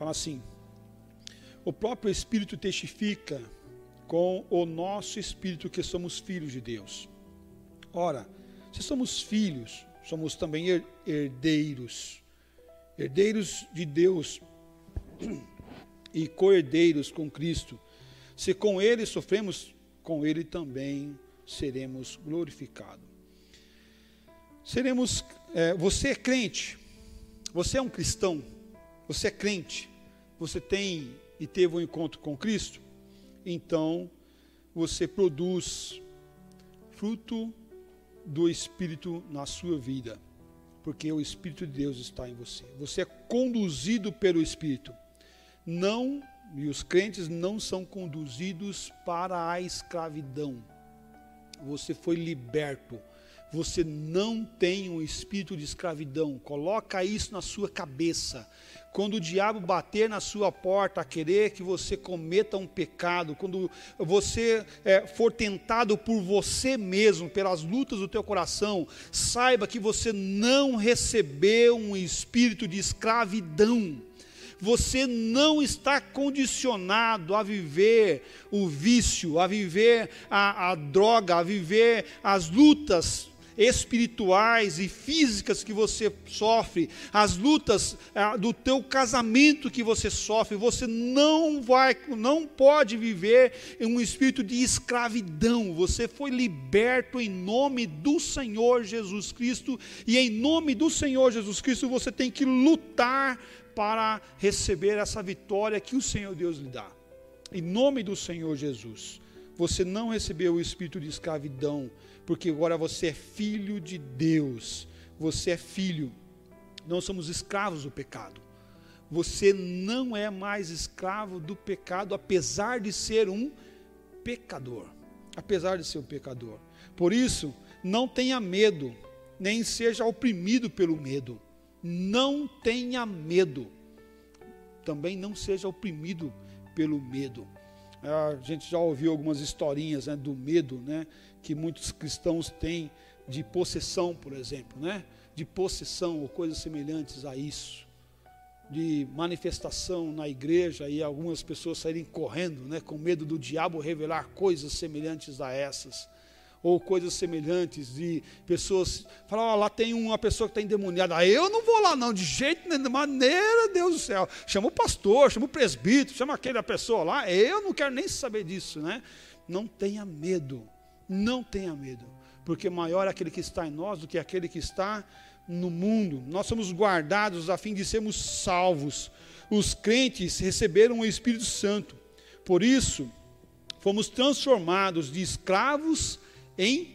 Fala 0.00 0.12
assim: 0.12 0.42
o 1.64 1.72
próprio 1.72 2.10
Espírito 2.10 2.56
testifica 2.56 3.40
com 4.06 4.44
o 4.50 4.66
nosso 4.66 5.20
espírito 5.20 5.70
que 5.70 5.82
somos 5.84 6.18
filhos 6.18 6.50
de 6.50 6.60
Deus. 6.60 7.08
Ora, 7.92 8.28
se 8.72 8.82
somos 8.82 9.22
filhos, 9.22 9.86
somos 10.02 10.34
também 10.34 10.82
herdeiros, 11.06 12.20
herdeiros 12.98 13.66
de 13.72 13.84
Deus 13.84 14.40
e 16.12 16.26
co-herdeiros 16.26 17.12
com 17.12 17.30
Cristo. 17.30 17.78
Se 18.36 18.52
com 18.52 18.82
Ele 18.82 19.06
sofremos, 19.06 19.72
com 20.02 20.26
Ele 20.26 20.42
também 20.42 21.16
seremos 21.46 22.16
glorificados. 22.16 23.04
Seremos, 24.64 25.24
é, 25.54 25.74
você 25.74 26.08
é 26.08 26.14
crente, 26.16 26.78
você 27.52 27.78
é 27.78 27.82
um 27.82 27.88
cristão, 27.88 28.42
você 29.06 29.28
é 29.28 29.30
crente, 29.30 29.88
você 30.38 30.60
tem 30.60 31.14
e 31.40 31.46
teve 31.46 31.74
um 31.74 31.80
encontro 31.80 32.20
com 32.20 32.36
Cristo, 32.36 32.82
então 33.44 34.10
você 34.74 35.08
produz 35.08 36.00
fruto 36.90 37.52
do 38.26 38.48
Espírito 38.48 39.24
na 39.30 39.46
sua 39.46 39.78
vida, 39.78 40.20
porque 40.84 41.10
o 41.10 41.18
Espírito 41.18 41.66
de 41.66 41.72
Deus 41.72 41.96
está 41.96 42.28
em 42.28 42.34
você. 42.34 42.64
Você 42.78 43.00
é 43.00 43.04
conduzido 43.06 44.12
pelo 44.12 44.42
Espírito. 44.42 44.92
Não, 45.64 46.22
e 46.54 46.68
os 46.68 46.82
crentes 46.82 47.26
não 47.26 47.58
são 47.58 47.86
conduzidos 47.86 48.92
para 49.06 49.50
a 49.50 49.60
escravidão. 49.60 50.62
Você 51.62 51.94
foi 51.94 52.16
liberto. 52.16 53.00
Você 53.52 53.82
não 53.82 54.44
tem 54.44 54.88
um 54.88 55.02
espírito 55.02 55.56
de 55.56 55.64
escravidão. 55.64 56.38
Coloca 56.38 57.02
isso 57.02 57.32
na 57.32 57.42
sua 57.42 57.68
cabeça. 57.68 58.48
Quando 58.92 59.14
o 59.14 59.20
diabo 59.20 59.60
bater 59.60 60.08
na 60.08 60.18
sua 60.18 60.50
porta 60.50 61.00
a 61.00 61.04
querer 61.04 61.50
que 61.50 61.62
você 61.62 61.96
cometa 61.96 62.56
um 62.56 62.66
pecado, 62.66 63.36
quando 63.36 63.70
você 63.96 64.66
é, 64.84 65.06
for 65.06 65.30
tentado 65.32 65.96
por 65.96 66.20
você 66.20 66.76
mesmo, 66.76 67.30
pelas 67.30 67.62
lutas 67.62 68.00
do 68.00 68.08
teu 68.08 68.22
coração, 68.24 68.88
saiba 69.12 69.68
que 69.68 69.78
você 69.78 70.12
não 70.12 70.74
recebeu 70.74 71.76
um 71.76 71.96
espírito 71.96 72.66
de 72.66 72.78
escravidão. 72.80 74.02
Você 74.58 75.06
não 75.06 75.62
está 75.62 76.00
condicionado 76.00 77.34
a 77.34 77.42
viver 77.42 78.22
o 78.50 78.68
vício, 78.68 79.38
a 79.38 79.46
viver 79.46 80.10
a, 80.28 80.72
a 80.72 80.74
droga, 80.74 81.36
a 81.36 81.42
viver 81.42 82.04
as 82.22 82.50
lutas 82.50 83.29
espirituais 83.60 84.78
e 84.78 84.88
físicas 84.88 85.62
que 85.62 85.72
você 85.72 86.10
sofre, 86.26 86.88
as 87.12 87.36
lutas 87.36 87.94
ah, 88.14 88.34
do 88.34 88.54
teu 88.54 88.82
casamento 88.82 89.70
que 89.70 89.82
você 89.82 90.08
sofre, 90.08 90.56
você 90.56 90.86
não 90.86 91.60
vai, 91.60 91.94
não 92.08 92.46
pode 92.46 92.96
viver 92.96 93.52
em 93.78 93.84
um 93.84 94.00
espírito 94.00 94.42
de 94.42 94.62
escravidão. 94.62 95.74
Você 95.74 96.08
foi 96.08 96.30
liberto 96.30 97.20
em 97.20 97.28
nome 97.28 97.86
do 97.86 98.18
Senhor 98.18 98.82
Jesus 98.82 99.30
Cristo 99.30 99.78
e 100.06 100.16
em 100.16 100.30
nome 100.30 100.74
do 100.74 100.88
Senhor 100.88 101.30
Jesus 101.30 101.60
Cristo 101.60 101.86
você 101.86 102.10
tem 102.10 102.30
que 102.30 102.46
lutar 102.46 103.38
para 103.74 104.22
receber 104.38 104.96
essa 104.96 105.22
vitória 105.22 105.78
que 105.78 105.94
o 105.94 106.02
Senhor 106.02 106.34
Deus 106.34 106.56
lhe 106.56 106.70
dá. 106.70 106.90
Em 107.52 107.60
nome 107.60 108.02
do 108.02 108.16
Senhor 108.16 108.56
Jesus. 108.56 109.20
Você 109.60 109.84
não 109.84 110.08
recebeu 110.08 110.54
o 110.54 110.60
espírito 110.60 110.98
de 110.98 111.06
escravidão, 111.06 111.90
porque 112.24 112.48
agora 112.48 112.78
você 112.78 113.08
é 113.08 113.12
filho 113.12 113.78
de 113.78 113.98
Deus. 113.98 114.88
Você 115.18 115.50
é 115.50 115.56
filho. 115.58 116.10
Não 116.88 116.98
somos 116.98 117.28
escravos 117.28 117.82
do 117.82 117.90
pecado. 117.90 118.40
Você 119.10 119.52
não 119.52 120.16
é 120.16 120.30
mais 120.30 120.70
escravo 120.70 121.38
do 121.38 121.54
pecado, 121.54 122.14
apesar 122.14 122.80
de 122.80 122.90
ser 122.90 123.28
um 123.28 123.52
pecador. 124.24 124.86
Apesar 125.36 125.76
de 125.76 125.84
ser 125.84 125.98
um 125.98 126.04
pecador. 126.04 126.58
Por 126.96 127.12
isso, 127.12 127.54
não 127.84 128.08
tenha 128.08 128.40
medo, 128.40 128.94
nem 129.38 129.62
seja 129.62 130.06
oprimido 130.06 130.70
pelo 130.70 130.96
medo. 130.96 131.38
Não 131.82 132.48
tenha 132.48 133.04
medo. 133.04 133.70
Também 134.86 135.18
não 135.18 135.34
seja 135.34 135.68
oprimido 135.68 136.32
pelo 136.74 136.98
medo. 136.98 137.46
A 138.02 138.36
gente 138.42 138.70
já 138.70 138.78
ouviu 138.78 139.10
algumas 139.12 139.40
historinhas 139.40 140.06
né, 140.06 140.16
do 140.16 140.34
medo, 140.34 140.78
né? 140.86 141.06
que 141.42 141.54
muitos 141.54 141.92
cristãos 141.92 142.48
têm 142.48 142.90
de 143.28 143.44
possessão, 143.44 144.14
por 144.14 144.32
exemplo, 144.32 144.80
né? 144.80 145.04
de 145.34 145.44
possessão 145.44 146.20
ou 146.20 146.28
coisas 146.28 146.58
semelhantes 146.58 147.24
a 147.24 147.36
isso, 147.36 147.86
de 148.70 149.06
manifestação 149.14 150.12
na 150.12 150.28
igreja 150.28 150.88
e 150.88 151.02
algumas 151.02 151.42
pessoas 151.42 151.78
saírem 151.78 152.04
correndo, 152.04 152.62
né, 152.62 152.80
com 152.80 152.98
medo 152.98 153.24
do 153.24 153.38
diabo 153.38 153.78
revelar 153.78 154.28
coisas 154.34 154.72
semelhantes 154.72 155.40
a 155.40 155.52
essas, 155.52 156.08
ou 156.62 156.78
coisas 156.78 157.14
semelhantes 157.14 157.94
de 157.94 158.22
pessoas 158.46 159.06
falar, 159.26 159.54
oh, 159.54 159.56
lá 159.56 159.70
tem 159.70 159.94
uma 159.94 160.18
pessoa 160.18 160.48
que 160.48 160.52
está 160.52 160.62
endemoniada, 160.62 161.26
eu 161.26 161.48
não 161.48 161.64
vou 161.64 161.80
lá 161.80 161.96
não, 161.96 162.12
de 162.12 162.24
jeito 162.24 162.68
nenhum, 162.68 162.82
de 162.82 162.88
maneira, 162.88 163.72
Deus 163.72 163.94
do 163.94 163.98
céu, 163.98 164.28
chama 164.46 164.68
o 164.68 164.70
pastor, 164.70 165.30
chama 165.30 165.46
o 165.46 165.48
presbítero, 165.48 166.16
chama 166.16 166.34
aquela 166.34 166.62
pessoa 166.62 167.02
lá, 167.02 167.30
eu 167.30 167.62
não 167.62 167.72
quero 167.72 167.94
nem 167.94 168.06
saber 168.06 168.44
disso, 168.44 168.80
né? 168.80 169.02
Não 169.48 169.66
tenha 169.66 170.04
medo, 170.04 170.68
não 171.08 171.42
tenha 171.42 171.74
medo, 171.74 172.04
porque 172.44 172.68
maior 172.68 173.06
é 173.06 173.10
aquele 173.10 173.30
que 173.30 173.40
está 173.40 173.66
em 173.66 173.70
nós 173.70 174.00
do 174.00 174.06
que 174.06 174.18
aquele 174.18 174.48
que 174.48 174.58
está 174.58 175.04
no 175.48 175.70
mundo. 175.70 176.22
Nós 176.28 176.46
somos 176.46 176.70
guardados 176.72 177.50
a 177.50 177.56
fim 177.56 177.74
de 177.74 177.84
sermos 177.84 178.42
salvos. 178.42 179.10
Os 179.50 179.74
crentes 179.74 180.38
receberam 180.38 181.00
o 181.00 181.06
Espírito 181.06 181.44
Santo. 181.44 181.96
Por 182.44 182.62
isso, 182.62 183.10
Fomos 183.80 184.10
transformados 184.10 185.10
de 185.10 185.22
escravos 185.22 186.19
em 186.60 186.94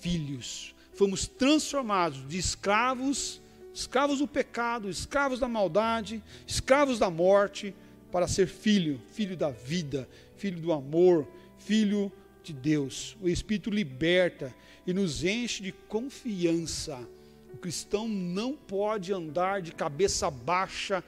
filhos. 0.00 0.74
Fomos 0.92 1.26
transformados 1.26 2.28
de 2.28 2.36
escravos, 2.36 3.40
escravos 3.72 4.18
do 4.18 4.28
pecado, 4.28 4.90
escravos 4.90 5.40
da 5.40 5.48
maldade, 5.48 6.22
escravos 6.46 6.98
da 6.98 7.10
morte, 7.10 7.74
para 8.12 8.28
ser 8.28 8.46
filho, 8.46 9.00
filho 9.12 9.34
da 9.34 9.48
vida, 9.48 10.06
filho 10.36 10.60
do 10.60 10.70
amor, 10.70 11.26
filho 11.58 12.12
de 12.44 12.52
Deus. 12.52 13.16
O 13.22 13.28
Espírito 13.30 13.70
liberta 13.70 14.54
e 14.86 14.92
nos 14.92 15.24
enche 15.24 15.62
de 15.62 15.72
confiança. 15.72 17.00
O 17.54 17.56
cristão 17.56 18.06
não 18.06 18.54
pode 18.54 19.10
andar 19.10 19.62
de 19.62 19.72
cabeça 19.72 20.30
baixa 20.30 21.02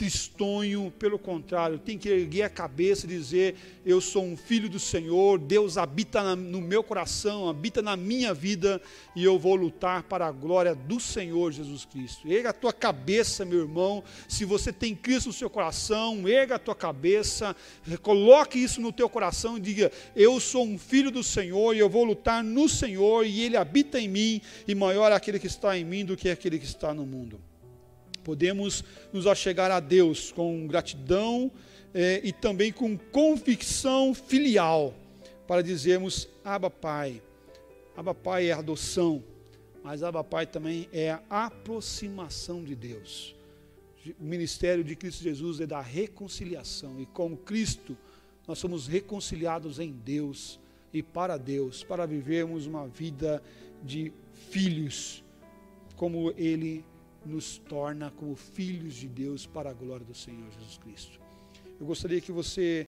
tristonho, 0.00 0.90
pelo 0.98 1.18
contrário, 1.18 1.78
tem 1.78 1.98
que 1.98 2.08
erguer 2.08 2.44
a 2.44 2.48
cabeça 2.48 3.04
e 3.04 3.08
dizer: 3.10 3.54
Eu 3.84 4.00
sou 4.00 4.24
um 4.24 4.34
filho 4.34 4.66
do 4.66 4.78
Senhor, 4.78 5.38
Deus 5.38 5.76
habita 5.76 6.34
no 6.34 6.58
meu 6.58 6.82
coração, 6.82 7.50
habita 7.50 7.82
na 7.82 7.98
minha 7.98 8.32
vida 8.32 8.80
e 9.14 9.22
eu 9.22 9.38
vou 9.38 9.54
lutar 9.54 10.04
para 10.04 10.26
a 10.26 10.32
glória 10.32 10.74
do 10.74 10.98
Senhor 10.98 11.52
Jesus 11.52 11.84
Cristo. 11.84 12.26
Erga 12.26 12.48
a 12.48 12.54
tua 12.54 12.72
cabeça, 12.72 13.44
meu 13.44 13.58
irmão, 13.58 14.02
se 14.26 14.46
você 14.46 14.72
tem 14.72 14.94
Cristo 14.94 15.26
no 15.26 15.34
seu 15.34 15.50
coração, 15.50 16.26
erga 16.26 16.54
a 16.54 16.58
tua 16.58 16.74
cabeça, 16.74 17.54
coloque 18.00 18.58
isso 18.58 18.80
no 18.80 18.92
teu 18.92 19.08
coração 19.10 19.58
e 19.58 19.60
diga: 19.60 19.92
Eu 20.16 20.40
sou 20.40 20.64
um 20.64 20.78
filho 20.78 21.10
do 21.10 21.22
Senhor 21.22 21.76
e 21.76 21.78
eu 21.78 21.90
vou 21.90 22.04
lutar 22.04 22.42
no 22.42 22.70
Senhor 22.70 23.26
e 23.26 23.42
Ele 23.42 23.58
habita 23.58 24.00
em 24.00 24.08
mim, 24.08 24.40
e 24.66 24.74
maior 24.74 25.12
é 25.12 25.14
aquele 25.14 25.38
que 25.38 25.46
está 25.46 25.76
em 25.76 25.84
mim 25.84 26.06
do 26.06 26.16
que 26.16 26.30
aquele 26.30 26.58
que 26.58 26.64
está 26.64 26.94
no 26.94 27.04
mundo. 27.04 27.49
Podemos 28.24 28.84
nos 29.12 29.26
achegar 29.26 29.70
a 29.70 29.80
Deus 29.80 30.32
com 30.32 30.66
gratidão 30.66 31.50
é, 31.92 32.20
e 32.22 32.32
também 32.32 32.72
com 32.72 32.96
convicção 32.96 34.14
filial, 34.14 34.94
para 35.46 35.62
dizermos: 35.62 36.28
Abba 36.44 36.70
Pai. 36.70 37.22
Abba 37.96 38.14
Pai 38.14 38.48
é 38.48 38.52
adoção, 38.52 39.22
mas 39.82 40.02
Abba 40.02 40.22
Pai 40.22 40.46
também 40.46 40.88
é 40.92 41.10
a 41.10 41.46
aproximação 41.46 42.64
de 42.64 42.74
Deus. 42.74 43.34
O 44.18 44.24
ministério 44.24 44.82
de 44.82 44.96
Cristo 44.96 45.22
Jesus 45.22 45.60
é 45.60 45.66
da 45.66 45.80
reconciliação, 45.80 47.00
e 47.00 47.06
com 47.06 47.36
Cristo 47.36 47.96
nós 48.46 48.58
somos 48.58 48.86
reconciliados 48.86 49.78
em 49.78 49.92
Deus 49.92 50.58
e 50.92 51.02
para 51.02 51.36
Deus, 51.36 51.84
para 51.84 52.06
vivermos 52.06 52.66
uma 52.66 52.86
vida 52.86 53.42
de 53.82 54.12
filhos, 54.50 55.22
como 55.96 56.32
Ele 56.36 56.84
nos 57.24 57.58
torna 57.58 58.10
como 58.10 58.34
filhos 58.34 58.94
de 58.94 59.08
Deus 59.08 59.46
para 59.46 59.70
a 59.70 59.72
glória 59.72 60.04
do 60.04 60.14
Senhor 60.14 60.50
Jesus 60.52 60.78
Cristo. 60.78 61.20
Eu 61.78 61.86
gostaria 61.86 62.20
que 62.20 62.32
você 62.32 62.86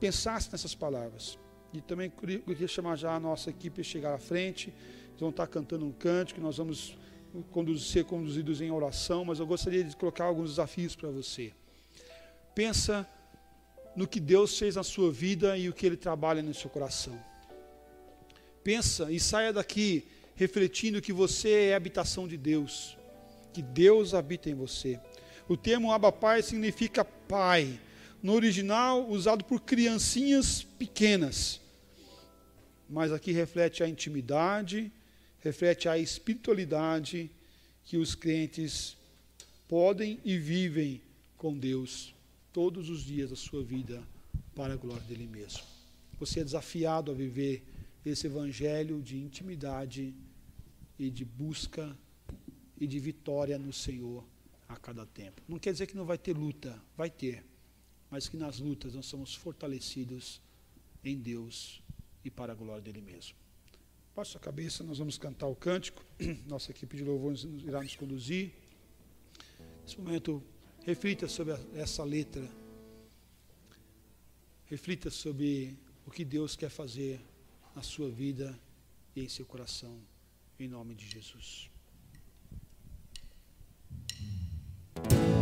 pensasse 0.00 0.50
nessas 0.50 0.74
palavras. 0.74 1.38
E 1.72 1.80
também 1.80 2.10
queria 2.10 2.68
chamar 2.68 2.96
já 2.96 3.14
a 3.14 3.20
nossa 3.20 3.50
equipe 3.50 3.80
a 3.80 3.84
chegar 3.84 4.14
à 4.14 4.18
frente. 4.18 4.72
Eles 5.08 5.20
vão 5.20 5.30
estar 5.30 5.46
cantando 5.46 5.84
um 5.84 5.92
cântico, 5.92 6.40
nós 6.40 6.58
vamos 6.58 6.96
ser 7.80 8.04
conduzidos 8.04 8.60
em 8.60 8.70
oração, 8.70 9.24
mas 9.24 9.40
eu 9.40 9.46
gostaria 9.46 9.82
de 9.82 9.96
colocar 9.96 10.24
alguns 10.24 10.50
desafios 10.50 10.94
para 10.94 11.10
você. 11.10 11.52
Pensa 12.54 13.08
no 13.96 14.06
que 14.06 14.20
Deus 14.20 14.56
fez 14.58 14.76
na 14.76 14.82
sua 14.82 15.10
vida 15.10 15.56
e 15.58 15.68
o 15.68 15.72
que 15.72 15.84
Ele 15.84 15.96
trabalha 15.96 16.42
no 16.42 16.54
seu 16.54 16.70
coração. 16.70 17.18
Pensa 18.62 19.10
e 19.10 19.18
saia 19.18 19.52
daqui 19.52 20.06
refletindo 20.36 21.00
que 21.02 21.12
você 21.12 21.70
é 21.70 21.74
habitação 21.74 22.26
de 22.26 22.36
Deus 22.36 22.96
que 23.54 23.62
Deus 23.62 24.12
habita 24.14 24.50
em 24.50 24.54
você. 24.54 24.98
O 25.48 25.56
termo 25.56 25.92
Abba 25.92 26.10
Pai 26.10 26.42
significa 26.42 27.04
pai, 27.04 27.78
no 28.20 28.32
original 28.32 29.08
usado 29.08 29.44
por 29.44 29.60
criancinhas 29.60 30.62
pequenas. 30.62 31.60
Mas 32.90 33.12
aqui 33.12 33.30
reflete 33.30 33.84
a 33.84 33.88
intimidade, 33.88 34.90
reflete 35.38 35.88
a 35.88 35.96
espiritualidade 35.96 37.30
que 37.84 37.96
os 37.96 38.14
crentes 38.14 38.96
podem 39.68 40.18
e 40.24 40.36
vivem 40.36 41.00
com 41.36 41.56
Deus 41.56 42.12
todos 42.52 42.90
os 42.90 43.04
dias 43.04 43.30
da 43.30 43.36
sua 43.36 43.62
vida 43.62 44.02
para 44.54 44.74
a 44.74 44.76
glória 44.76 45.02
dele 45.02 45.26
mesmo. 45.26 45.62
Você 46.18 46.40
é 46.40 46.44
desafiado 46.44 47.12
a 47.12 47.14
viver 47.14 47.62
esse 48.04 48.26
evangelho 48.26 49.00
de 49.00 49.16
intimidade 49.18 50.14
e 50.98 51.10
de 51.10 51.24
busca 51.24 51.96
e 52.78 52.86
de 52.86 52.98
vitória 52.98 53.58
no 53.58 53.72
Senhor 53.72 54.24
a 54.68 54.76
cada 54.76 55.06
tempo. 55.06 55.42
Não 55.48 55.58
quer 55.58 55.72
dizer 55.72 55.86
que 55.86 55.96
não 55.96 56.04
vai 56.04 56.18
ter 56.18 56.36
luta, 56.36 56.80
vai 56.96 57.10
ter, 57.10 57.44
mas 58.10 58.28
que 58.28 58.36
nas 58.36 58.58
lutas 58.58 58.94
nós 58.94 59.06
somos 59.06 59.34
fortalecidos 59.34 60.40
em 61.04 61.16
Deus 61.16 61.82
e 62.24 62.30
para 62.30 62.52
a 62.52 62.56
glória 62.56 62.82
dele 62.82 63.00
mesmo. 63.00 63.36
Baixe 64.14 64.36
a 64.36 64.40
cabeça, 64.40 64.84
nós 64.84 64.98
vamos 64.98 65.18
cantar 65.18 65.48
o 65.48 65.56
cântico. 65.56 66.04
Nossa 66.46 66.70
equipe 66.70 66.96
de 66.96 67.02
louvor 67.02 67.34
irá 67.64 67.82
nos 67.82 67.96
conduzir. 67.96 68.52
Nesse 69.82 70.00
momento, 70.00 70.42
reflita 70.84 71.28
sobre 71.28 71.54
essa 71.74 72.04
letra. 72.04 72.48
Reflita 74.66 75.10
sobre 75.10 75.76
o 76.06 76.10
que 76.10 76.24
Deus 76.24 76.54
quer 76.54 76.70
fazer 76.70 77.20
na 77.74 77.82
sua 77.82 78.08
vida 78.08 78.58
e 79.16 79.22
em 79.22 79.28
seu 79.28 79.44
coração, 79.44 80.00
em 80.58 80.68
nome 80.68 80.94
de 80.94 81.06
Jesus. 81.08 81.73
Adoramos, 84.96 85.08
te 85.08 85.33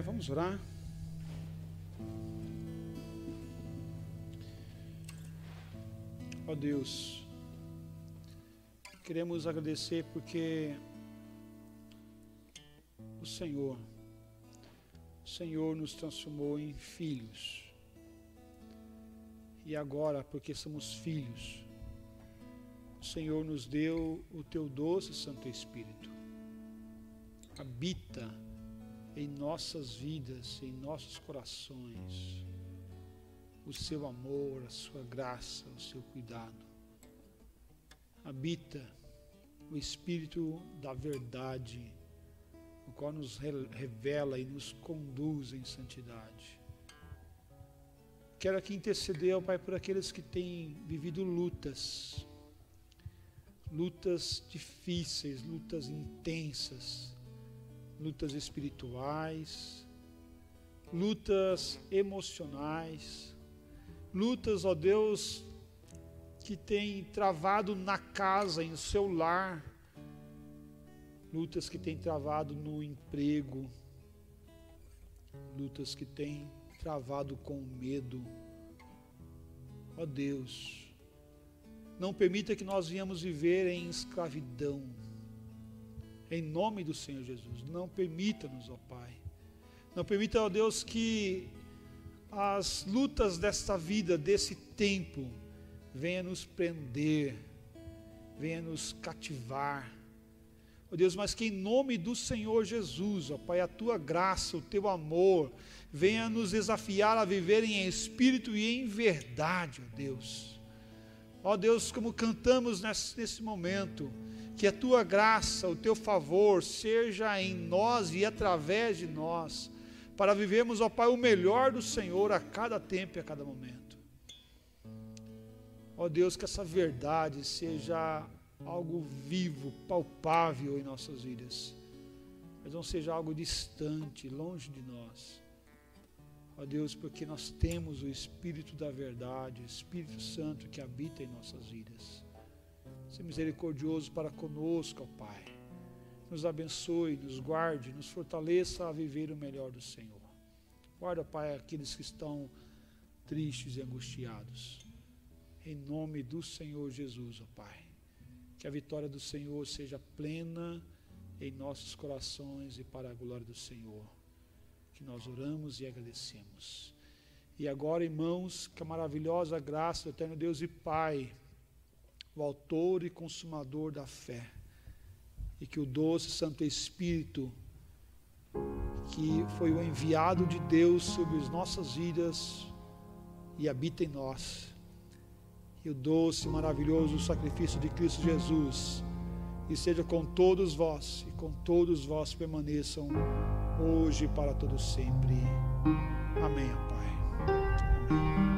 pé, 0.00 0.02
vamos 0.02 0.30
orar. 0.30 0.58
Ó 6.46 6.52
oh 6.52 6.56
Deus, 6.56 7.24
queremos 9.04 9.46
agradecer 9.46 10.04
porque 10.12 10.74
o 13.20 13.26
Senhor, 13.26 13.78
o 15.24 15.28
Senhor 15.28 15.76
nos 15.76 15.94
transformou 15.94 16.58
em 16.58 16.72
filhos. 16.72 17.64
E 19.66 19.76
agora, 19.76 20.24
porque 20.24 20.54
somos 20.54 20.94
filhos, 20.94 21.64
o 23.00 23.04
Senhor 23.04 23.44
nos 23.44 23.66
deu 23.66 24.24
o 24.32 24.42
teu 24.42 24.68
doce 24.68 25.14
Santo 25.14 25.48
Espírito. 25.48 26.10
Habita 27.58 28.28
em 29.16 29.28
nossas 29.28 29.94
vidas, 29.94 30.60
em 30.62 30.72
nossos 30.72 31.18
corações, 31.18 32.46
o 33.66 33.72
seu 33.72 34.06
amor, 34.06 34.64
a 34.64 34.70
sua 34.70 35.02
graça, 35.02 35.68
o 35.76 35.80
seu 35.80 36.02
cuidado. 36.02 36.64
Habita 38.24 38.84
o 39.70 39.76
Espírito 39.76 40.60
da 40.80 40.92
verdade, 40.92 41.92
o 42.86 42.92
qual 42.92 43.12
nos 43.12 43.38
revela 43.38 44.38
e 44.38 44.44
nos 44.44 44.72
conduz 44.74 45.52
em 45.52 45.64
santidade. 45.64 46.60
Quero 48.38 48.56
aqui 48.56 48.74
interceder, 48.74 49.36
ó 49.36 49.40
Pai, 49.40 49.58
por 49.58 49.74
aqueles 49.74 50.10
que 50.10 50.22
têm 50.22 50.82
vivido 50.86 51.22
lutas, 51.22 52.26
lutas 53.70 54.42
difíceis, 54.48 55.44
lutas 55.44 55.88
intensas, 55.88 57.14
lutas 58.00 58.32
espirituais, 58.32 59.86
lutas 60.90 61.78
emocionais, 61.90 63.36
lutas, 64.12 64.64
ó 64.64 64.74
Deus, 64.74 65.44
que 66.42 66.56
têm 66.56 67.04
travado 67.04 67.76
na 67.76 67.98
casa, 67.98 68.64
em 68.64 68.74
seu 68.74 69.06
lar, 69.06 69.62
lutas 71.30 71.68
que 71.68 71.78
têm 71.78 71.98
travado 71.98 72.54
no 72.54 72.82
emprego, 72.82 73.70
lutas 75.56 75.94
que 75.94 76.06
têm 76.06 76.50
travado 76.78 77.36
com 77.36 77.60
medo. 77.60 78.24
Ó 79.98 80.06
Deus, 80.06 80.90
não 81.98 82.14
permita 82.14 82.56
que 82.56 82.64
nós 82.64 82.88
venhamos 82.88 83.20
viver 83.20 83.68
em 83.68 83.90
escravidão. 83.90 84.82
Em 86.30 86.40
nome 86.40 86.84
do 86.84 86.94
Senhor 86.94 87.24
Jesus. 87.24 87.62
Não 87.68 87.88
permita-nos, 87.88 88.68
ó 88.70 88.76
Pai. 88.88 89.10
Não 89.94 90.04
permita, 90.04 90.40
ó 90.40 90.48
Deus, 90.48 90.84
que 90.84 91.48
as 92.30 92.86
lutas 92.86 93.38
desta 93.38 93.76
vida, 93.76 94.16
desse 94.16 94.54
tempo, 94.54 95.26
venham 95.92 96.24
nos 96.24 96.44
prender, 96.44 97.36
venham 98.38 98.62
nos 98.62 98.94
cativar. 99.02 99.90
Ó 100.92 100.96
Deus, 100.96 101.16
mas 101.16 101.34
que 101.34 101.46
em 101.46 101.50
nome 101.50 101.98
do 101.98 102.14
Senhor 102.14 102.64
Jesus, 102.64 103.30
ó 103.30 103.38
Pai, 103.38 103.60
a 103.60 103.66
tua 103.66 103.98
graça, 103.98 104.56
o 104.56 104.60
teu 104.60 104.88
amor, 104.88 105.50
venha 105.92 106.28
nos 106.28 106.52
desafiar 106.52 107.18
a 107.18 107.24
viver 107.24 107.64
em 107.64 107.86
espírito 107.86 108.56
e 108.56 108.80
em 108.80 108.86
verdade, 108.86 109.82
ó 109.84 109.96
Deus. 109.96 110.60
Ó 111.42 111.56
Deus, 111.56 111.90
como 111.90 112.12
cantamos 112.12 112.80
nesse, 112.80 113.18
nesse 113.18 113.42
momento, 113.42 114.12
que 114.60 114.66
a 114.66 114.72
tua 114.72 115.02
graça, 115.02 115.66
o 115.66 115.74
teu 115.74 115.94
favor 115.96 116.62
seja 116.62 117.40
em 117.40 117.54
nós 117.54 118.12
e 118.12 118.26
através 118.26 118.98
de 118.98 119.06
nós, 119.06 119.70
para 120.18 120.34
vivermos, 120.34 120.82
ó 120.82 120.90
Pai, 120.90 121.08
o 121.08 121.16
melhor 121.16 121.72
do 121.72 121.80
Senhor 121.80 122.30
a 122.30 122.38
cada 122.38 122.78
tempo 122.78 123.16
e 123.16 123.20
a 123.20 123.24
cada 123.24 123.42
momento. 123.42 123.96
Ó 125.96 126.10
Deus, 126.10 126.36
que 126.36 126.44
essa 126.44 126.62
verdade 126.62 127.42
seja 127.42 128.22
algo 128.62 129.00
vivo, 129.26 129.72
palpável 129.88 130.78
em 130.78 130.82
nossas 130.82 131.22
vidas, 131.22 131.74
mas 132.62 132.74
não 132.74 132.82
seja 132.82 133.14
algo 133.14 133.34
distante, 133.34 134.28
longe 134.28 134.68
de 134.68 134.82
nós 134.82 135.40
Ó 136.60 136.66
Deus, 136.66 136.94
porque 136.94 137.24
nós 137.24 137.48
temos 137.48 138.02
o 138.02 138.08
Espírito 138.08 138.76
da 138.76 138.90
verdade, 138.90 139.62
o 139.62 139.64
Espírito 139.64 140.20
Santo 140.20 140.68
que 140.68 140.82
habita 140.82 141.22
em 141.22 141.26
nossas 141.26 141.70
vidas. 141.70 142.22
Seja 143.10 143.22
misericordioso 143.24 144.10
para 144.12 144.30
conosco, 144.30 145.02
ó 145.02 145.18
Pai. 145.18 145.44
Nos 146.30 146.44
abençoe, 146.44 147.16
nos 147.16 147.40
guarde, 147.40 147.92
nos 147.92 148.08
fortaleça 148.08 148.88
a 148.88 148.92
viver 148.92 149.32
o 149.32 149.36
melhor 149.36 149.70
do 149.70 149.80
Senhor. 149.80 150.20
Guarda, 150.98 151.24
Pai, 151.24 151.54
aqueles 151.54 151.94
que 151.94 152.02
estão 152.02 152.48
tristes 153.26 153.76
e 153.76 153.82
angustiados. 153.82 154.86
Em 155.64 155.74
nome 155.74 156.22
do 156.22 156.42
Senhor 156.42 156.90
Jesus, 156.90 157.40
ó 157.40 157.46
Pai. 157.54 157.86
Que 158.58 158.66
a 158.66 158.70
vitória 158.70 159.08
do 159.08 159.18
Senhor 159.18 159.66
seja 159.66 159.98
plena 160.16 160.82
em 161.40 161.50
nossos 161.50 161.94
corações 161.94 162.78
e 162.78 162.84
para 162.84 163.10
a 163.10 163.14
glória 163.14 163.46
do 163.46 163.54
Senhor 163.54 164.06
que 165.00 165.04
nós 165.04 165.26
oramos 165.26 165.80
e 165.80 165.86
agradecemos. 165.86 166.94
E 167.58 167.66
agora, 167.66 168.04
irmãos, 168.04 168.66
que 168.66 168.82
a 168.82 168.86
maravilhosa 168.86 169.58
graça 169.58 170.04
do 170.04 170.10
Eterno 170.10 170.36
Deus 170.36 170.60
e 170.60 170.68
Pai, 170.68 171.34
o 172.34 172.42
Autor 172.42 173.02
e 173.02 173.10
Consumador 173.10 173.92
da 173.92 174.06
fé, 174.06 174.50
e 175.60 175.66
que 175.66 175.80
o 175.80 175.86
doce 175.86 176.30
Santo 176.30 176.64
Espírito, 176.64 177.52
que 179.08 179.44
foi 179.58 179.72
o 179.72 179.82
enviado 179.82 180.46
de 180.46 180.58
Deus 180.60 181.02
sobre 181.02 181.36
as 181.38 181.48
nossas 181.48 181.94
vidas 181.94 182.66
e 183.58 183.68
habita 183.68 184.04
em 184.04 184.08
nós, 184.08 184.74
e 185.84 185.90
o 185.90 185.94
doce 185.94 186.46
e 186.46 186.50
maravilhoso 186.50 187.18
sacrifício 187.18 187.80
de 187.80 187.88
Cristo 187.90 188.22
Jesus, 188.22 189.04
e 189.68 189.76
seja 189.76 190.02
com 190.02 190.24
todos 190.24 190.74
vós, 190.74 191.24
e 191.28 191.32
com 191.32 191.52
todos 191.64 192.04
vós 192.04 192.34
permaneçam 192.34 193.08
hoje 193.80 194.24
e 194.24 194.28
para 194.28 194.54
todo 194.54 194.78
sempre. 194.78 195.36
Amém, 196.42 196.70
Pai. 196.88 197.10
Amém. 198.08 198.49